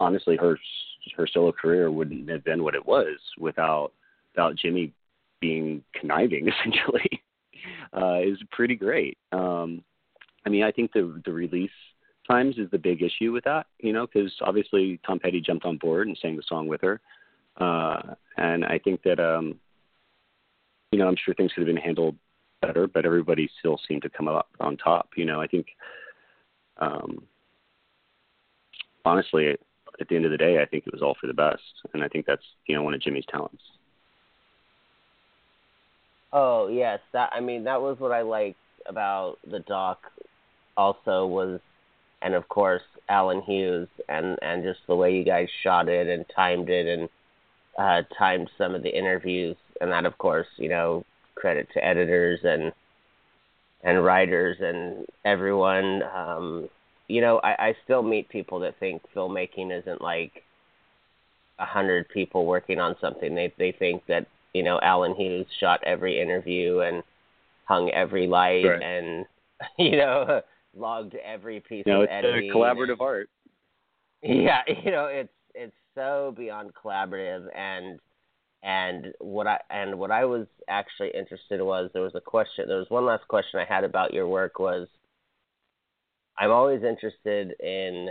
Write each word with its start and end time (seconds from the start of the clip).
honestly 0.00 0.36
her 0.36 0.58
her 1.16 1.26
solo 1.26 1.52
career 1.52 1.90
wouldn't 1.90 2.28
have 2.28 2.44
been 2.44 2.62
what 2.62 2.74
it 2.74 2.84
was 2.84 3.18
without 3.38 3.92
without 4.32 4.56
Jimmy 4.56 4.92
being 5.44 5.84
conniving 5.94 6.48
essentially 6.54 7.22
uh, 7.94 8.20
is 8.20 8.38
pretty 8.50 8.74
great. 8.74 9.18
Um, 9.30 9.84
I 10.46 10.48
mean, 10.48 10.62
I 10.62 10.72
think 10.72 10.92
the 10.92 11.20
the 11.26 11.32
release 11.32 11.78
times 12.26 12.56
is 12.56 12.70
the 12.70 12.78
big 12.78 13.02
issue 13.02 13.30
with 13.32 13.44
that, 13.44 13.66
you 13.78 13.92
know, 13.92 14.06
because 14.06 14.32
obviously 14.40 14.98
Tom 15.06 15.18
Petty 15.18 15.42
jumped 15.42 15.66
on 15.66 15.76
board 15.76 16.08
and 16.08 16.16
sang 16.20 16.36
the 16.36 16.42
song 16.48 16.66
with 16.66 16.80
her, 16.80 16.98
uh, 17.58 18.14
and 18.38 18.64
I 18.64 18.78
think 18.78 19.02
that 19.02 19.20
um, 19.20 19.60
you 20.92 20.98
know 20.98 21.08
I'm 21.08 21.16
sure 21.22 21.34
things 21.34 21.52
could 21.52 21.66
have 21.66 21.74
been 21.74 21.84
handled 21.84 22.16
better, 22.62 22.86
but 22.86 23.04
everybody 23.04 23.50
still 23.58 23.78
seemed 23.86 24.02
to 24.02 24.10
come 24.10 24.28
up 24.28 24.48
on 24.60 24.78
top. 24.78 25.10
You 25.16 25.26
know, 25.26 25.42
I 25.42 25.46
think 25.46 25.66
um, 26.78 27.22
honestly, 29.04 29.48
at 30.00 30.08
the 30.08 30.16
end 30.16 30.24
of 30.24 30.30
the 30.30 30.38
day, 30.38 30.62
I 30.62 30.66
think 30.66 30.86
it 30.86 30.92
was 30.92 31.02
all 31.02 31.16
for 31.20 31.26
the 31.26 31.34
best, 31.34 31.62
and 31.92 32.02
I 32.02 32.08
think 32.08 32.24
that's 32.24 32.46
you 32.66 32.74
know 32.74 32.82
one 32.82 32.94
of 32.94 33.02
Jimmy's 33.02 33.26
talents. 33.30 33.62
Oh 36.34 36.68
yes, 36.68 37.00
that 37.12 37.30
I 37.32 37.40
mean 37.40 37.64
that 37.64 37.80
was 37.80 37.98
what 38.00 38.12
I 38.12 38.22
liked 38.22 38.58
about 38.86 39.38
the 39.50 39.60
doc. 39.60 40.00
Also 40.76 41.26
was, 41.26 41.60
and 42.22 42.34
of 42.34 42.48
course 42.48 42.82
Allen 43.08 43.42
Hughes 43.42 43.88
and 44.08 44.38
and 44.42 44.64
just 44.64 44.80
the 44.88 44.96
way 44.96 45.14
you 45.16 45.24
guys 45.24 45.48
shot 45.62 45.88
it 45.88 46.08
and 46.08 46.26
timed 46.34 46.68
it 46.70 46.86
and 46.88 47.08
uh, 47.78 48.02
timed 48.18 48.50
some 48.58 48.74
of 48.74 48.82
the 48.82 48.96
interviews 48.96 49.56
and 49.80 49.92
that 49.92 50.06
of 50.06 50.18
course 50.18 50.48
you 50.56 50.68
know 50.68 51.04
credit 51.36 51.68
to 51.74 51.84
editors 51.84 52.40
and 52.44 52.72
and 53.84 54.04
writers 54.04 54.56
and 54.60 55.06
everyone. 55.24 56.02
Um, 56.02 56.68
you 57.08 57.20
know, 57.20 57.40
I, 57.44 57.68
I 57.68 57.76
still 57.84 58.02
meet 58.02 58.28
people 58.28 58.60
that 58.60 58.78
think 58.80 59.02
filmmaking 59.14 59.78
isn't 59.78 60.00
like 60.00 60.42
a 61.58 61.66
hundred 61.66 62.08
people 62.08 62.46
working 62.46 62.80
on 62.80 62.96
something. 63.00 63.34
They 63.34 63.52
they 63.58 63.72
think 63.72 64.04
that 64.08 64.26
you 64.54 64.62
know 64.62 64.80
Allen 64.82 65.14
Hughes 65.14 65.46
shot 65.60 65.80
every 65.84 66.20
interview 66.20 66.80
and 66.80 67.02
hung 67.64 67.90
every 67.90 68.26
light 68.26 68.64
right. 68.64 68.82
and 68.82 69.26
you 69.78 69.96
know 69.96 70.40
logged 70.76 71.14
every 71.24 71.60
piece 71.60 71.84
no, 71.86 72.02
of 72.02 72.04
it's 72.04 72.12
editing. 72.12 72.50
a 72.50 72.54
collaborative 72.54 73.00
art. 73.00 73.28
Yeah, 74.22 74.62
you 74.84 74.90
know 74.90 75.06
it's 75.06 75.32
it's 75.54 75.76
so 75.94 76.34
beyond 76.36 76.72
collaborative 76.74 77.46
and 77.54 78.00
and 78.62 79.12
what 79.20 79.46
I 79.46 79.58
and 79.70 79.98
what 79.98 80.10
I 80.10 80.24
was 80.24 80.46
actually 80.68 81.10
interested 81.14 81.60
in 81.60 81.66
was 81.66 81.90
there 81.92 82.02
was 82.02 82.14
a 82.14 82.20
question 82.20 82.66
there 82.66 82.78
was 82.78 82.88
one 82.88 83.04
last 83.04 83.28
question 83.28 83.60
I 83.60 83.66
had 83.72 83.84
about 83.84 84.14
your 84.14 84.26
work 84.26 84.58
was 84.58 84.88
I'm 86.38 86.50
always 86.50 86.82
interested 86.82 87.54
in 87.60 88.08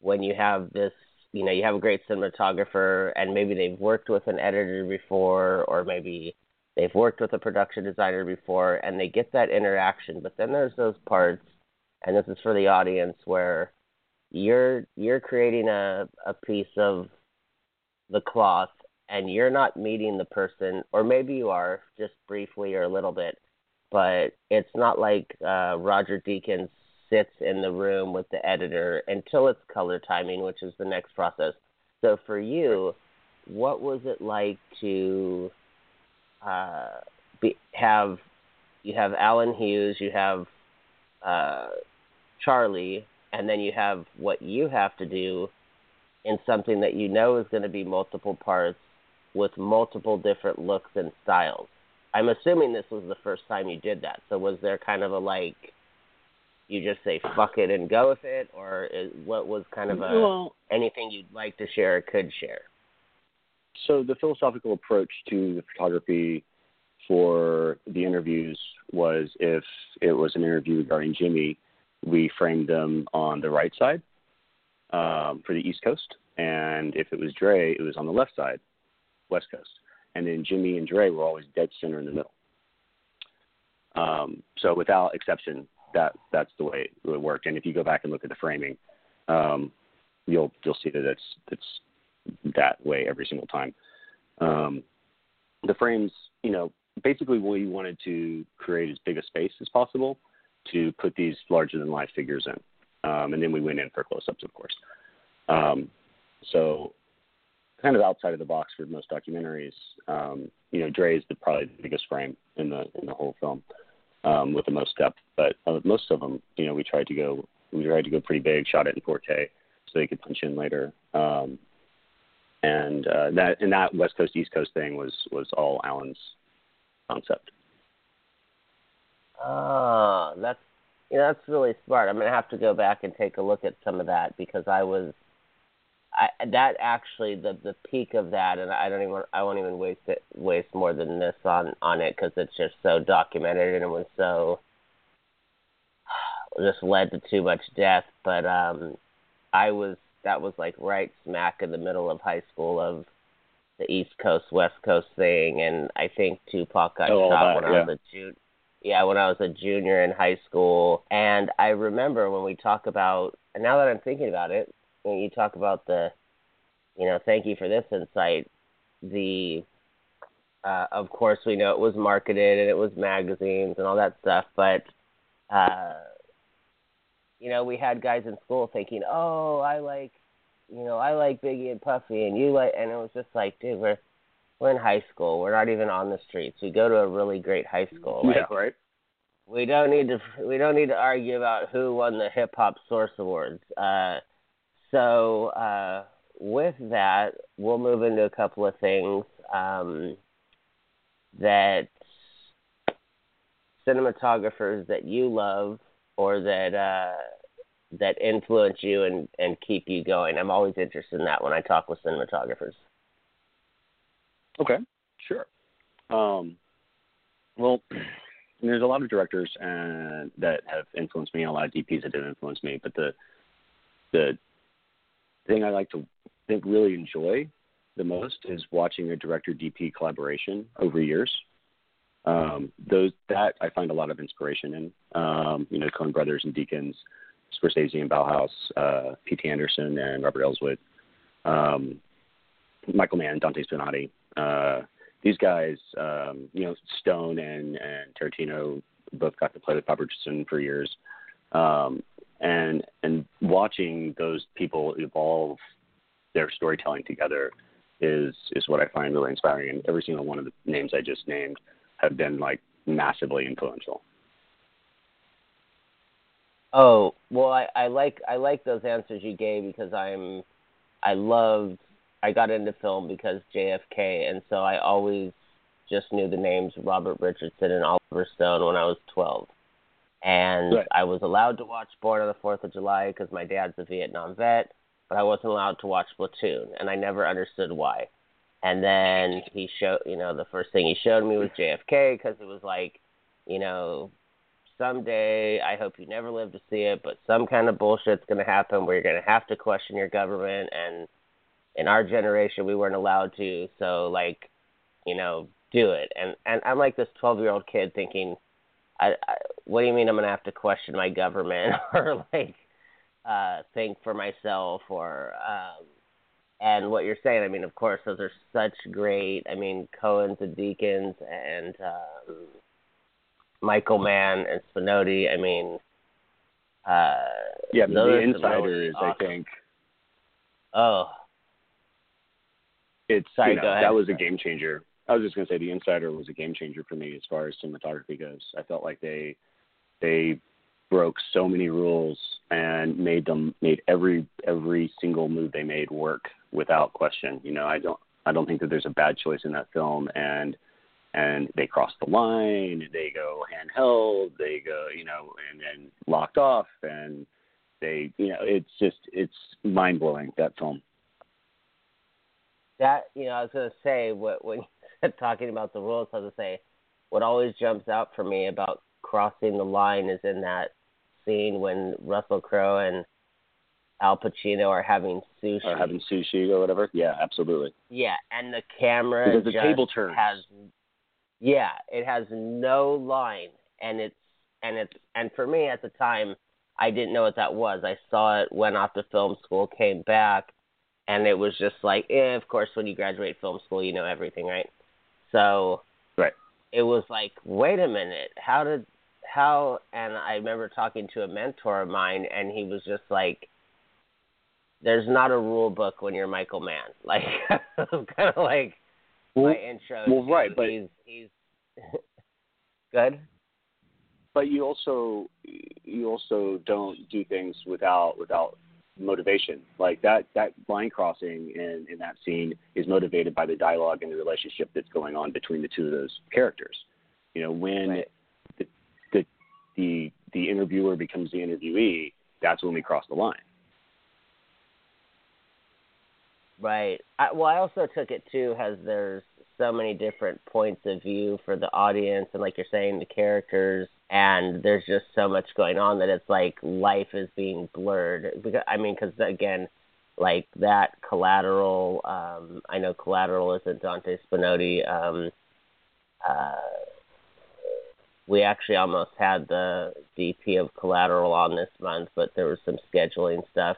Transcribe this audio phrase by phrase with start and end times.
[0.00, 0.92] when you have this,
[1.32, 5.64] you know, you have a great cinematographer and maybe they've worked with an editor before
[5.64, 6.36] or maybe
[6.76, 10.74] they've worked with a production designer before and they get that interaction, but then there's
[10.76, 11.42] those parts
[12.04, 13.72] and this is for the audience where
[14.30, 17.08] you're you're creating a a piece of
[18.10, 18.70] the cloth
[19.08, 23.12] and you're not meeting the person or maybe you are just briefly or a little
[23.12, 23.38] bit
[23.90, 26.68] but it's not like uh Roger Deakins
[27.10, 31.14] sits in the room with the editor until it's color timing, which is the next
[31.14, 31.52] process.
[32.00, 32.94] So for you,
[33.46, 35.50] what was it like to
[36.46, 37.00] uh,
[37.40, 38.18] be, have
[38.82, 40.46] you have Allen Hughes, you have
[41.22, 41.68] uh,
[42.42, 45.48] Charlie, and then you have what you have to do
[46.24, 48.78] in something that you know is going to be multiple parts
[49.34, 51.68] with multiple different looks and styles.
[52.12, 54.20] I'm assuming this was the first time you did that.
[54.28, 55.56] So was there kind of a like
[56.70, 59.98] you just say fuck it and go with it, or is, what was kind of
[59.98, 62.60] a well, anything you'd like to share or could share?
[63.86, 66.44] So the philosophical approach to the photography
[67.08, 68.58] for the interviews
[68.92, 69.64] was if
[70.00, 71.58] it was an interview regarding Jimmy,
[72.06, 74.00] we framed them on the right side
[74.92, 78.36] um, for the East Coast, and if it was Dre, it was on the left
[78.36, 78.60] side,
[79.28, 79.70] West Coast,
[80.14, 82.32] and then Jimmy and Dre were always dead center in the middle.
[83.96, 87.46] Um, so without exception, that that's the way it would work.
[87.46, 88.76] And if you go back and look at the framing,
[89.28, 89.72] um,
[90.26, 91.80] you'll you'll see that it's it's
[92.56, 93.74] that way every single time.
[94.40, 94.82] Um,
[95.66, 96.72] the frames, you know,
[97.02, 100.18] basically we wanted to create as big a space as possible
[100.72, 104.04] to put these larger than life figures in, um, and then we went in for
[104.04, 104.74] close-ups, of course.
[105.48, 105.88] Um,
[106.52, 106.92] so,
[107.80, 109.72] kind of outside of the box for most documentaries,
[110.06, 113.34] um, you know, Dre is the, probably the biggest frame in the in the whole
[113.40, 113.62] film
[114.24, 115.18] um, with the most depth.
[115.36, 118.20] But uh, most of them, you know, we tried to go we tried to go
[118.20, 119.48] pretty big, shot it in 4K
[119.86, 120.92] so they could punch in later.
[121.14, 121.58] Um,
[122.62, 126.18] and uh, that and that West Coast East Coast thing was was all Allen's
[127.10, 127.50] concept.
[129.42, 130.58] Ah, that's
[131.10, 132.08] you know, that's really smart.
[132.08, 134.64] I'm gonna have to go back and take a look at some of that because
[134.66, 135.14] I was
[136.12, 139.78] I that actually the the peak of that, and I don't even I won't even
[139.78, 143.84] waste it waste more than this on on it because it's just so documented and
[143.84, 144.60] it was so
[146.58, 148.04] just led to too much death.
[148.24, 148.96] But um,
[149.52, 153.04] I was that was like right smack in the middle of high school of
[153.78, 157.72] the East Coast West Coast thing, and I think Tupac got oh, shot that, when
[157.72, 157.78] yeah.
[157.78, 158.34] I was a junior.
[158.82, 162.86] Yeah, when I was a junior in high school, and I remember when we talk
[162.86, 166.12] about, and now that I'm thinking about it, when you talk about the,
[166.96, 168.50] you know, thank you for this insight.
[169.02, 169.64] The,
[170.64, 174.16] uh, of course, we know it was marketed and it was magazines and all that
[174.20, 174.82] stuff, but,
[175.48, 175.94] uh,
[177.40, 180.12] you know, we had guys in school thinking, oh, I like,
[180.72, 183.58] you know, I like Biggie and Puffy, and you like, and it was just like,
[183.60, 183.98] dude, we're
[184.60, 185.40] we're in high school.
[185.40, 186.58] We're not even on the streets.
[186.60, 188.20] We go to a really great high school.
[188.24, 188.74] Like, yeah, right.
[189.46, 192.76] we don't need to we don't need to argue about who won the hip hop
[192.88, 193.62] source awards.
[193.76, 194.18] Uh,
[194.90, 196.04] so uh,
[196.38, 200.16] with that, we'll move into a couple of things um,
[201.38, 201.88] that
[203.86, 205.78] cinematographers that you love
[206.16, 207.12] or that uh,
[207.98, 210.38] that influence you and, and keep you going.
[210.38, 212.74] I'm always interested in that when I talk with cinematographers.
[214.60, 214.78] Okay,
[215.26, 215.46] sure.
[216.10, 216.56] Um,
[217.56, 217.82] well,
[218.62, 222.02] there's a lot of directors and that have influenced me, and a lot of DPs
[222.02, 222.78] that have influenced me.
[222.82, 223.14] But the
[224.12, 224.38] the
[225.50, 226.06] thing I like to
[226.46, 227.48] think really enjoy
[227.96, 231.30] the most is watching a director DP collaboration over years.
[232.24, 235.20] Um, those that I find a lot of inspiration in.
[235.20, 236.94] Um, you know, Coen Brothers and Deakins,
[237.60, 239.48] Scorsese and Ballhaus, uh, P.T.
[239.48, 240.78] Anderson and Robert Elswit,
[241.44, 242.00] um,
[242.92, 244.10] Michael Mann, Dante Spinotti.
[244.36, 244.82] Uh,
[245.22, 248.82] these guys, um, you know, Stone and and Tarantino
[249.14, 250.90] both got to play with Bob Richardson for years,
[251.52, 252.02] um,
[252.40, 255.58] and and watching those people evolve
[256.34, 257.50] their storytelling together
[258.00, 259.70] is is what I find really inspiring.
[259.70, 261.58] And every single one of the names I just named
[261.98, 264.02] have been like massively influential.
[266.72, 270.42] Oh well, I, I like I like those answers you gave because I'm
[271.02, 271.78] I loved
[272.22, 275.32] I got into film because JFK, and so I always
[275.88, 279.48] just knew the names Robert Richardson and Oliver Stone when I was 12.
[280.22, 280.86] And right.
[280.92, 283.84] I was allowed to watch Born on the Fourth of July because my dad's a
[283.84, 284.72] Vietnam vet,
[285.08, 288.08] but I wasn't allowed to watch Platoon, and I never understood why.
[288.62, 292.36] And then he showed, you know, the first thing he showed me was JFK because
[292.40, 293.00] it was like,
[293.46, 294.10] you know,
[294.76, 298.38] someday I hope you never live to see it, but some kind of bullshit's going
[298.38, 301.08] to happen where you're going to have to question your government and
[301.76, 304.50] in our generation we weren't allowed to so like
[305.06, 308.36] you know do it and and i'm like this twelve year old kid thinking
[309.00, 309.34] I, I
[309.64, 312.54] what do you mean i'm going to have to question my government or like
[313.24, 315.86] uh think for myself or um
[316.60, 320.40] and what you're saying i mean of course those are such great i mean coens
[320.40, 322.36] and Deakins and um
[323.62, 325.78] michael mann and spinotti i mean
[326.86, 327.16] uh
[327.72, 329.10] yeah the insider is awesome.
[329.10, 329.46] i think
[330.74, 331.06] oh
[333.10, 334.84] it's Sorry, you know, that was a game changer.
[335.10, 337.22] I was just going to say the Insider was a game changer for me as
[337.28, 338.40] far as cinematography goes.
[338.56, 339.34] I felt like they
[340.00, 340.40] they
[340.88, 342.16] broke so many rules
[342.52, 347.40] and made them made every every single move they made work without question.
[347.42, 350.08] You know, I don't I don't think that there's a bad choice in that film
[350.14, 350.56] and
[351.12, 356.38] and they cross the line, they go handheld, they go, you know, and then locked
[356.38, 357.26] off and
[357.80, 359.34] they you know, it's just it's
[359.64, 360.80] mind blowing that film
[362.78, 364.60] that you know, I was gonna say what when
[365.18, 366.60] talking about the rules, I was gonna say
[367.10, 370.70] what always jumps out for me about crossing the line is in that
[371.24, 373.04] scene when Russell Crowe and
[374.00, 375.64] Al Pacino are having sushi.
[375.64, 376.88] Or having sushi or whatever.
[376.92, 377.74] Yeah, absolutely.
[377.90, 380.16] Yeah, and the camera because the table turns.
[380.16, 380.38] has
[381.40, 384.14] yeah, it has no line and it's
[384.62, 386.36] and it's and for me at the time
[386.78, 387.82] I didn't know what that was.
[387.84, 390.52] I saw it, went off to film school, came back,
[391.08, 394.06] and it was just like, eh, of course, when you graduate film school, you know
[394.06, 394.68] everything, right?
[395.32, 395.82] So,
[396.16, 396.32] right.
[396.72, 398.86] It was like, wait a minute, how did
[399.32, 399.80] how?
[399.92, 403.48] And I remember talking to a mentor of mine, and he was just like,
[404.82, 407.24] "There's not a rule book when you're Michael Mann." Like,
[408.16, 408.74] kind of like
[409.34, 410.04] well, my intro.
[410.08, 411.28] Well, right, but he's he's
[412.92, 413.18] good.
[414.34, 415.28] But you also
[415.84, 418.58] you also don't do things without without
[419.00, 419.60] motivation.
[419.78, 424.12] Like that that line crossing in in that scene is motivated by the dialogue and
[424.12, 426.76] the relationship that's going on between the two of those characters.
[427.34, 428.08] You know, when right.
[428.58, 428.66] the,
[429.12, 429.26] the
[429.76, 433.34] the the interviewer becomes the interviewee, that's when we cross the line.
[436.60, 437.00] Right.
[437.18, 439.22] I, well, I also took it too as there's
[439.56, 443.88] so many different points of view for the audience, and like you're saying, the characters
[444.10, 448.42] and there's just so much going on that it's like life is being blurred.
[448.42, 449.68] Because I mean, because again,
[450.18, 452.00] like that collateral.
[452.04, 454.86] Um, I know collateral isn't Dante Spinotti.
[454.88, 455.30] Um,
[456.28, 456.56] uh,
[458.26, 462.78] we actually almost had the DP of collateral on this month, but there was some
[462.92, 463.76] scheduling stuff.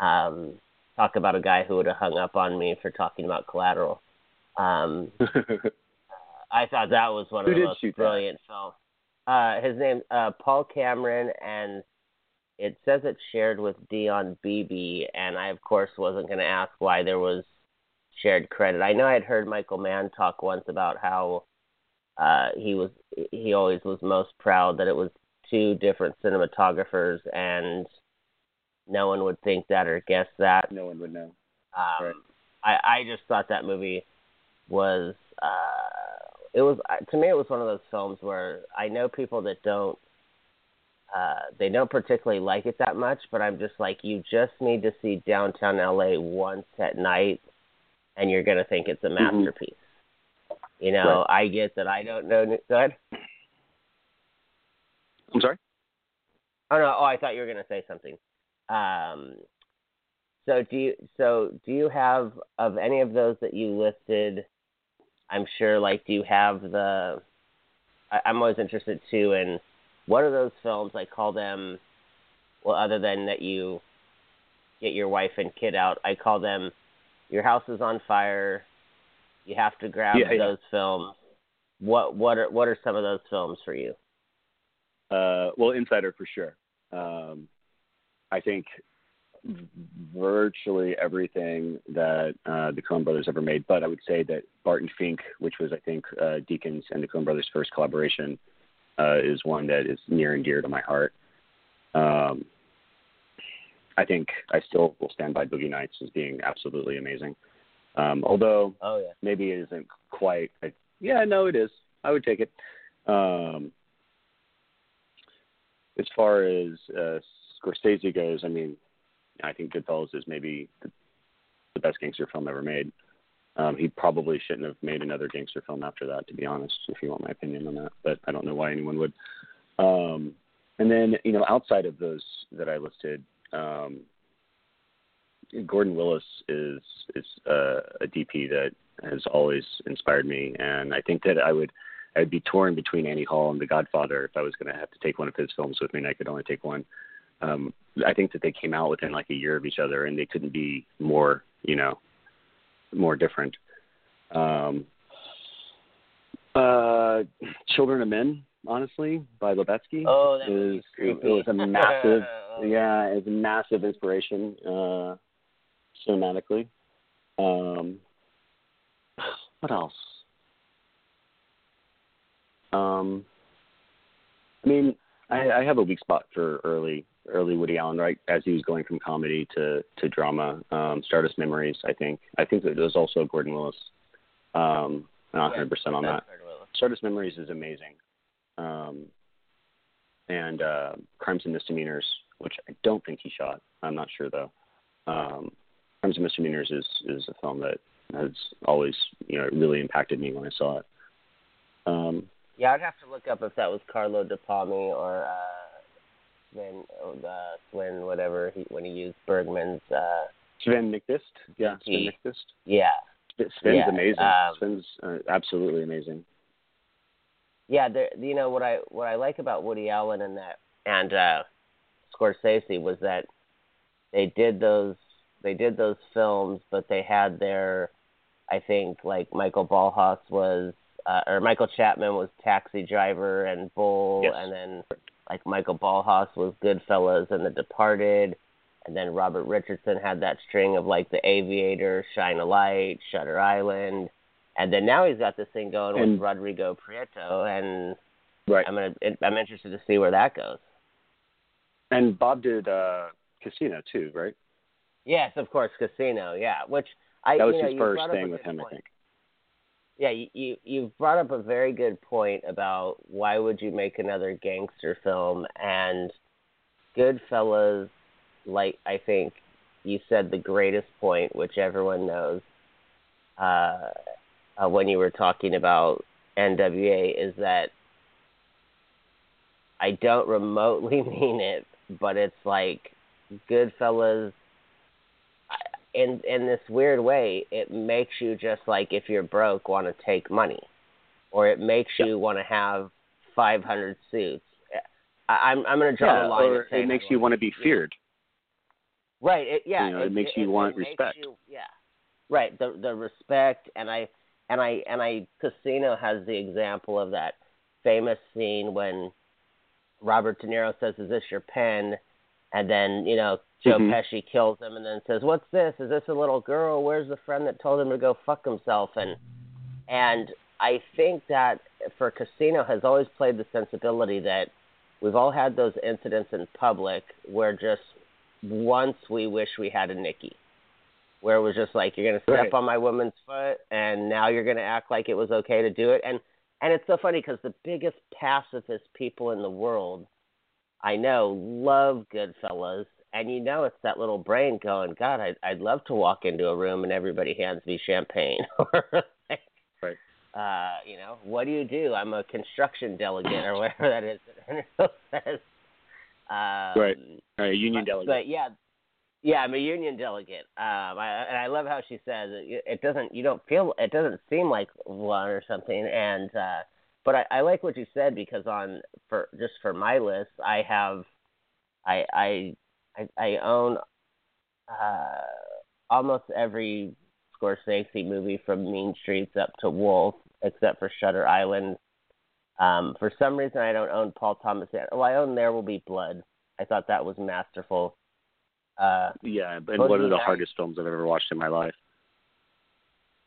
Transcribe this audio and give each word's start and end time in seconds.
Um, 0.00 0.54
talk 0.98 1.16
about 1.16 1.36
a 1.36 1.40
guy 1.40 1.64
who 1.64 1.76
would 1.76 1.86
have 1.86 1.96
hung 1.96 2.18
up 2.18 2.36
on 2.36 2.58
me 2.58 2.76
for 2.82 2.90
talking 2.90 3.24
about 3.24 3.46
collateral. 3.46 4.02
Um, 4.56 5.12
I 6.50 6.66
thought 6.66 6.90
that 6.90 7.08
was 7.08 7.26
one 7.30 7.44
Who 7.44 7.52
of 7.52 7.56
the 7.56 7.64
most 7.64 7.96
brilliant 7.96 8.38
films. 8.46 8.74
Uh, 9.26 9.60
his 9.60 9.78
name 9.78 10.00
uh, 10.10 10.32
Paul 10.42 10.64
Cameron, 10.64 11.30
and 11.44 11.82
it 12.58 12.76
says 12.84 13.02
it's 13.04 13.20
shared 13.30 13.60
with 13.60 13.76
Dion 13.88 14.36
Beebe. 14.42 15.06
And 15.14 15.38
I, 15.38 15.48
of 15.48 15.60
course, 15.60 15.90
wasn't 15.98 16.26
going 16.26 16.38
to 16.38 16.44
ask 16.44 16.72
why 16.78 17.02
there 17.02 17.18
was 17.18 17.44
shared 18.22 18.50
credit. 18.50 18.82
I 18.82 18.92
know 18.92 19.06
I 19.06 19.12
had 19.12 19.24
heard 19.24 19.46
Michael 19.46 19.78
Mann 19.78 20.10
talk 20.16 20.42
once 20.42 20.64
about 20.66 20.96
how 21.00 21.44
uh, 22.16 22.48
he 22.56 22.74
was 22.74 22.90
he 23.30 23.52
always 23.52 23.80
was 23.84 23.98
most 24.02 24.30
proud 24.40 24.78
that 24.78 24.88
it 24.88 24.96
was 24.96 25.10
two 25.50 25.76
different 25.76 26.16
cinematographers, 26.24 27.20
and 27.32 27.86
no 28.88 29.08
one 29.08 29.22
would 29.24 29.40
think 29.42 29.66
that 29.68 29.86
or 29.86 30.02
guess 30.06 30.26
that. 30.38 30.72
No 30.72 30.86
one 30.86 30.98
would 31.00 31.12
know. 31.12 31.30
Um, 31.76 32.04
Right. 32.06 32.14
I 32.64 32.98
I 33.00 33.04
just 33.04 33.22
thought 33.28 33.48
that 33.48 33.64
movie 33.64 34.04
was 34.68 35.14
uh, 35.40 36.38
it 36.54 36.62
was 36.62 36.78
uh, 36.90 36.96
to 37.10 37.16
me 37.16 37.28
it 37.28 37.36
was 37.36 37.48
one 37.48 37.60
of 37.60 37.66
those 37.66 37.80
films 37.90 38.18
where 38.20 38.62
I 38.76 38.88
know 38.88 39.08
people 39.08 39.42
that 39.42 39.62
don't 39.62 39.98
uh, 41.14 41.40
they 41.58 41.68
don't 41.68 41.90
particularly 41.90 42.40
like 42.40 42.66
it 42.66 42.76
that 42.78 42.96
much, 42.96 43.18
but 43.30 43.40
I'm 43.40 43.58
just 43.58 43.74
like 43.78 43.98
you 44.02 44.22
just 44.30 44.52
need 44.60 44.82
to 44.82 44.92
see 45.00 45.22
downtown 45.26 45.76
LA 45.76 46.18
once 46.20 46.66
at 46.78 46.98
night, 46.98 47.40
and 48.16 48.30
you're 48.30 48.42
gonna 48.42 48.64
think 48.64 48.88
it's 48.88 49.04
a 49.04 49.08
Mhm. 49.08 49.14
masterpiece. 49.14 49.74
You 50.78 50.92
know, 50.92 51.24
I 51.28 51.48
get 51.48 51.74
that 51.76 51.88
I 51.88 52.02
don't 52.02 52.28
know. 52.28 52.58
Go 52.68 52.76
ahead. 52.76 52.96
I'm 55.34 55.40
sorry. 55.40 55.56
Oh 56.70 56.78
no! 56.78 56.96
Oh, 56.98 57.04
I 57.04 57.16
thought 57.16 57.34
you 57.34 57.40
were 57.40 57.46
going 57.46 57.56
to 57.58 57.66
say 57.68 57.82
something. 57.88 58.16
Um, 58.68 59.34
so 60.46 60.62
do 60.70 60.76
you? 60.76 60.94
So 61.16 61.52
do 61.66 61.72
you 61.72 61.88
have 61.88 62.32
of 62.58 62.78
any 62.78 63.00
of 63.00 63.12
those 63.12 63.36
that 63.40 63.54
you 63.54 63.70
listed? 63.70 64.44
I'm 65.30 65.44
sure. 65.58 65.78
Like, 65.78 66.06
do 66.06 66.12
you 66.12 66.22
have 66.28 66.62
the? 66.62 67.20
I, 68.10 68.20
I'm 68.24 68.36
always 68.36 68.58
interested 68.58 69.00
too 69.10 69.32
in 69.32 69.60
what 70.06 70.24
are 70.24 70.30
those 70.30 70.52
films? 70.62 70.92
I 70.94 71.04
call 71.04 71.32
them. 71.32 71.78
Well, 72.64 72.76
other 72.76 72.98
than 72.98 73.26
that, 73.26 73.42
you 73.42 73.80
get 74.80 74.94
your 74.94 75.08
wife 75.08 75.32
and 75.36 75.54
kid 75.54 75.74
out. 75.74 75.98
I 76.04 76.14
call 76.14 76.40
them. 76.40 76.70
Your 77.30 77.42
house 77.42 77.62
is 77.68 77.80
on 77.80 78.00
fire. 78.08 78.64
You 79.44 79.54
have 79.54 79.78
to 79.80 79.88
grab 79.88 80.16
Yeah, 80.16 80.32
yeah. 80.32 80.38
those 80.38 80.58
films. 80.70 81.14
What 81.80 82.16
what 82.16 82.38
are 82.38 82.50
what 82.50 82.68
are 82.68 82.78
some 82.82 82.96
of 82.96 83.02
those 83.02 83.20
films 83.30 83.58
for 83.64 83.74
you? 83.74 83.94
Uh, 85.10 85.50
well, 85.56 85.70
Insider 85.70 86.12
for 86.16 86.26
sure. 86.34 86.56
Um, 86.92 87.48
I 88.30 88.40
think 88.40 88.66
virtually 90.14 90.96
everything 91.00 91.78
that 91.88 92.34
uh, 92.46 92.70
the 92.72 92.82
Coen 92.82 93.04
Brothers 93.04 93.26
ever 93.28 93.40
made, 93.40 93.64
but 93.66 93.82
I 93.82 93.86
would 93.86 94.00
say 94.06 94.22
that 94.24 94.42
Barton 94.64 94.90
Fink, 94.98 95.20
which 95.38 95.54
was 95.60 95.72
I 95.72 95.78
think 95.78 96.04
uh, 96.20 96.40
Deakins 96.50 96.82
and 96.90 97.02
the 97.02 97.08
Coen 97.08 97.24
Brothers' 97.24 97.48
first 97.52 97.70
collaboration, 97.72 98.38
uh, 98.98 99.18
is 99.18 99.40
one 99.44 99.66
that 99.68 99.86
is 99.86 99.98
near 100.08 100.34
and 100.34 100.44
dear 100.44 100.60
to 100.60 100.68
my 100.68 100.80
heart. 100.80 101.12
Um, 101.94 102.44
I 103.96 104.04
think 104.04 104.28
I 104.52 104.60
still 104.68 104.94
will 105.00 105.10
stand 105.10 105.34
by 105.34 105.44
Boogie 105.44 105.70
Nights 105.70 105.96
as 106.02 106.10
being 106.10 106.40
absolutely 106.42 106.98
amazing. 106.98 107.34
Um, 107.96 108.22
although 108.24 108.74
Oh 108.80 108.98
yeah. 108.98 109.12
maybe 109.22 109.50
it 109.50 109.60
isn't 109.60 109.86
quite. 110.10 110.50
I, 110.62 110.72
yeah, 111.00 111.24
no, 111.24 111.46
it 111.46 111.56
is. 111.56 111.70
I 112.04 112.12
would 112.12 112.24
take 112.24 112.40
it. 112.40 112.50
Um, 113.06 113.72
as 115.98 116.06
far 116.14 116.42
as 116.42 116.78
uh, 116.96 117.18
Scorsese 117.62 118.14
goes, 118.14 118.42
I 118.44 118.48
mean, 118.48 118.76
I 119.42 119.52
think 119.52 119.72
Goodfellas 119.72 120.14
is 120.14 120.24
maybe 120.26 120.68
the, 120.82 120.90
the 121.74 121.80
best 121.80 122.00
gangster 122.00 122.28
film 122.30 122.48
ever 122.48 122.62
made. 122.62 122.90
Um, 123.56 123.76
he 123.76 123.88
probably 123.88 124.40
shouldn't 124.46 124.66
have 124.66 124.76
made 124.82 125.02
another 125.02 125.28
gangster 125.28 125.62
film 125.66 125.82
after 125.82 126.06
that, 126.06 126.28
to 126.28 126.34
be 126.34 126.46
honest. 126.46 126.74
If 126.88 127.02
you 127.02 127.10
want 127.10 127.24
my 127.24 127.30
opinion 127.30 127.66
on 127.66 127.74
that, 127.76 127.92
but 128.04 128.18
I 128.24 128.32
don't 128.32 128.44
know 128.44 128.54
why 128.54 128.70
anyone 128.70 128.98
would. 128.98 129.12
Um, 129.78 130.34
and 130.78 130.90
then, 130.90 131.16
you 131.24 131.32
know, 131.32 131.44
outside 131.48 131.84
of 131.84 131.98
those 131.98 132.22
that 132.52 132.68
I 132.68 132.76
listed, 132.76 133.22
um, 133.52 134.00
Gordon 135.66 135.96
Willis 135.96 136.24
is 136.48 136.80
is 137.14 137.24
uh, 137.48 137.80
a 138.00 138.06
DP 138.06 138.48
that 138.50 138.70
has 139.02 139.24
always 139.32 139.64
inspired 139.86 140.26
me, 140.26 140.54
and 140.58 140.94
I 140.94 141.00
think 141.00 141.22
that 141.24 141.38
I 141.38 141.52
would 141.52 141.72
I'd 142.16 142.30
be 142.30 142.40
torn 142.40 142.74
between 142.74 143.06
Annie 143.06 143.24
Hall 143.24 143.50
and 143.50 143.60
The 143.60 143.66
Godfather 143.66 144.24
if 144.24 144.36
I 144.36 144.42
was 144.42 144.54
going 144.56 144.72
to 144.72 144.78
have 144.78 144.90
to 144.90 144.98
take 145.02 145.18
one 145.18 145.28
of 145.28 145.36
his 145.36 145.50
films 145.56 145.78
with 145.80 145.92
me, 145.92 145.98
and 145.98 146.06
I 146.06 146.14
could 146.14 146.28
only 146.28 146.42
take 146.42 146.64
one. 146.64 146.84
Um, 147.40 147.72
I 148.06 148.14
think 148.14 148.32
that 148.32 148.42
they 148.42 148.52
came 148.52 148.74
out 148.74 148.90
within 148.90 149.12
like 149.12 149.26
a 149.30 149.34
year 149.34 149.56
of 149.56 149.66
each 149.66 149.78
other, 149.78 150.06
and 150.06 150.18
they 150.18 150.26
couldn't 150.26 150.52
be 150.52 150.86
more, 150.98 151.44
you 151.62 151.76
know, 151.76 151.98
more 152.92 153.16
different. 153.16 153.56
Um, 154.32 154.86
uh, 156.54 157.22
Children 157.68 158.02
of 158.02 158.08
Men, 158.08 158.42
honestly, 158.66 159.24
by 159.40 159.54
Lubezki 159.54 160.04
Oh, 160.06 160.38
that 160.38 160.48
is 160.48 160.82
movie's 160.98 161.18
it, 161.22 161.24
was 161.24 161.44
a 161.46 161.52
massive 161.66 162.22
Oh. 162.58 162.62
yeah 162.62 163.06
it's 163.06 163.26
a 163.26 163.30
massive 163.30 163.84
inspiration 163.84 164.56
uh 164.66 165.14
cinematically 166.06 166.66
um 167.38 167.98
what 169.60 169.70
else 169.70 169.92
um 172.72 173.24
i 174.64 174.68
mean 174.68 174.94
i 175.30 175.50
i 175.50 175.64
have 175.64 175.78
a 175.78 175.82
weak 175.82 176.00
spot 176.00 176.24
for 176.34 176.58
early 176.64 177.04
early 177.32 177.56
woody 177.56 177.78
allen 177.78 177.98
right 177.98 178.18
as 178.28 178.42
he 178.44 178.52
was 178.52 178.62
going 178.62 178.84
from 178.84 178.98
comedy 178.98 179.46
to 179.54 179.82
to 179.96 180.08
drama 180.08 180.60
um 180.70 181.02
stardust 181.04 181.38
memories 181.38 181.76
i 181.86 181.92
think 181.92 182.20
i 182.38 182.44
think 182.44 182.62
that 182.62 182.72
it 182.72 182.78
was 182.78 182.96
also 182.96 183.24
gordon 183.24 183.52
willis 183.54 183.76
um 184.54 185.06
not 185.34 185.52
Yeah, 185.56 185.64
100% 185.64 185.94
on 185.94 186.02
that 186.02 186.10
that's 186.10 186.26
Gordon 186.26 186.46
Willis. 186.46 186.68
Stardust 186.74 187.02
Memories 187.02 187.38
is 187.38 187.50
amazing. 187.50 187.94
Um, 188.56 189.06
and 190.28 190.62
uh, 190.62 190.92
Crimes 191.18 191.42
and 191.44 191.52
Misdemeanors, 191.52 192.04
which 192.38 192.54
I 192.68 192.74
don't 192.82 193.04
think 193.04 193.20
he 193.22 193.30
shot. 193.30 193.60
I'm 193.82 193.94
not 193.94 194.08
sure 194.16 194.30
though. 194.30 194.50
Um, 195.06 195.50
Crimes 196.00 196.16
and 196.16 196.24
Misdemeanors 196.24 196.70
is 196.70 196.86
is 197.06 197.28
a 197.28 197.34
film 197.40 197.60
that 197.60 197.78
has 198.14 198.30
always 198.64 198.94
you 199.26 199.38
know 199.38 199.48
really 199.52 199.80
impacted 199.80 200.18
me 200.18 200.32
when 200.32 200.46
I 200.46 200.50
saw 200.56 200.78
it. 200.78 200.86
Um, 201.86 202.28
Yeah, 202.56 202.72
I'd 202.72 202.80
have 202.80 202.98
to 203.04 203.10
look 203.10 203.28
up 203.28 203.42
if 203.42 203.54
that 203.56 203.70
was 203.70 203.80
Carlo 203.92 204.24
Di 204.24 204.36
Palma 204.46 204.74
or 204.74 205.24
uh, 205.24 205.57
Sven, 206.52 206.84
the 207.22 207.38
Sven, 207.72 208.02
whatever 208.02 208.52
he 208.54 208.64
when 208.68 208.84
he 208.84 208.90
used 208.90 209.16
Bergman's. 209.26 209.80
Uh, 209.94 210.24
Sven 210.64 210.90
Nykvist, 210.92 211.20
yeah, 211.56 211.76
Sven 211.84 212.08
Nykvist. 212.24 212.34
yeah, 212.64 212.88
Sven's 213.36 213.52
Yeah, 213.62 213.88
amazing. 213.88 214.18
um, 214.18 214.54
Sven's 214.58 214.86
uh, 215.02 215.18
absolutely 215.28 215.82
amazing. 215.84 216.24
yeah. 217.68 217.88
There, 217.88 218.08
you 218.18 218.34
know 218.34 218.50
what 218.50 218.62
I 218.62 218.78
what 218.88 219.06
I 219.08 219.14
like 219.14 219.38
about 219.38 219.62
Woody 219.64 219.88
Allen 219.90 220.22
and 220.22 220.36
that 220.36 220.58
and 220.86 221.12
uh, 221.12 221.42
Scorsese 222.14 222.80
was 222.80 222.96
that 223.02 223.26
they 224.12 224.32
did 224.36 224.58
those 224.58 224.96
they 225.42 225.54
did 225.54 225.76
those 225.76 225.96
films, 226.14 226.60
but 226.70 226.88
they 226.88 227.02
had 227.02 227.38
their 227.38 227.90
I 228.50 228.58
think 228.66 228.98
like 229.04 229.28
Michael 229.32 229.66
Ballhaus 229.66 230.18
was 230.30 230.72
uh, 231.06 231.20
or 231.26 231.40
Michael 231.40 231.68
Chapman 231.76 232.14
was 232.14 232.28
Taxi 232.42 232.82
Driver 232.82 233.46
and 233.46 233.72
Bull, 233.74 234.22
Yes. 234.24 234.32
and 234.36 234.52
then 234.52 234.82
like 235.28 235.44
Michael 235.46 235.78
Ballhaus 235.78 236.28
was 236.36 236.54
Goodfellas 236.62 237.30
and 237.30 237.44
The 237.44 237.50
Departed, 237.50 238.36
and 238.86 238.96
then 238.96 239.12
Robert 239.14 239.44
Richardson 239.44 239.98
had 240.02 240.20
that 240.22 240.38
string 240.48 240.76
of 240.76 240.86
like 240.86 241.10
The 241.10 241.20
Aviator, 241.26 242.04
Shine 242.14 242.38
a 242.38 242.44
Light, 242.44 242.98
Shutter 243.12 243.38
Island, 243.38 244.08
and 244.56 244.72
then 244.72 244.86
now 244.86 245.06
he's 245.06 245.18
got 245.18 245.36
this 245.36 245.48
thing 245.52 245.70
going 245.70 245.98
And- 246.02 246.12
with 246.12 246.20
Rodrigo 246.20 246.74
Prieto, 246.76 247.46
and 247.46 247.96
Right. 248.48 248.64
I'm 248.66 248.74
gonna 248.74 248.94
I'm 249.22 249.36
interested 249.36 249.70
to 249.70 249.80
see 249.86 249.98
where 249.98 250.10
that 250.10 250.34
goes. 250.34 250.58
And 251.90 252.18
Bob 252.18 252.42
did 252.42 252.66
uh, 252.68 253.08
Casino 253.42 253.82
too, 253.92 254.10
right? 254.14 254.34
Yes, 255.04 255.32
of 255.36 255.50
course, 255.50 255.70
Casino. 255.78 256.34
Yeah, 256.34 256.60
which 256.66 256.86
I 257.24 257.36
That 257.38 257.44
was 257.44 257.56
you 257.56 257.62
know, 257.62 257.68
his 257.68 257.78
first 257.78 257.96
brought 257.96 258.10
up 258.10 258.16
a 258.16 258.18
thing 258.18 258.30
with 258.30 258.40
him, 258.42 258.60
I 258.66 258.70
think. 258.70 258.84
Yeah, 259.98 260.10
you, 260.32 260.56
you 260.64 260.92
brought 260.96 261.18
up 261.18 261.32
a 261.32 261.42
very 261.42 261.72
good 261.72 262.00
point 262.02 262.44
about 262.46 262.96
why 263.10 263.38
would 263.38 263.60
you 263.60 263.72
make 263.72 263.98
another 263.98 264.38
gangster 264.40 264.96
film 265.02 265.44
and 265.60 266.12
Goodfellas, 266.96 267.90
like 268.46 268.78
I 268.86 269.00
think 269.04 269.32
you 269.84 269.98
said 270.08 270.30
the 270.30 270.38
greatest 270.38 270.88
point, 271.00 271.34
which 271.34 271.58
everyone 271.58 272.06
knows, 272.06 272.42
uh, 273.38 273.90
uh, 274.56 274.68
when 274.68 274.88
you 274.88 274.98
were 274.98 275.10
talking 275.10 275.54
about 275.54 276.04
NWA, 276.36 277.14
is 277.18 277.34
that 277.38 277.70
I 279.80 279.92
don't 279.92 280.28
remotely 280.28 281.02
mean 281.02 281.40
it, 281.40 281.66
but 282.00 282.16
it's 282.16 282.34
like 282.44 282.92
Goodfellas. 283.50 284.32
In 285.98 286.20
in 286.28 286.46
this 286.46 286.60
weird 286.68 287.00
way, 287.00 287.44
it 287.50 287.72
makes 287.72 288.12
you 288.20 288.36
just 288.36 288.62
like 288.68 288.92
if 288.92 289.08
you're 289.08 289.24
broke, 289.24 289.68
want 289.68 289.86
to 289.88 289.94
take 290.04 290.30
money, 290.30 290.60
or 291.32 291.48
it 291.48 291.58
makes 291.58 291.90
Yeah. 291.98 292.06
you 292.06 292.18
want 292.18 292.38
to 292.38 292.44
have 292.44 292.90
500 293.34 293.96
suits. 294.10 294.44
I, 295.28 295.50
I'm 295.50 295.66
I'm 295.66 295.78
gonna 295.80 295.96
draw 295.96 296.14
Yeah, 296.14 296.22
the 296.22 296.28
line. 296.28 296.44
or 296.44 296.66
it 296.70 296.86
makes 296.86 297.04
you 297.10 297.18
want 297.18 297.32
to 297.32 297.38
be 297.38 297.52
feared. 297.62 297.92
Right. 299.20 299.46
It, 299.48 299.62
yeah. 299.66 299.86
You 299.88 299.92
know, 299.94 300.02
it 300.02 300.12
makes 300.12 300.30
you 300.36 300.50
want 300.50 300.76
respect. 300.76 301.16
you- 301.16 301.36
yeah. 301.48 301.66
Right. 302.28 302.56
The 302.58 302.78
the 302.80 302.94
respect 302.94 303.68
and 303.74 303.90
I 303.90 304.08
and 304.50 304.60
I 304.60 304.82
and 304.88 305.02
I 305.02 305.26
Casino 305.40 305.96
has 305.96 306.24
the 306.26 306.36
example 306.36 306.98
of 307.00 307.10
that 307.10 307.34
famous 307.82 308.18
scene 308.34 308.72
when 308.72 309.10
Robert 310.00 310.40
De 310.40 310.46
Niro 310.46 310.72
says, 310.78 310.94
"Is 310.98 311.08
this 311.10 311.24
your 311.30 311.40
pen?" 311.40 311.98
And 312.52 312.68
then 312.68 313.06
you 313.06 313.16
know 313.16 313.38
Joe 313.62 313.78
Mhm. 313.78 313.90
Pesci 313.92 314.24
kills 314.26 314.58
him 314.60 314.76
and 314.76 314.84
then 314.86 315.00
says, 315.06 315.22
"What's 315.22 315.48
this? 315.50 315.74
Is 315.80 315.90
this 315.90 316.06
a 316.08 316.14
little 316.14 316.40
girl? 316.40 316.82
Where's 316.82 317.08
the 317.08 317.16
friend 317.18 317.46
that 317.46 317.58
told 317.60 317.80
him 317.80 317.90
to 317.90 317.98
go 317.98 318.14
fuck 318.14 318.44
himself?" 318.44 318.96
And 318.96 319.16
and 319.88 320.32
I 320.60 320.82
think 320.96 321.26
that 321.28 321.60
for 321.96 322.10
Casino 322.10 322.64
has 322.64 322.84
always 322.84 323.08
played 323.16 323.36
the 323.36 323.46
sensibility 323.52 324.18
that 324.20 324.50
we've 325.00 325.14
all 325.14 325.30
had 325.30 325.54
those 325.56 325.76
incidents 325.82 326.32
in 326.32 326.46
public 326.54 327.04
where 327.30 327.52
just 327.52 327.82
once 328.42 328.96
we 329.08 329.26
wish 329.26 329.56
we 329.58 329.68
had 329.70 329.90
a 329.90 329.94
Nikki. 329.94 330.36
where 331.20 331.36
it 331.36 331.40
was 331.40 331.56
just 331.56 331.74
like 331.74 331.96
you're 331.96 332.06
gonna 332.06 332.22
step 332.22 332.38
Right. 332.38 332.54
on 332.54 332.62
my 332.64 332.78
woman's 332.78 333.18
foot, 333.26 333.58
and 333.72 334.08
now 334.08 334.28
you're 334.28 334.44
gonna 334.44 334.60
act 334.60 334.88
like 334.88 335.08
it 335.08 335.14
was 335.14 335.32
okay 335.32 335.62
to 335.62 335.70
do 335.70 335.90
it, 335.90 336.00
and 336.04 336.20
and 336.60 336.72
it's 336.72 336.86
so 336.86 336.96
funny 336.96 337.18
because 337.18 337.40
the 337.40 337.52
biggest 337.64 337.96
pacifist 338.12 338.84
people 338.94 339.32
in 339.32 339.42
the 339.42 339.50
world, 339.50 340.06
I 340.82 340.96
know, 340.96 341.36
love 341.40 342.06
Goodfellas, 342.14 342.86
and 343.12 343.30
you 343.30 343.40
know 343.40 343.64
it's 343.64 343.76
that 343.82 343.98
little 343.98 344.18
brain 344.18 344.58
going, 344.62 344.94
God, 344.98 345.20
I'd 345.20 345.36
I'd 345.42 345.60
love 345.60 345.84
to 345.86 345.94
walk 345.94 346.24
into 346.24 346.46
a 346.46 346.56
room 346.56 346.84
and 346.84 346.92
everybody 346.92 347.34
hands 347.34 347.62
me 347.66 347.80
champagne, 347.84 348.40
or 348.58 348.84
like, 349.28 349.40
Right. 349.82 349.96
uh, 350.34 350.78
you 350.86 350.96
know, 350.96 351.18
what 351.24 351.44
do 351.44 351.50
you 351.50 351.64
do? 351.64 351.94
I'm 351.94 352.14
a 352.14 352.24
construction 352.24 352.96
delegate 352.96 353.44
or 353.44 353.54
whatever 353.54 353.88
that 353.88 354.04
is. 354.04 355.40
Um, 356.30 356.74
Right. 356.76 356.96
Right, 357.38 357.56
union 357.56 357.84
but, 357.84 357.90
delegate. 357.90 358.08
But 358.08 358.28
yeah, 358.28 358.48
yeah, 359.22 359.38
I'm 359.38 359.54
a 359.54 359.58
union 359.58 359.96
delegate. 359.96 360.46
Um, 360.56 360.98
I, 360.98 361.24
and 361.28 361.36
I 361.36 361.46
love 361.46 361.66
how 361.66 361.80
she 361.88 361.96
says 362.04 362.30
it, 362.30 362.64
it 362.66 362.80
doesn't. 362.82 363.14
You 363.14 363.22
don't 363.22 363.42
feel. 363.48 363.74
It 363.78 363.90
doesn't 363.90 364.20
seem 364.28 364.50
like 364.50 364.68
one 364.84 365.28
or 365.28 365.42
something. 365.48 365.88
And 365.92 366.30
uh, 366.36 366.60
but 367.04 367.14
I, 367.14 367.24
I 367.30 367.40
like 367.40 367.62
what 367.62 367.76
you 367.76 367.86
said 367.94 368.14
because 368.14 368.46
on 368.46 368.80
for 369.08 369.28
just 369.38 369.54
for 369.62 369.72
my 369.72 369.98
list, 369.98 370.30
I 370.44 370.62
have, 370.68 371.04
I 371.86 372.04
I 372.12 372.54
I, 372.96 373.08
I 373.18 373.36
own 373.38 373.78
uh, 374.68 375.22
almost 375.90 376.24
every 376.36 376.94
Scorsese 377.40 378.06
movie 378.06 378.40
from 378.44 378.70
Mean 378.70 378.94
Streets 379.02 379.36
up 379.40 379.52
to 379.60 379.70
Wolf, 379.70 380.14
except 380.42 380.78
for 380.78 380.90
Shutter 381.00 381.26
Island. 381.26 381.76
Um, 382.58 382.96
for 382.98 383.12
some 383.18 383.36
reason, 383.36 383.58
I 383.58 383.72
don't 383.72 383.90
own 383.90 384.12
Paul 384.12 384.34
Thomas. 384.36 384.68
Well, 384.90 385.02
I 385.02 385.14
own 385.14 385.34
There 385.34 385.52
Will 385.52 385.62
Be 385.62 385.82
Blood. 385.86 386.22
I 386.60 386.64
thought 386.64 386.88
that 386.88 387.04
was 387.04 387.16
masterful. 387.18 387.96
Uh, 388.76 389.10
yeah, 389.22 389.58
Boogie 389.60 389.88
one 389.88 390.00
of 390.00 390.10
the 390.10 390.18
hardest 390.18 390.52
films 390.56 390.78
I've 390.78 390.86
ever 390.86 391.06
watched 391.06 391.30
in 391.30 391.38
my 391.38 391.48
life. 391.48 391.74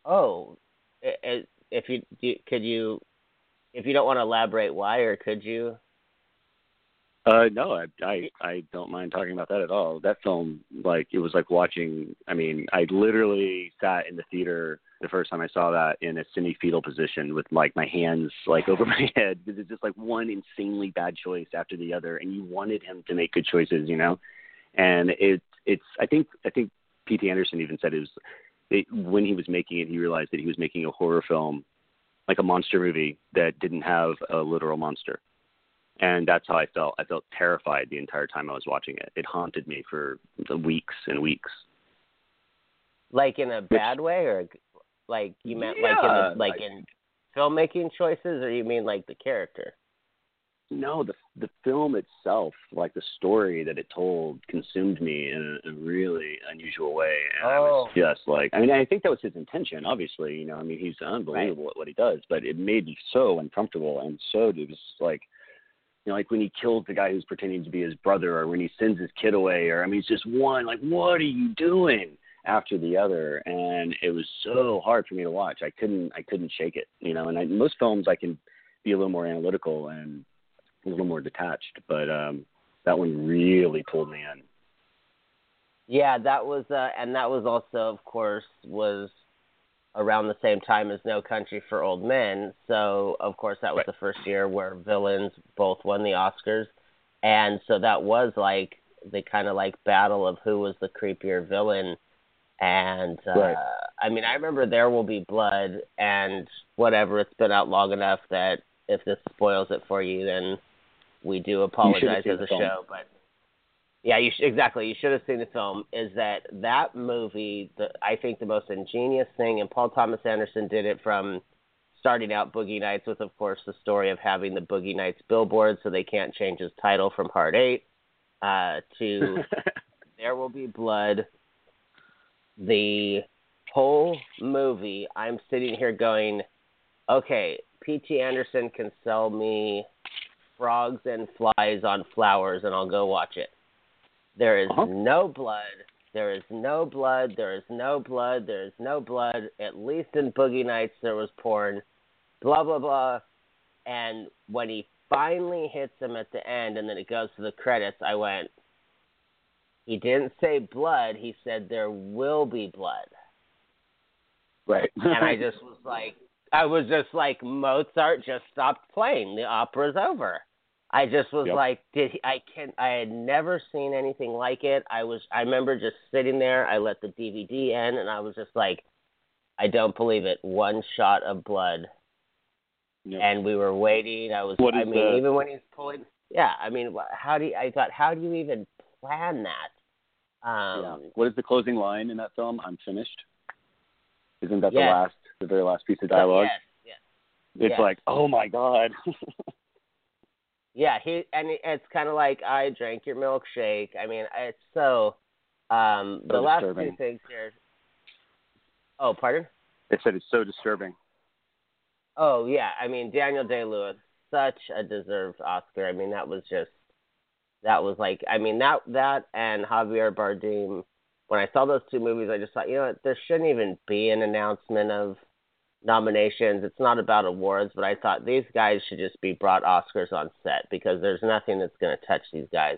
oh, 0.06 0.58
if 1.02 1.86
you 1.90 2.36
could 2.48 2.64
you, 2.64 3.00
if 3.74 3.86
you 3.86 3.94
don't 3.94 4.06
want 4.06 4.18
to 4.18 4.22
elaborate 4.22 4.74
why, 4.74 5.00
or 5.00 5.16
could 5.16 5.44
you? 5.44 5.78
Uh, 7.26 7.46
no, 7.52 7.74
I, 7.74 7.86
I 8.04 8.30
I 8.42 8.64
don't 8.74 8.90
mind 8.90 9.12
talking 9.12 9.34
about 9.34 9.50
that 9.50 9.62
at 9.62 9.70
all. 9.70 10.00
That 10.00 10.18
film, 10.24 10.62
like, 10.84 11.08
it 11.12 11.20
was 11.20 11.34
like 11.36 11.50
watching. 11.52 12.16
I 12.28 12.34
mean, 12.34 12.66
I 12.74 12.88
literally 12.90 13.72
sat 13.80 14.08
in 14.08 14.16
the 14.16 14.24
theater 14.32 14.80
the 15.02 15.08
first 15.08 15.30
time 15.30 15.42
I 15.42 15.48
saw 15.48 15.72
that 15.72 15.98
in 16.02 16.18
a 16.18 16.26
semi-fetal 16.34 16.82
position 16.82 17.34
with 17.34 17.46
like 17.52 17.76
my 17.76 17.86
hands 17.86 18.32
like 18.48 18.70
over 18.70 18.86
my 18.88 19.12
head 19.16 19.40
because 19.46 19.60
it's 19.60 19.70
just 19.70 19.84
like 19.84 19.94
one 19.96 20.30
insanely 20.30 20.92
bad 20.92 21.16
choice 21.16 21.48
after 21.54 21.78
the 21.78 21.94
other, 21.94 22.18
and 22.18 22.34
you 22.34 22.44
wanted 22.44 22.82
him 22.84 23.04
to 23.08 23.14
make 23.14 23.34
good 23.34 23.46
choices, 23.46 23.88
you 23.88 23.98
know. 23.98 24.20
And 24.76 25.12
it 25.12 25.44
it's 25.66 25.84
I 26.00 26.08
think 26.08 26.28
I 26.46 26.50
think 26.50 26.72
P.T. 27.06 27.30
Anderson 27.30 27.62
even 27.62 27.78
said 27.80 27.94
it 27.94 28.00
was 28.00 28.10
it, 28.72 28.92
when 28.92 29.26
he 29.26 29.36
was 29.36 29.48
making 29.48 29.80
it, 29.80 29.90
he 29.90 30.00
realized 30.00 30.30
that 30.32 30.40
he 30.40 30.48
was 30.48 30.58
making 30.58 30.86
a 30.86 30.92
horror 30.92 31.24
film, 31.28 31.66
like 32.28 32.40
a 32.40 32.44
monster 32.44 32.80
movie 32.80 33.18
that 33.34 33.60
didn't 33.60 33.82
have 33.82 34.14
a 34.30 34.38
literal 34.38 34.78
monster 34.78 35.20
and 36.02 36.28
that's 36.28 36.48
how 36.48 36.56
I 36.56 36.66
felt. 36.68 36.96
I 36.98 37.04
felt 37.04 37.24
terrified 37.38 37.88
the 37.90 38.00
entire 38.00 38.28
time 38.28 38.50
I 38.50 38.54
was 38.54 38.64
watching 38.66 38.96
it. 38.98 39.12
It 39.16 39.26
haunted 39.26 39.68
me 39.68 39.84
for 39.90 40.18
the 40.50 40.58
weeks 40.58 40.96
and 41.08 41.22
weeks. 41.22 41.50
Like 43.12 43.40
in 43.40 43.52
a 43.52 43.62
bad 43.62 44.00
way, 44.00 44.26
or 44.26 44.48
like 45.08 45.36
you 45.44 45.56
meant 45.56 45.80
like 45.82 45.92
in 45.92 45.98
Yeah, 46.04 46.30
the, 46.32 46.40
like 46.40 46.54
like- 46.54 46.62
in 46.62 46.86
filmmaking 47.38 47.92
choices, 47.98 48.44
or 48.44 48.50
you 48.50 48.64
mean 48.64 48.84
like 48.84 49.06
the 49.06 49.16
character? 49.16 49.74
No, 50.74 51.04
the 51.04 51.14
the 51.36 51.50
film 51.66 51.96
itself, 51.96 52.54
like 52.72 52.94
the 52.94 53.02
story 53.18 53.64
that 53.66 53.78
it 53.78 53.88
told, 53.94 54.40
consumed 54.48 55.02
me 55.02 55.30
in 55.32 55.60
a, 55.66 55.70
a 55.70 55.74
really 55.74 56.38
unusual 56.50 56.94
way, 56.94 57.18
and 57.38 57.50
I 57.52 57.60
was 57.60 57.90
Oh. 57.90 57.94
just 57.96 58.22
like, 58.28 58.50
I 58.54 58.60
mean, 58.60 58.72
I 58.72 58.86
think 58.86 59.04
that 59.04 59.10
was 59.10 59.20
his 59.22 59.36
intention. 59.36 59.86
Obviously, 59.86 60.38
you 60.38 60.46
know, 60.46 60.56
I 60.56 60.64
mean, 60.64 60.80
he's 60.80 60.96
unbelievable 61.02 61.70
at 61.70 61.78
what 61.78 61.88
he 61.90 61.94
does, 61.94 62.20
but 62.30 62.46
it 62.46 62.58
made 62.58 62.86
me 62.86 62.98
so 63.12 63.40
uncomfortable, 63.40 64.00
and 64.02 64.18
so 64.32 64.50
it 64.50 64.70
was 64.70 64.80
like, 65.02 65.22
you 66.06 66.12
know, 66.12 66.16
like 66.18 66.32
when 66.32 66.42
he 66.42 66.52
kills 66.60 66.86
the 66.88 66.94
guy 66.94 67.12
who's 67.12 67.26
pretending 67.26 67.64
to 67.66 67.70
be 67.70 67.82
his 67.82 67.96
brother, 67.96 68.38
or 68.40 68.48
when 68.48 68.62
he 68.62 68.70
sends 68.80 69.00
his 69.00 69.12
kid 69.22 69.34
away, 69.34 69.70
or 69.70 69.84
I 69.84 69.88
mean, 69.88 70.00
it's 70.00 70.08
just 70.08 70.26
one 70.26 70.66
like, 70.66 70.80
what 70.80 71.16
are 71.16 71.20
you 71.20 71.50
doing? 71.56 72.12
After 72.44 72.76
the 72.80 72.98
other, 72.98 73.38
and 73.46 73.96
it 74.02 74.10
was 74.10 74.28
so 74.44 74.82
hard 74.84 75.06
for 75.06 75.14
me 75.14 75.22
to 75.22 75.30
watch. 75.30 75.60
I 75.62 75.70
couldn't, 75.70 76.12
I 76.16 76.24
couldn't 76.24 76.52
shake 76.58 76.76
it, 76.76 76.88
you 77.00 77.14
know. 77.14 77.28
And 77.28 77.38
I, 77.38 77.46
most 77.46 77.76
films, 77.78 78.08
I 78.08 78.16
can 78.16 78.36
be 78.84 78.94
a 78.94 78.98
little 78.98 79.12
more 79.12 79.28
analytical 79.28 79.90
and 79.90 80.26
a 80.86 80.90
little 80.90 81.06
more 81.06 81.22
detached, 81.22 81.80
but 81.88 82.10
um, 82.10 82.46
that 82.86 82.98
one 82.98 83.28
really 83.28 83.84
pulled 83.90 84.10
me 84.10 84.20
in. 84.20 84.44
Yeah, 85.88 86.18
that 86.20 86.46
was, 86.46 86.66
uh, 86.72 86.90
and 86.98 87.14
that 87.16 87.30
was 87.30 87.46
also, 87.46 87.90
of 87.90 88.04
course, 88.06 88.46
was 88.64 89.10
around 89.96 90.28
the 90.28 90.38
same 90.42 90.62
time 90.62 90.90
as 90.90 91.00
No 91.04 91.22
Country 91.22 91.62
for 91.68 91.84
Old 91.84 92.04
Men. 92.04 92.54
So, 92.68 93.18
of 93.20 93.36
course, 93.36 93.58
that 93.62 93.74
was 93.74 93.80
Right. 93.80 93.86
the 93.88 94.00
first 94.00 94.20
year 94.26 94.48
where 94.48 94.76
villains 94.76 95.34
both 95.58 95.84
won 95.84 96.04
the 96.04 96.12
Oscars, 96.12 96.68
and 97.24 97.60
so 97.68 97.78
that 97.80 98.02
was 98.02 98.32
like 98.38 98.82
the 99.12 99.22
kind 99.22 99.48
of 99.48 99.56
like 99.56 99.76
battle 99.84 100.28
of 100.28 100.38
who 100.44 100.60
was 100.60 100.76
the 100.80 100.90
creepier 100.90 101.46
villain. 101.48 101.98
And 102.60 103.20
uh, 103.28 103.40
Right. 103.40 103.58
I 104.02 104.10
mean, 104.10 104.24
I 104.24 104.34
remember 104.36 104.66
There 104.66 104.90
Will 104.90 105.04
Be 105.04 105.26
Blood, 105.28 105.82
and 105.98 106.48
whatever. 106.76 107.20
It's 107.20 107.34
been 107.34 107.52
out 107.52 107.68
long 107.68 107.92
enough 107.92 108.20
that 108.30 108.62
if 108.88 109.04
this 109.04 109.18
spoils 109.34 109.68
it 109.72 109.82
for 109.88 110.02
you, 110.02 110.26
then 110.26 110.58
we 111.24 111.40
do 111.40 111.62
apologize 111.62 112.24
as 112.26 112.40
the 112.40 112.44
a 112.44 112.48
film. 112.48 112.62
show. 112.62 112.86
But 112.88 113.08
yeah, 114.04 114.18
you 114.18 114.32
sh- 114.32 114.42
exactly. 114.42 114.88
You 114.88 114.96
should 115.00 115.12
have 115.12 115.22
seen 115.28 115.40
the 115.40 115.48
film. 115.48 115.84
Is 115.94 116.12
that 116.16 116.48
that 116.54 116.96
movie? 116.96 117.72
The 117.78 117.90
I 118.02 118.16
think 118.16 118.40
the 118.40 118.46
most 118.46 118.70
ingenious 118.70 119.28
thing, 119.38 119.62
and 119.62 119.70
Paul 119.70 119.90
Thomas 119.90 120.20
Anderson 120.26 120.68
did 120.68 120.86
it 120.86 121.00
from 121.04 121.42
starting 122.00 122.34
out 122.34 122.52
Boogie 122.52 122.82
Nights 122.82 123.06
with, 123.06 123.22
of 123.22 123.36
course, 123.38 123.60
the 123.66 123.74
story 123.82 124.10
of 124.10 124.18
having 124.18 124.56
the 124.56 124.62
Boogie 124.62 124.96
Nights 124.96 125.22
billboard, 125.30 125.78
so 125.84 125.90
they 125.90 126.04
can't 126.04 126.34
change 126.34 126.60
his 126.60 126.72
title 126.82 127.14
from 127.16 127.30
Part 127.30 127.56
Eight 127.56 127.84
uh, 128.42 128.82
to 128.98 129.38
There 130.18 130.36
Will 130.36 130.50
Be 130.50 130.66
Blood. 130.66 131.28
The 132.58 133.22
whole 133.72 134.18
movie, 134.42 135.08
I'm 135.16 135.40
sitting 135.50 135.76
here 135.76 135.92
going, 135.92 136.42
okay, 137.10 137.60
P.T. 137.82 138.20
Anderson 138.20 138.70
can 138.76 138.92
sell 139.04 139.30
me 139.30 139.86
frogs 140.62 141.02
and 141.06 141.28
flies 141.40 141.84
on 141.84 142.04
flowers, 142.14 142.62
and 142.64 142.72
I'll 142.72 142.88
go 142.88 143.08
watch 143.08 143.36
it. 143.36 143.50
There 144.38 144.60
is 144.60 144.70
Uh-huh. 144.70 144.86
no 144.86 145.28
blood. 145.28 145.64
There 146.14 146.32
is 146.34 146.44
no 146.52 146.86
blood. 146.86 147.36
There 147.36 147.56
is 147.56 147.64
no 147.70 148.00
blood. 148.00 148.46
There 148.46 148.66
is 148.66 148.74
no 148.78 149.02
blood. 149.02 149.50
At 149.60 149.76
least 149.76 150.10
in 150.16 150.32
Boogie 150.34 150.64
Nights, 150.66 150.94
there 151.02 151.16
was 151.16 151.32
porn. 151.40 151.82
Blah, 152.42 152.64
blah, 152.64 152.78
blah. 152.78 153.22
And 153.88 154.28
when 154.48 154.70
he 154.70 154.88
finally 155.10 155.68
hits 155.74 156.00
him 156.00 156.16
at 156.16 156.32
the 156.32 156.46
end 156.48 156.78
and 156.78 156.88
then 156.88 156.98
it 157.00 157.08
goes 157.08 157.30
to 157.38 157.42
the 157.42 157.52
credits, 157.54 157.98
I 158.06 158.14
went, 158.14 158.52
he 159.88 159.98
didn't 159.98 160.34
say 160.40 160.60
blood. 160.60 161.16
He 161.16 161.34
said 161.44 161.68
there 161.68 161.90
will 161.90 162.46
be 162.46 162.68
blood. 162.68 163.08
right. 164.68 164.92
And 164.98 165.26
I 165.26 165.36
just 165.40 165.62
was 165.64 165.78
like, 165.84 166.16
I 166.54 166.66
was 166.66 166.86
just 166.88 167.14
like, 167.14 167.42
Mozart 167.42 168.24
just 168.26 168.44
stopped 168.52 168.92
playing. 168.94 169.36
The 169.38 169.46
opera's 169.46 169.96
over. 169.96 170.42
I 170.94 171.06
just 171.06 171.32
was 171.32 171.48
Yep. 171.48 171.56
like, 171.56 171.80
did 171.94 172.12
he, 172.12 172.20
I 172.24 172.42
can 172.54 172.74
I 172.78 172.90
had 172.90 173.10
never 173.12 173.62
seen 173.72 173.94
anything 173.94 174.32
like 174.32 174.64
it. 174.64 174.84
I 174.90 175.04
was 175.04 175.22
I 175.32 175.42
remember 175.42 175.80
just 175.80 175.96
sitting 176.12 176.38
there. 176.38 176.68
I 176.68 176.78
let 176.80 177.00
the 177.02 177.08
DVD 177.08 177.70
in, 177.70 177.98
and 177.98 178.10
I 178.10 178.20
was 178.20 178.36
just 178.36 178.52
like, 178.56 178.84
I 179.58 179.68
don't 179.68 179.96
believe 179.96 180.26
it. 180.26 180.40
One 180.42 180.84
shot 180.98 181.24
of 181.24 181.44
blood, 181.44 181.88
Yep. 183.06 183.22
and 183.24 183.46
we 183.46 183.56
were 183.56 183.74
waiting. 183.74 184.34
I 184.34 184.44
was. 184.44 184.58
What 184.60 184.76
I 184.76 184.84
mean, 184.84 185.16
even 185.18 185.34
when 185.34 185.48
he's 185.48 185.60
pulling. 185.74 186.06
Yeah, 186.30 186.52
I 186.60 186.70
mean, 186.70 186.96
how 187.12 187.38
do 187.38 187.46
you, 187.46 187.56
I 187.56 187.72
thought? 187.72 187.92
How 187.92 188.14
do 188.14 188.22
you 188.22 188.34
even 188.36 188.68
plan 189.00 189.44
that? 189.44 190.48
Um, 190.50 190.84
yeah. 190.84 191.10
What 191.16 191.28
is 191.28 191.36
the 191.36 191.44
closing 191.44 191.76
line 191.76 192.10
in 192.10 192.18
that 192.18 192.32
film? 192.36 192.60
I'm 192.66 192.78
finished. 192.86 193.18
Isn't 194.42 194.62
that 194.62 194.74
Yes. 194.74 194.82
the 194.82 194.86
last, 194.90 195.14
the 195.40 195.48
very 195.48 195.62
last 195.62 195.86
piece 195.86 196.00
of 196.02 196.10
dialogue? 196.10 196.48
Yes, 196.48 196.62
yes. 197.56 197.66
It's 197.66 197.72
yes. 197.72 197.80
like, 197.80 198.00
oh 198.08 198.28
my 198.28 198.48
god. 198.48 198.92
Yeah, 200.74 201.00
he 201.04 201.26
and 201.34 201.50
it's 201.64 201.86
kind 201.92 202.08
of 202.08 202.16
like 202.16 202.42
I 202.44 202.70
drank 202.70 203.06
your 203.06 203.16
milkshake. 203.16 203.90
I 204.00 204.08
mean, 204.08 204.26
it's 204.38 204.58
so. 204.74 205.18
Um, 205.70 206.24
the 206.28 206.36
So 206.36 206.42
last 206.42 206.64
disturbing. 206.64 206.88
two 206.90 206.92
things 206.98 207.22
here. 207.28 207.54
Oh, 209.00 209.14
pardon. 209.14 209.48
it 209.92 210.00
said 210.04 210.16
it's 210.16 210.26
so 210.32 210.44
disturbing. 210.44 210.96
Oh 212.18 212.46
yeah, 212.46 212.72
I 212.80 212.88
mean 212.88 213.12
Daniel 213.12 213.44
Day 213.44 213.64
Lewis, 213.64 213.98
such 214.30 214.60
a 214.76 214.84
deserved 214.84 215.42
Oscar. 215.42 215.88
I 215.88 215.92
mean 215.92 216.12
that 216.12 216.28
was 216.28 216.44
just, 216.50 216.72
that 217.64 217.84
was 217.84 217.98
like, 218.00 218.22
I 218.30 218.38
mean 218.40 218.60
that 218.60 218.82
that 218.88 219.28
and 219.34 219.66
Javier 219.66 220.14
Bardem. 220.14 220.84
When 221.28 221.40
I 221.40 221.50
saw 221.54 221.66
those 221.66 221.82
two 221.92 222.00
movies, 222.00 222.30
I 222.30 222.38
just 222.40 222.54
thought, 222.54 222.70
you 222.70 222.76
know 222.76 222.88
what, 222.88 223.04
there 223.04 223.18
shouldn't 223.28 223.50
even 223.50 223.78
be 223.88 224.10
an 224.12 224.22
announcement 224.24 224.92
of 224.92 225.18
nominations. 225.84 226.64
It's 226.64 226.80
not 226.80 227.00
about 227.00 227.26
awards, 227.26 227.72
but 227.76 227.84
I 227.84 227.96
thought 227.96 228.26
these 228.26 228.46
guys 228.54 228.82
should 228.88 229.00
just 229.00 229.20
be 229.22 229.34
brought 229.34 229.64
Oscars 229.64 230.12
on 230.12 230.30
set 230.44 230.68
because 230.70 231.02
there's 231.02 231.22
nothing 231.24 231.60
that's 231.60 231.76
going 231.80 231.96
to 231.98 232.06
touch 232.06 232.22
these 232.32 232.48
guys. 232.52 232.78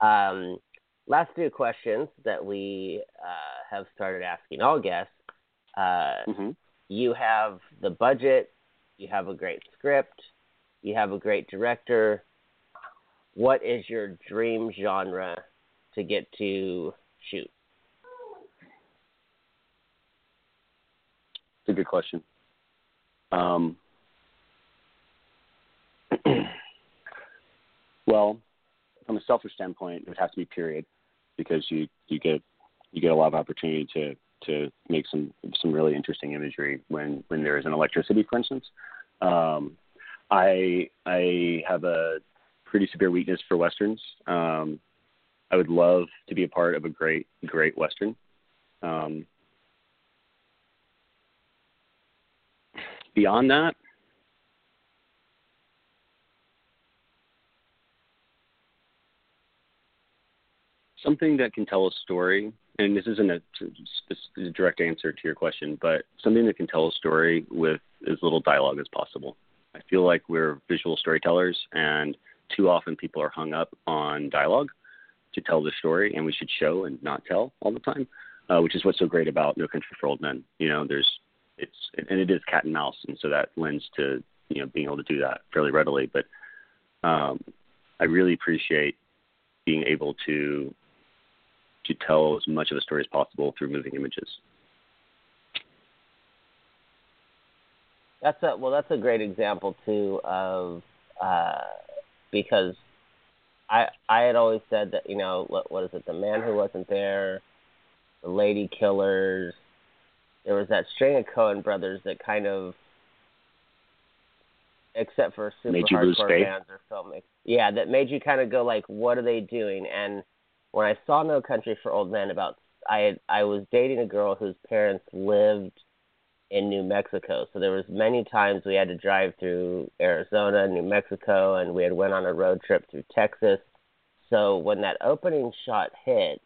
Um, 0.00 0.58
last 1.06 1.30
two 1.36 1.50
questions 1.50 2.08
that 2.24 2.44
we 2.44 3.02
uh, 3.22 3.74
have 3.74 3.86
started 3.94 4.22
asking 4.22 4.60
all 4.60 4.78
guests. 4.80 5.12
Uh, 5.76 6.14
hmm 6.26 6.50
You 6.88 7.14
have 7.14 7.60
the 7.80 7.90
budget, 7.90 8.52
you 8.98 9.08
have 9.08 9.28
a 9.28 9.34
great 9.34 9.62
script, 9.76 10.20
you 10.82 10.94
have 10.94 11.12
a 11.12 11.18
great 11.18 11.48
director. 11.50 12.24
What 13.34 13.64
is 13.64 13.88
your 13.88 14.16
dream 14.28 14.70
genre 14.78 15.36
to 15.94 16.02
get 16.02 16.30
to 16.38 16.94
shoot? 17.30 17.50
It's 21.66 21.68
a 21.68 21.72
good 21.72 21.86
question. 21.86 22.22
Um, 23.34 23.76
well, 28.06 28.38
from 29.06 29.16
a 29.16 29.20
selfish 29.26 29.52
standpoint, 29.54 30.02
it 30.02 30.08
would 30.08 30.18
have 30.18 30.30
to 30.30 30.36
be 30.36 30.44
period 30.44 30.84
because 31.36 31.64
you 31.68 31.88
you 32.08 32.20
get 32.20 32.40
you 32.92 33.00
get 33.00 33.10
a 33.10 33.14
lot 33.14 33.26
of 33.26 33.34
opportunity 33.34 33.88
to 33.92 34.14
to 34.46 34.70
make 34.88 35.06
some 35.10 35.32
some 35.60 35.72
really 35.72 35.94
interesting 35.94 36.32
imagery 36.32 36.80
when 36.88 37.24
when 37.28 37.42
there 37.42 37.58
is 37.58 37.66
an 37.66 37.72
electricity, 37.72 38.24
for 38.28 38.38
instance. 38.38 38.64
Um, 39.20 39.72
I 40.30 40.88
I 41.04 41.62
have 41.68 41.84
a 41.84 42.18
pretty 42.64 42.88
severe 42.92 43.10
weakness 43.10 43.40
for 43.48 43.56
westerns. 43.56 44.00
Um, 44.26 44.78
I 45.50 45.56
would 45.56 45.68
love 45.68 46.04
to 46.28 46.34
be 46.34 46.44
a 46.44 46.48
part 46.48 46.76
of 46.76 46.84
a 46.84 46.88
great 46.88 47.26
great 47.46 47.76
western. 47.76 48.14
Um, 48.82 49.26
beyond 53.14 53.50
that, 53.50 53.74
something 61.04 61.36
that 61.36 61.52
can 61.52 61.66
tell 61.66 61.86
a 61.86 61.90
story, 62.02 62.52
and 62.78 62.96
this 62.96 63.06
isn't 63.06 63.30
a, 63.30 63.40
a 64.38 64.50
direct 64.50 64.80
answer 64.80 65.12
to 65.12 65.20
your 65.22 65.34
question, 65.34 65.78
but 65.80 66.02
something 66.22 66.46
that 66.46 66.56
can 66.56 66.66
tell 66.66 66.88
a 66.88 66.92
story 66.92 67.46
with 67.50 67.80
as 68.10 68.18
little 68.22 68.40
dialogue 68.40 68.78
as 68.80 68.86
possible. 68.92 69.36
I 69.74 69.80
feel 69.88 70.04
like 70.04 70.22
we're 70.28 70.60
visual 70.68 70.96
storytellers, 70.96 71.58
and 71.72 72.16
too 72.56 72.68
often 72.68 72.96
people 72.96 73.22
are 73.22 73.28
hung 73.28 73.52
up 73.52 73.70
on 73.86 74.30
dialogue 74.30 74.70
to 75.34 75.40
tell 75.40 75.62
the 75.62 75.72
story, 75.78 76.14
and 76.14 76.24
we 76.24 76.32
should 76.32 76.50
show 76.58 76.84
and 76.84 77.02
not 77.02 77.24
tell 77.26 77.52
all 77.60 77.72
the 77.72 77.80
time, 77.80 78.06
uh, 78.48 78.60
which 78.60 78.74
is 78.74 78.84
what's 78.84 78.98
so 78.98 79.06
great 79.06 79.28
about 79.28 79.56
No 79.56 79.68
Country 79.68 79.96
for 80.00 80.06
Old 80.06 80.20
Men. 80.20 80.44
You 80.58 80.68
know, 80.68 80.86
there's 80.86 81.10
it's 81.58 81.76
and 81.96 82.18
it 82.18 82.30
is 82.30 82.40
cat 82.50 82.64
and 82.64 82.72
mouse, 82.72 82.96
and 83.08 83.18
so 83.20 83.28
that 83.28 83.50
lends 83.56 83.84
to 83.96 84.22
you 84.48 84.60
know 84.62 84.66
being 84.66 84.86
able 84.86 84.96
to 84.96 85.02
do 85.04 85.20
that 85.20 85.42
fairly 85.52 85.70
readily. 85.70 86.10
But 86.12 86.24
um, 87.06 87.42
I 88.00 88.04
really 88.04 88.32
appreciate 88.34 88.96
being 89.64 89.84
able 89.84 90.14
to 90.26 90.74
to 91.86 91.94
tell 92.06 92.36
as 92.36 92.46
much 92.48 92.70
of 92.70 92.78
a 92.78 92.80
story 92.80 93.02
as 93.02 93.06
possible 93.08 93.54
through 93.58 93.68
moving 93.68 93.94
images. 93.94 94.28
That's 98.22 98.42
a 98.42 98.56
well. 98.56 98.72
That's 98.72 98.90
a 98.90 98.96
great 98.96 99.20
example 99.20 99.76
too 99.84 100.20
of 100.24 100.82
uh, 101.20 101.60
because 102.32 102.74
I 103.68 103.86
I 104.08 104.22
had 104.22 104.34
always 104.34 104.62
said 104.70 104.92
that 104.92 105.08
you 105.08 105.16
know 105.16 105.44
what 105.48 105.70
what 105.70 105.84
is 105.84 105.90
it 105.92 106.06
the 106.06 106.14
man 106.14 106.42
who 106.42 106.54
wasn't 106.54 106.88
there, 106.88 107.42
the 108.22 108.30
lady 108.30 108.68
killers. 108.78 109.52
There 110.44 110.54
was 110.54 110.68
that 110.68 110.86
string 110.94 111.16
of 111.16 111.24
Coen 111.26 111.62
brothers 111.62 112.00
that 112.04 112.18
kind 112.18 112.46
of, 112.46 112.74
except 114.94 115.34
for 115.34 115.52
super 115.62 115.72
Made 115.72 115.86
hardcore 115.86 116.44
fans 116.44 116.64
or 116.68 116.80
filmmakers, 116.90 117.22
yeah, 117.44 117.70
that 117.70 117.88
made 117.88 118.10
you 118.10 118.20
kind 118.20 118.40
of 118.40 118.50
go 118.50 118.64
like, 118.64 118.84
what 118.86 119.18
are 119.18 119.22
they 119.22 119.40
doing? 119.40 119.86
And 119.86 120.22
when 120.72 120.86
I 120.86 120.98
saw 121.06 121.22
No 121.22 121.40
Country 121.40 121.78
for 121.82 121.92
Old 121.92 122.10
Men, 122.10 122.30
about 122.30 122.56
I 122.88 122.98
had, 122.98 123.20
I 123.28 123.44
was 123.44 123.64
dating 123.72 124.00
a 124.00 124.06
girl 124.06 124.34
whose 124.34 124.54
parents 124.68 125.04
lived 125.12 125.72
in 126.50 126.68
New 126.68 126.82
Mexico. 126.82 127.46
So 127.52 127.58
there 127.58 127.72
was 127.72 127.84
many 127.88 128.24
times 128.24 128.62
we 128.64 128.74
had 128.74 128.88
to 128.88 128.96
drive 128.96 129.32
through 129.40 129.90
Arizona, 130.00 130.68
New 130.68 130.82
Mexico, 130.82 131.56
and 131.56 131.74
we 131.74 131.82
had 131.82 131.92
went 131.92 132.12
on 132.12 132.26
a 132.26 132.32
road 132.32 132.60
trip 132.62 132.84
through 132.90 133.04
Texas. 133.14 133.58
So 134.30 134.58
when 134.58 134.82
that 134.82 134.98
opening 135.00 135.52
shot 135.64 135.90
hit, 136.04 136.42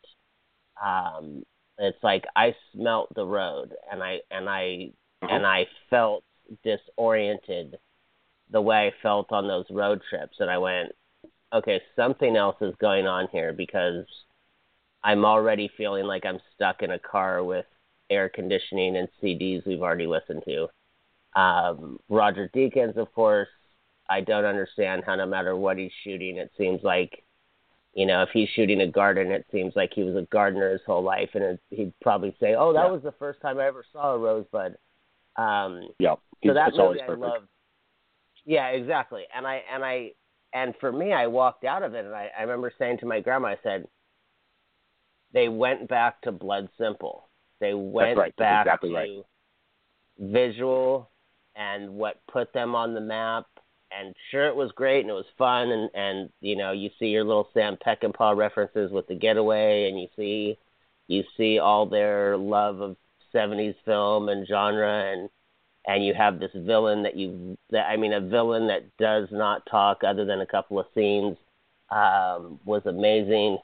um, 0.83 1.45
it's 1.79 2.03
like 2.03 2.25
I 2.37 2.55
smelt 2.73 3.15
the 3.15 3.27
road, 3.27 3.75
and 3.91 4.03
I 4.03 4.21
and 4.31 4.49
I 4.49 4.93
Uh-huh. 5.23 5.35
and 5.35 5.47
I 5.47 5.67
felt 5.91 6.23
disoriented 6.63 7.79
the 8.51 8.61
way 8.61 8.87
I 8.87 8.93
felt 9.03 9.33
on 9.33 9.49
those 9.49 9.67
road 9.71 10.01
trips, 10.09 10.37
and 10.41 10.51
I 10.51 10.59
went, 10.59 10.93
okay, 11.53 11.81
something 11.97 12.37
else 12.37 12.57
is 12.61 12.75
going 12.77 13.07
on 13.07 13.29
here 13.33 13.53
because 13.53 14.07
I'm 15.03 15.25
already 15.25 15.69
feeling 15.77 16.05
like 16.07 16.25
I'm 16.25 16.41
stuck 16.55 16.83
in 16.83 16.93
a 16.93 16.99
car 16.99 17.43
with 17.45 17.67
air 18.11 18.29
conditioning 18.29 18.97
and 18.97 19.09
CDs 19.23 19.67
we've 19.67 19.83
already 19.83 20.07
listened 20.07 20.43
to. 20.45 20.69
Um, 21.41 21.99
Roger 22.09 22.49
Deakins, 22.55 22.97
of 22.97 23.13
course, 23.13 23.49
I 24.09 24.21
don't 24.23 24.45
understand 24.47 25.03
how 25.05 25.15
no 25.17 25.27
matter 25.27 25.57
what 25.57 25.79
he's 25.79 25.93
shooting, 26.05 26.39
it 26.39 26.51
seems 26.57 26.83
like, 26.83 27.23
you 27.95 28.07
know, 28.07 28.23
if 28.23 28.29
he's 28.33 28.49
shooting 28.51 28.81
a 28.83 28.87
garden, 28.87 29.33
it 29.33 29.47
seems 29.51 29.75
like 29.75 29.93
he 29.95 30.03
was 30.03 30.17
a 30.17 30.27
gardener 30.31 30.73
his 30.73 30.81
whole 30.87 31.03
life, 31.03 31.31
and 31.35 31.43
it, 31.43 31.61
he'd 31.71 31.93
probably 32.01 32.37
say, 32.39 32.55
"Oh, 32.55 32.73
that 32.73 32.85
Yeah. 32.85 32.91
was 32.93 33.03
the 33.03 33.13
first 33.13 33.41
time 33.41 33.59
I 33.59 33.67
ever 33.67 33.85
saw 33.93 34.15
a 34.15 34.19
rosebud." 34.19 34.77
Um, 35.37 35.89
Yeah, 35.99 36.15
so 36.15 36.21
he's, 36.41 36.55
that 36.55 36.69
it's 36.69 36.79
always 36.79 37.01
movie 37.09 37.23
I. 37.25 37.39
Yeah, 38.45 38.69
exactly. 38.69 39.25
And 39.35 39.47
I 39.47 39.63
and 39.73 39.85
I 39.85 40.13
and 40.53 40.75
for 40.81 40.93
me, 40.93 41.13
I 41.13 41.27
walked 41.27 41.65
out 41.65 41.83
of 41.83 41.95
it, 41.95 42.05
and 42.05 42.15
I, 42.15 42.31
I 42.37 42.43
remember 42.43 42.73
saying 42.79 42.99
to 42.99 43.07
my 43.07 43.21
grandma, 43.21 43.49
I 43.49 43.59
said, 43.63 43.87
"They 45.33 45.49
went 45.49 45.89
back 45.89 46.21
to 46.23 46.33
Blood 46.33 46.69
Simple. 46.79 47.29
They 47.61 47.75
went 47.75 48.17
right. 48.17 48.35
That's 48.37 48.67
back 48.67 48.67
exactly 48.67 48.91
to 48.91 48.97
right. 48.97 49.25
visual 50.19 51.11
and 51.57 51.95
what 51.95 52.21
put 52.31 52.53
them 52.53 52.75
on 52.75 52.95
the 52.95 53.01
map." 53.01 53.47
And 53.91 54.15
sure, 54.31 54.47
it 54.47 54.57
was 54.57 54.71
great 54.73 55.01
and 55.01 55.11
it 55.11 55.15
was 55.15 55.25
fun, 55.39 55.71
and 55.71 55.91
and 55.95 56.31
you 56.41 56.57
know, 56.57 56.73
you 56.73 56.91
see 56.99 57.07
your 57.07 57.25
little 57.25 57.49
Sam 57.55 57.77
Peckinpah 57.77 58.37
references 58.37 58.91
with 58.93 59.07
the 59.09 59.15
Getaway, 59.15 59.89
and 59.89 59.99
you 59.99 60.09
see 60.15 60.59
you 61.07 61.25
see 61.37 61.59
all 61.59 61.87
their 61.87 62.37
love 62.37 62.81
of 62.81 62.97
'70s 63.35 63.75
film 63.85 64.29
and 64.29 64.47
genre, 64.47 65.13
and 65.13 65.31
and 65.87 66.05
you 66.05 66.13
have 66.15 66.39
this 66.39 66.51
villain 66.55 67.03
that 67.03 67.17
you 67.17 67.57
that 67.71 67.87
I 67.87 67.97
mean 67.97 68.13
a 68.13 68.21
villain 68.21 68.67
that 68.69 68.97
does 68.99 69.29
not 69.33 69.67
talk 69.71 70.05
other 70.05 70.25
than 70.25 70.41
a 70.41 70.47
couple 70.47 70.79
of 70.79 70.87
scenes 70.95 71.37
um, 71.91 72.61
was 72.65 72.83
amazing. 72.85 73.59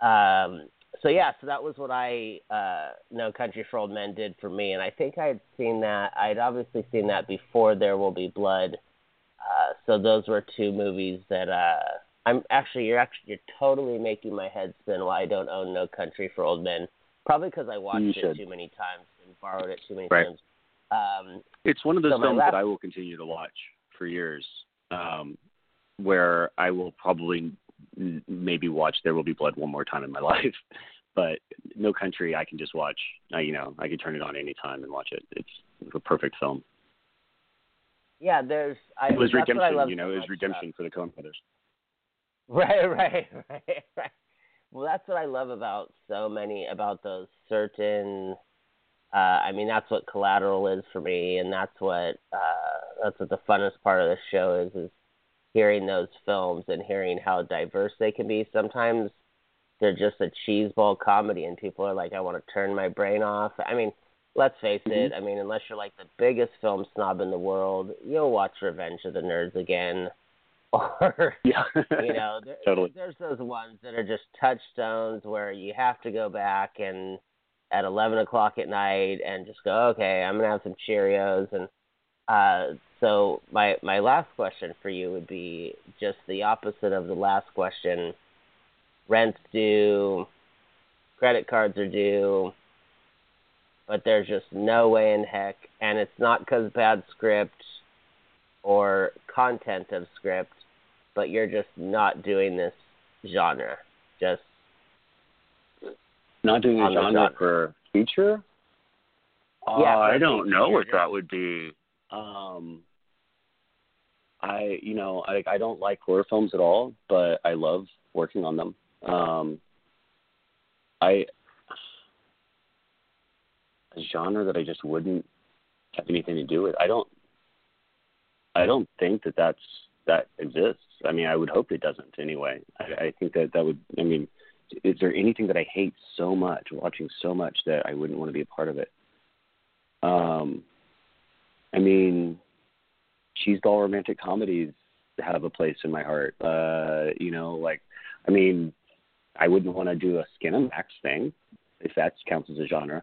Um, 0.00 0.68
so 1.02 1.08
yeah, 1.08 1.32
so 1.40 1.46
that 1.46 1.62
was 1.62 1.76
what 1.76 1.90
I 1.90 2.40
uh, 2.50 2.90
No 3.10 3.32
Country 3.32 3.64
for 3.70 3.78
Old 3.78 3.90
Men 3.90 4.14
did 4.14 4.34
for 4.40 4.50
me, 4.50 4.72
and 4.72 4.82
I 4.82 4.90
think 4.90 5.18
I'd 5.18 5.40
seen 5.56 5.80
that. 5.80 6.12
I'd 6.16 6.38
obviously 6.38 6.84
seen 6.92 7.06
that 7.08 7.28
before 7.28 7.74
There 7.74 7.96
Will 7.96 8.12
Be 8.12 8.28
Blood. 8.34 8.76
Uh, 9.46 9.72
so 9.86 9.98
those 9.98 10.26
were 10.26 10.44
two 10.56 10.72
movies 10.72 11.20
that 11.30 11.48
uh, 11.48 11.78
I'm 12.26 12.42
actually 12.50 12.86
you're 12.86 12.98
actually 12.98 13.26
you're 13.30 13.38
totally 13.58 13.98
making 13.98 14.34
my 14.34 14.48
head 14.48 14.74
spin 14.80 15.04
why 15.04 15.22
I 15.22 15.26
don't 15.26 15.48
own 15.48 15.72
No 15.72 15.86
Country 15.86 16.30
for 16.34 16.44
Old 16.44 16.64
Men. 16.64 16.88
Probably 17.24 17.48
because 17.48 17.68
I 17.70 17.78
watched 17.78 18.02
You 18.02 18.10
it 18.10 18.16
should. 18.20 18.36
too 18.36 18.48
many 18.48 18.68
times 18.76 19.06
and 19.24 19.38
borrowed 19.40 19.70
it 19.70 19.80
too 19.88 19.94
many 19.96 20.08
Right. 20.10 20.26
times. 20.26 20.38
Um, 20.90 21.42
It's 21.64 21.84
one 21.84 21.96
of 21.96 22.02
those 22.02 22.12
So 22.12 22.20
films 22.20 22.38
last- 22.38 22.52
that 22.52 22.56
I 22.58 22.64
will 22.64 22.78
continue 22.78 23.16
to 23.16 23.26
watch 23.26 23.54
for 23.98 24.06
years. 24.06 24.46
Um, 24.90 25.36
where 25.98 26.50
I 26.58 26.70
will 26.70 26.92
probably 26.92 27.50
n- 27.98 28.22
maybe 28.28 28.68
watch 28.68 28.96
There 29.02 29.14
Will 29.14 29.22
Be 29.24 29.32
Blood 29.32 29.56
one 29.56 29.70
more 29.70 29.84
time 29.84 30.04
in 30.04 30.12
my 30.12 30.20
life, 30.34 30.54
but 31.14 31.38
No 31.74 31.92
Country 31.92 32.36
I 32.36 32.44
can 32.44 32.58
just 32.58 32.74
watch. 32.74 33.00
I, 33.32 33.40
you 33.40 33.52
know, 33.52 33.74
I 33.78 33.88
can 33.88 33.98
turn 33.98 34.14
it 34.14 34.22
on 34.22 34.36
anytime 34.36 34.82
and 34.84 34.92
watch 34.92 35.08
it. 35.12 35.24
It's 35.32 35.48
a 35.94 36.00
perfect 36.00 36.36
film. 36.38 36.62
Yeah, 38.20 38.42
there's. 38.42 38.76
I, 39.00 39.08
It 39.08 39.18
was 39.18 39.32
redemption. 39.32 39.88
You 39.88 39.96
know, 39.96 40.08
so 40.08 40.12
it 40.12 40.16
was 40.16 40.28
redemption 40.28 40.72
for 40.76 40.82
the 40.82 40.90
Coen 40.90 41.12
brothers. 41.14 41.36
Right, 42.48 42.86
right, 42.88 43.26
right, 43.50 43.84
right. 43.96 44.10
Well, 44.70 44.84
that's 44.84 45.06
what 45.08 45.16
I 45.16 45.24
love 45.24 45.50
about 45.50 45.92
so 46.08 46.28
many 46.28 46.66
about 46.66 47.02
those 47.02 47.28
certain. 47.48 48.36
Uh, 49.14 49.18
I 49.18 49.52
mean, 49.52 49.68
that's 49.68 49.90
what 49.90 50.06
Collateral 50.06 50.68
is 50.68 50.84
for 50.92 51.00
me, 51.00 51.38
and 51.38 51.52
that's 51.52 51.78
what 51.80 52.16
uh, 52.32 53.02
that's 53.02 53.18
what 53.18 53.28
the 53.28 53.38
funnest 53.48 53.80
part 53.82 54.00
of 54.00 54.08
the 54.08 54.16
show 54.30 54.66
is 54.66 54.84
is 54.84 54.90
hearing 55.54 55.86
those 55.86 56.08
films 56.26 56.64
and 56.68 56.82
hearing 56.82 57.18
how 57.24 57.42
diverse 57.42 57.92
they 57.98 58.12
can 58.12 58.26
be. 58.28 58.46
Sometimes 58.52 59.10
they're 59.80 59.96
just 59.96 60.20
a 60.20 60.30
cheeseball 60.46 60.98
comedy, 60.98 61.44
and 61.44 61.56
people 61.56 61.84
are 61.84 61.94
like, 61.94 62.12
"I 62.12 62.20
want 62.20 62.36
to 62.36 62.52
turn 62.52 62.74
my 62.74 62.88
brain 62.88 63.22
off." 63.22 63.52
I 63.64 63.74
mean, 63.74 63.92
let's 64.36 64.54
face 64.60 64.82
it. 64.86 65.12
I 65.16 65.20
mean, 65.20 65.38
unless 65.38 65.62
you're 65.68 65.78
like 65.78 65.96
the 65.96 66.04
biggest 66.18 66.52
film 66.60 66.84
snob 66.94 67.20
in 67.20 67.30
the 67.30 67.38
world, 67.38 67.90
you'll 68.04 68.30
watch 68.30 68.52
Revenge 68.62 69.00
of 69.04 69.14
the 69.14 69.20
Nerds 69.20 69.56
again, 69.56 70.08
or 70.72 71.34
Yeah, 71.44 71.64
you 71.74 72.12
know, 72.12 72.40
there, 72.44 72.56
Totally. 72.64 72.92
there's 72.94 73.14
those 73.18 73.38
ones 73.38 73.78
that 73.82 73.94
are 73.94 74.04
just 74.04 74.24
touchstones 74.40 75.24
where 75.24 75.52
you 75.52 75.72
have 75.76 76.00
to 76.02 76.10
go 76.10 76.28
back 76.28 76.74
and 76.78 77.18
at 77.72 77.84
11 77.84 78.18
o'clock 78.18 78.58
at 78.58 78.68
night 78.68 79.18
and 79.26 79.46
just 79.46 79.58
go, 79.64 79.88
okay, 79.88 80.22
I'm 80.22 80.36
gonna 80.36 80.50
have 80.50 80.60
some 80.62 80.76
Cheerios 80.88 81.52
and 81.52 81.68
uh, 82.28 82.76
so 83.00 83.40
my 83.52 83.76
my 83.82 84.00
last 84.00 84.28
question 84.34 84.72
for 84.82 84.88
you 84.88 85.12
would 85.12 85.26
be 85.26 85.74
just 86.00 86.18
the 86.26 86.42
opposite 86.42 86.92
of 86.92 87.06
the 87.06 87.14
last 87.14 87.46
question. 87.54 88.12
Rent's 89.08 89.38
due, 89.52 90.26
credit 91.18 91.46
cards 91.46 91.78
are 91.78 91.88
due. 91.88 92.52
But 93.86 94.02
there's 94.04 94.26
just 94.26 94.46
no 94.52 94.88
way 94.88 95.14
in 95.14 95.24
heck, 95.24 95.56
and 95.80 95.98
it's 95.98 96.18
not 96.18 96.40
because 96.40 96.72
bad 96.72 97.02
script 97.10 97.62
or 98.62 99.12
content 99.32 99.86
of 99.92 100.06
script, 100.16 100.52
but 101.14 101.30
you're 101.30 101.46
just 101.46 101.68
not 101.76 102.22
doing 102.22 102.56
this 102.56 102.74
genre. 103.32 103.76
Just 104.20 104.42
not 106.42 106.62
doing 106.62 106.80
a 106.80 106.92
genre 106.92 107.12
genre. 107.12 107.30
for 107.38 107.74
feature. 107.92 108.42
Yeah, 109.66 109.72
Uh, 109.72 109.78
for 109.78 110.02
I 110.02 110.18
don't 110.18 110.50
know 110.50 110.68
what 110.68 110.86
that 110.92 111.10
would 111.10 111.28
be. 111.28 111.70
Um, 112.10 112.82
I 114.40 114.78
you 114.82 114.94
know 114.94 115.24
I 115.26 115.42
I 115.46 115.58
don't 115.58 115.80
like 115.80 116.00
horror 116.00 116.24
films 116.28 116.52
at 116.54 116.60
all, 116.60 116.92
but 117.08 117.40
I 117.44 117.54
love 117.54 117.86
working 118.14 118.44
on 118.44 118.56
them. 118.56 118.74
Um, 119.06 119.60
I 121.00 121.26
genre 124.12 124.44
that 124.44 124.56
I 124.56 124.62
just 124.62 124.84
wouldn't 124.84 125.24
have 125.94 126.06
anything 126.08 126.36
to 126.36 126.44
do 126.44 126.62
with. 126.62 126.74
I 126.80 126.86
don't. 126.86 127.08
I 128.54 128.64
don't 128.64 128.88
think 128.98 129.22
that 129.24 129.36
that's 129.36 129.58
that 130.06 130.28
exists. 130.38 130.82
I 131.04 131.12
mean, 131.12 131.26
I 131.26 131.36
would 131.36 131.50
hope 131.50 131.72
it 131.72 131.82
doesn't 131.82 132.14
anyway. 132.18 132.60
I, 132.78 133.06
I 133.06 133.12
think 133.18 133.34
that 133.34 133.50
that 133.52 133.64
would. 133.64 133.78
I 133.98 134.02
mean, 134.02 134.28
is 134.84 134.96
there 135.00 135.14
anything 135.14 135.46
that 135.48 135.56
I 135.56 135.66
hate 135.72 135.94
so 136.16 136.34
much, 136.34 136.68
watching 136.72 137.08
so 137.22 137.34
much 137.34 137.58
that 137.66 137.86
I 137.86 137.94
wouldn't 137.94 138.18
want 138.18 138.28
to 138.28 138.34
be 138.34 138.40
a 138.40 138.46
part 138.46 138.68
of 138.68 138.78
it? 138.78 138.90
Um, 140.02 140.62
I 141.74 141.78
mean, 141.78 142.38
cheeseball 143.36 143.82
romantic 143.82 144.18
comedies 144.20 144.72
have 145.18 145.44
a 145.44 145.50
place 145.50 145.76
in 145.84 145.90
my 145.90 146.02
heart. 146.02 146.34
Uh, 146.40 147.12
you 147.18 147.30
know, 147.30 147.54
like, 147.54 147.82
I 148.26 148.30
mean, 148.30 148.72
I 149.38 149.48
wouldn't 149.48 149.74
want 149.74 149.88
to 149.88 149.94
do 149.94 150.18
a 150.18 150.24
Skinemax 150.40 150.84
thing 151.02 151.32
if 151.80 151.92
that 151.96 152.14
counts 152.28 152.50
as 152.50 152.58
a 152.58 152.66
genre. 152.66 153.02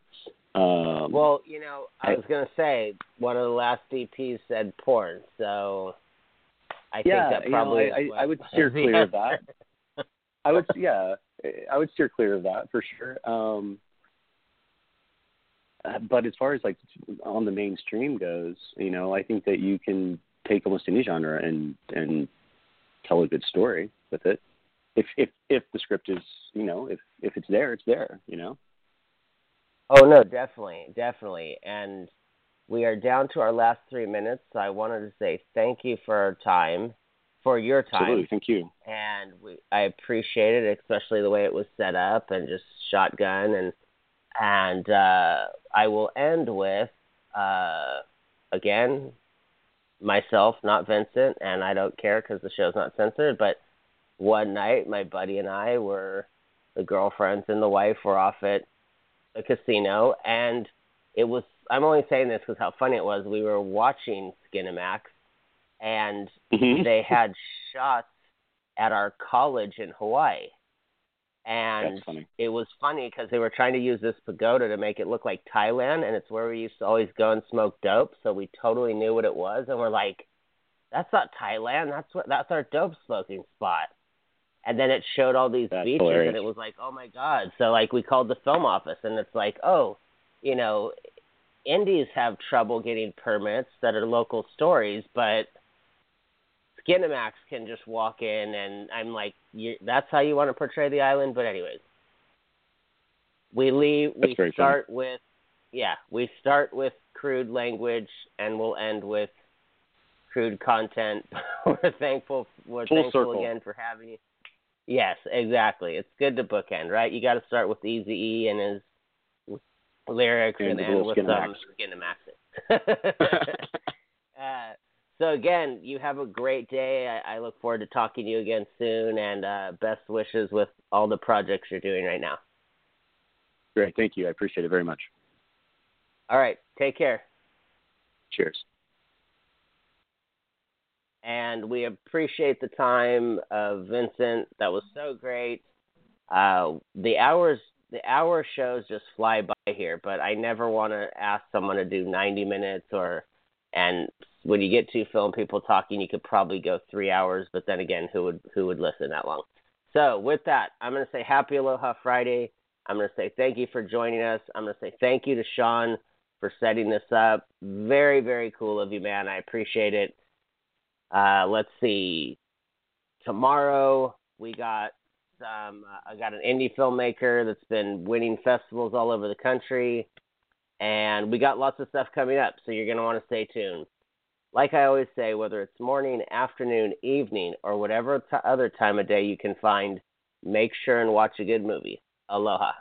Um, 0.56 1.12
well, 1.12 1.42
you 1.46 1.60
know, 1.60 1.88
I 2.02 2.12
I- 2.12 2.16
was 2.16 2.26
gonna 2.28 2.50
say 2.56 2.96
one 3.18 3.38
of 3.38 3.44
the 3.44 3.50
last 3.50 3.82
DPs 3.92 4.40
said 4.48 4.76
porn, 4.78 5.22
so 5.38 5.96
I 6.92 7.02
Yeah, 7.06 7.30
think 7.30 7.42
that 7.42 7.46
you 7.46 7.52
know, 7.52 7.58
probably 7.58 7.92
I- 7.92 7.98
I- 7.98 8.24
I 8.24 8.26
would 8.26 8.40
steer 8.52 8.70
clear 8.70 9.04
of 9.04 9.12
that. 9.12 9.42
I 10.46 10.52
would, 10.52 10.66
yeah, 10.76 11.16
I 11.72 11.78
would 11.78 11.90
steer 11.92 12.10
clear 12.10 12.34
of 12.36 12.44
that 12.44 12.70
for 12.70 12.82
sure. 12.82 13.18
Um, 13.24 13.80
but 16.10 16.26
as 16.26 16.36
far 16.38 16.54
as 16.54 16.64
like 16.64 16.78
on 17.24 17.46
the 17.46 17.52
mainstream 17.52 18.18
goes, 18.18 18.56
you 18.78 18.90
know, 18.90 19.14
I 19.14 19.24
think 19.24 19.46
that 19.46 19.60
you 19.60 19.80
can 19.80 20.20
take 20.48 20.66
almost 20.66 20.88
any 20.88 21.04
genre 21.04 21.42
and 21.44 21.76
and 21.90 22.28
tell 23.06 23.24
a 23.24 23.28
good 23.28 23.44
story 23.44 23.90
with 24.12 24.26
it. 24.26 24.42
If 24.96 25.06
if 25.18 25.30
if 25.50 25.64
the 25.72 25.80
script 25.80 26.10
is, 26.10 26.24
you 26.54 26.64
know, 26.64 26.88
if 26.88 27.00
if 27.22 27.36
it's 27.38 27.48
there, 27.48 27.74
it's 27.74 27.86
there. 27.86 28.20
You 28.28 28.38
know. 28.38 28.58
Oh 29.96 30.08
no, 30.08 30.24
definitely, 30.24 30.88
definitely. 30.96 31.58
And 31.62 32.10
we 32.68 32.84
are 32.86 32.96
down 32.96 33.28
to 33.34 33.42
our 33.42 33.52
last 33.52 33.80
three 33.92 34.08
minutes. 34.08 34.42
So 34.52 34.58
I 34.58 34.72
wanted 34.72 35.02
to 35.02 35.14
say 35.20 35.44
thank 35.54 35.80
you 35.84 35.98
for 36.04 36.16
our 36.16 36.36
time, 36.44 36.96
for 37.44 37.60
your 37.60 37.84
time, 37.84 38.02
Absolutely. 38.02 38.28
Thank 38.28 38.48
you. 38.48 38.72
and 38.88 39.34
we, 39.40 39.60
I 39.72 39.82
appreciate 39.82 40.64
it, 40.64 40.80
especially 40.80 41.22
the 41.22 41.30
way 41.30 41.46
it 41.46 41.54
was 41.54 41.68
set 41.78 41.94
up 41.94 42.32
and 42.32 42.48
just 42.48 42.64
shotgun 42.90 43.54
and 43.54 43.74
and 44.40 44.90
uh, 44.90 45.46
I 45.76 45.88
will 45.88 46.10
end 46.16 46.50
with 46.50 46.90
uh, 47.38 48.00
again 48.52 49.12
myself, 50.02 50.56
not 50.64 50.88
Vincent, 50.88 51.38
and 51.40 51.64
I 51.64 51.76
don't 51.76 51.96
care 52.00 52.20
because 52.20 52.42
the 52.42 52.50
show's 52.50 52.74
not 52.74 52.96
censored. 52.98 53.38
But 53.38 53.58
one 54.18 54.56
night, 54.56 54.90
my 54.90 55.04
buddy 55.04 55.38
and 55.38 55.48
I 55.48 55.78
were 55.78 56.28
the 56.76 56.84
girlfriends 56.84 57.46
and 57.48 57.62
the 57.62 57.70
wife 57.70 57.98
were 58.04 58.18
off 58.18 58.42
at 58.42 58.64
a 59.36 59.44
casino, 59.44 60.16
and 60.26 60.68
it 61.16 61.24
was. 61.24 61.44
I'm 61.70 61.84
only 61.84 62.06
saying 62.10 62.28
this 62.28 62.42
because 62.42 62.60
how 62.60 62.74
funny 62.78 62.98
it 62.98 63.06
was. 63.06 63.26
We 63.26 63.42
were 63.42 63.62
watching 63.62 64.34
Skinemax, 64.48 65.02
and 65.80 66.30
Mhm. 66.52 66.84
they 66.84 67.02
had 67.02 67.34
shots 67.72 68.08
at 68.78 68.92
our 68.92 69.12
college 69.12 69.80
in 69.80 69.92
Hawaii. 69.92 70.50
And 71.46 72.02
it 72.38 72.48
was 72.48 72.68
funny 72.80 73.10
because 73.10 73.30
they 73.30 73.38
were 73.38 73.50
trying 73.50 73.74
to 73.74 73.80
use 73.80 74.00
this 74.00 74.18
pagoda 74.22 74.70
to 74.70 74.78
make 74.78 75.00
it 75.00 75.08
look 75.08 75.26
like 75.26 75.44
Thailand, 75.46 76.06
and 76.06 76.16
it's 76.16 76.30
where 76.32 76.48
we 76.48 76.60
used 76.60 76.78
to 76.80 76.86
always 76.86 77.12
go 77.18 77.32
and 77.32 77.44
smoke 77.50 77.82
dope. 77.82 78.16
So 78.24 78.32
we 78.32 78.48
totally 78.62 78.94
knew 78.94 79.14
what 79.14 79.26
it 79.26 79.36
was, 79.36 79.68
and 79.68 79.78
we're 79.78 79.90
like, 79.90 80.26
"That's 80.92 81.12
not 81.12 81.34
Thailand. 81.36 81.90
That's 81.90 82.14
what 82.14 82.28
that's 82.28 82.50
our 82.52 82.64
dope 82.64 82.96
smoking 83.06 83.44
spot." 83.56 83.90
And 84.66 84.80
then 84.80 84.90
it 84.90 85.04
showed 85.16 85.36
all 85.36 85.50
these 85.50 85.70
That's 85.70 85.84
beaches, 85.86 86.02
hilarious. 86.02 86.30
and 86.30 86.38
it 86.38 86.44
was 86.44 86.56
like, 86.56 86.76
"Oh 86.80 86.92
my 86.92 87.08
god!" 87.08 87.52
So 87.58 87.66
like 87.66 87.92
we 87.92 88.02
called 88.02 88.30
the 88.30 88.38
film 88.44 88.66
office, 88.66 88.98
and 89.04 89.20
it's 89.20 89.36
like, 89.36 89.58
"Oh, 89.62 89.98
you 90.42 90.56
know, 90.56 90.94
indies 91.66 92.08
have 92.16 92.38
trouble 92.50 92.80
getting 92.80 93.14
permits 93.18 93.70
that 93.82 93.96
are 93.96 94.06
local 94.06 94.46
stories, 94.54 95.04
but 95.14 95.48
Skinemax 96.88 97.32
can 97.50 97.66
just 97.68 97.86
walk 97.88 98.22
in, 98.22 98.54
and 98.56 98.90
I'm 98.92 99.10
like, 99.10 99.34
that's 99.82 100.08
how 100.12 100.20
you 100.20 100.36
want 100.36 100.50
to 100.50 100.54
portray 100.54 100.90
the 100.90 101.02
island. 101.02 101.36
But 101.36 101.46
anyways, 101.46 101.80
we 103.54 103.72
leave. 103.72 104.12
That's 104.20 104.38
we 104.38 104.52
start 104.52 104.90
with, 104.90 105.22
yeah, 105.72 105.96
we 106.10 106.30
start 106.42 106.74
with 106.74 106.94
crude 107.14 107.50
language, 107.50 108.10
and 108.40 108.60
we'll 108.60 108.76
end 108.76 109.04
with 109.04 109.30
crude 110.32 110.60
content. 110.60 111.26
we're 111.66 111.94
thankful. 112.00 112.48
We're 112.66 112.88
Full 112.88 113.04
thankful 113.04 113.22
circle. 113.22 113.40
again 113.40 113.62
for 113.64 113.76
having 113.78 114.10
you. 114.10 114.18
Yes, 114.88 115.18
exactly. 115.32 115.96
It's 115.96 116.10
good 116.20 116.36
to 116.38 116.44
bookend, 116.44 116.90
right? 116.90 117.12
You 117.12 117.22
got 117.22 117.36
to 117.36 117.44
start 117.48 117.70
with 117.70 117.84
Easy 117.86 118.14
E 118.14 118.48
and 118.50 118.60
his 118.60 119.60
lyrics, 120.08 120.60
And 120.60 120.72
and, 120.72 120.80
end 120.80 121.06
with 121.06 121.18
some 121.18 121.56
Skinemax. 121.80 122.16
uh, 124.40 124.74
so 125.20 125.30
again, 125.30 125.80
you 125.82 126.00
have 126.00 126.20
a 126.20 126.26
great 126.26 126.70
day. 126.70 127.08
I, 127.08 127.36
I 127.36 127.40
look 127.40 127.60
forward 127.62 127.80
to 127.80 127.86
talking 127.88 128.26
to 128.26 128.32
you 128.32 128.40
again 128.40 128.66
soon, 128.78 129.18
and 129.18 129.46
uh, 129.46 129.72
best 129.80 130.02
wishes 130.10 130.50
with 130.52 130.70
all 130.92 131.08
the 131.08 131.18
projects 131.18 131.70
you're 131.72 131.80
doing 131.80 132.04
right 132.04 132.22
now. 132.22 132.38
Great. 133.76 133.96
Thank 133.96 134.18
you. 134.18 134.28
I 134.28 134.32
appreciate 134.32 134.66
it 134.66 134.70
very 134.70 134.84
much. 134.84 135.02
All 136.30 136.40
right, 136.40 136.58
take 136.80 136.98
care, 136.98 137.22
Cheers. 138.32 138.64
And 141.24 141.70
we 141.70 141.86
appreciate 141.86 142.60
the 142.60 142.68
time 142.70 143.40
of 143.52 143.88
Vincent. 143.88 144.48
That 144.60 144.72
was 144.72 144.84
so 144.94 145.16
great. 145.20 145.64
Uh, 146.30 146.74
the 146.96 147.18
hours, 147.18 147.60
the 147.92 148.04
hour 148.08 148.46
shows 148.56 148.84
just 148.88 149.04
fly 149.16 149.42
by 149.42 149.54
here, 149.66 150.00
but 150.04 150.20
I 150.20 150.34
never 150.34 150.70
want 150.70 150.94
to 150.94 151.08
ask 151.20 151.44
someone 151.52 151.78
to 151.78 151.86
do 151.86 152.04
90 152.04 152.46
minutes 152.46 152.88
or, 152.92 153.26
and 153.74 154.08
when 154.44 154.62
you 154.62 154.70
get 154.70 154.92
two 154.92 155.06
film 155.12 155.32
people 155.32 155.62
talking, 155.62 156.02
you 156.02 156.08
could 156.08 156.24
probably 156.24 156.60
go 156.60 156.80
three 156.92 157.10
hours. 157.10 157.48
But 157.54 157.66
then 157.66 157.80
again, 157.80 158.10
who 158.12 158.24
would 158.26 158.40
who 158.54 158.68
would 158.68 158.80
listen 158.80 159.10
that 159.10 159.26
long? 159.26 159.44
So 159.94 160.20
with 160.20 160.42
that, 160.46 160.72
I'm 160.82 160.94
going 160.94 161.06
to 161.06 161.12
say 161.12 161.24
Happy 161.24 161.56
Aloha 161.56 161.94
Friday. 162.04 162.52
I'm 162.88 162.98
going 162.98 163.08
to 163.08 163.16
say 163.16 163.32
thank 163.38 163.58
you 163.58 163.68
for 163.72 163.82
joining 163.82 164.22
us. 164.22 164.42
I'm 164.54 164.64
going 164.64 164.74
to 164.74 164.80
say 164.80 164.94
thank 165.00 165.26
you 165.26 165.36
to 165.36 165.44
Sean 165.56 165.98
for 166.40 166.52
setting 166.60 166.90
this 166.90 167.04
up. 167.16 167.48
Very 167.62 168.20
very 168.20 168.54
cool 168.58 168.80
of 168.80 168.92
you, 168.92 169.00
man. 169.00 169.28
I 169.28 169.38
appreciate 169.38 169.94
it. 169.94 170.14
Uh, 171.14 171.46
let's 171.48 171.70
see. 171.80 172.38
Tomorrow 173.26 174.16
we 174.38 174.54
got. 174.54 174.92
Uh, 175.42 175.72
I 176.06 176.16
got 176.18 176.34
an 176.34 176.42
indie 176.46 176.74
filmmaker 176.76 177.46
that's 177.46 177.64
been 177.70 178.06
winning 178.06 178.38
festivals 178.44 178.94
all 178.94 179.12
over 179.12 179.28
the 179.28 179.36
country, 179.36 180.08
and 180.80 181.30
we 181.32 181.38
got 181.38 181.58
lots 181.60 181.80
of 181.80 181.90
stuff 181.90 182.08
coming 182.16 182.38
up. 182.38 182.56
So 182.66 182.72
you're 182.72 182.88
gonna 182.88 183.04
want 183.04 183.20
to 183.20 183.26
stay 183.26 183.46
tuned. 183.54 183.86
Like 184.54 184.74
I 184.74 184.86
always 184.86 185.08
say, 185.16 185.34
whether 185.34 185.62
it's 185.62 185.80
morning, 185.80 186.22
afternoon, 186.32 186.94
evening, 187.02 187.56
or 187.64 187.78
whatever 187.78 188.20
t- 188.20 188.38
other 188.46 188.70
time 188.70 189.00
of 189.00 189.08
day 189.08 189.24
you 189.24 189.38
can 189.38 189.56
find, 189.62 190.00
make 190.44 190.72
sure 190.86 191.02
and 191.02 191.12
watch 191.12 191.40
a 191.40 191.46
good 191.46 191.66
movie. 191.66 192.02
Aloha. 192.30 192.72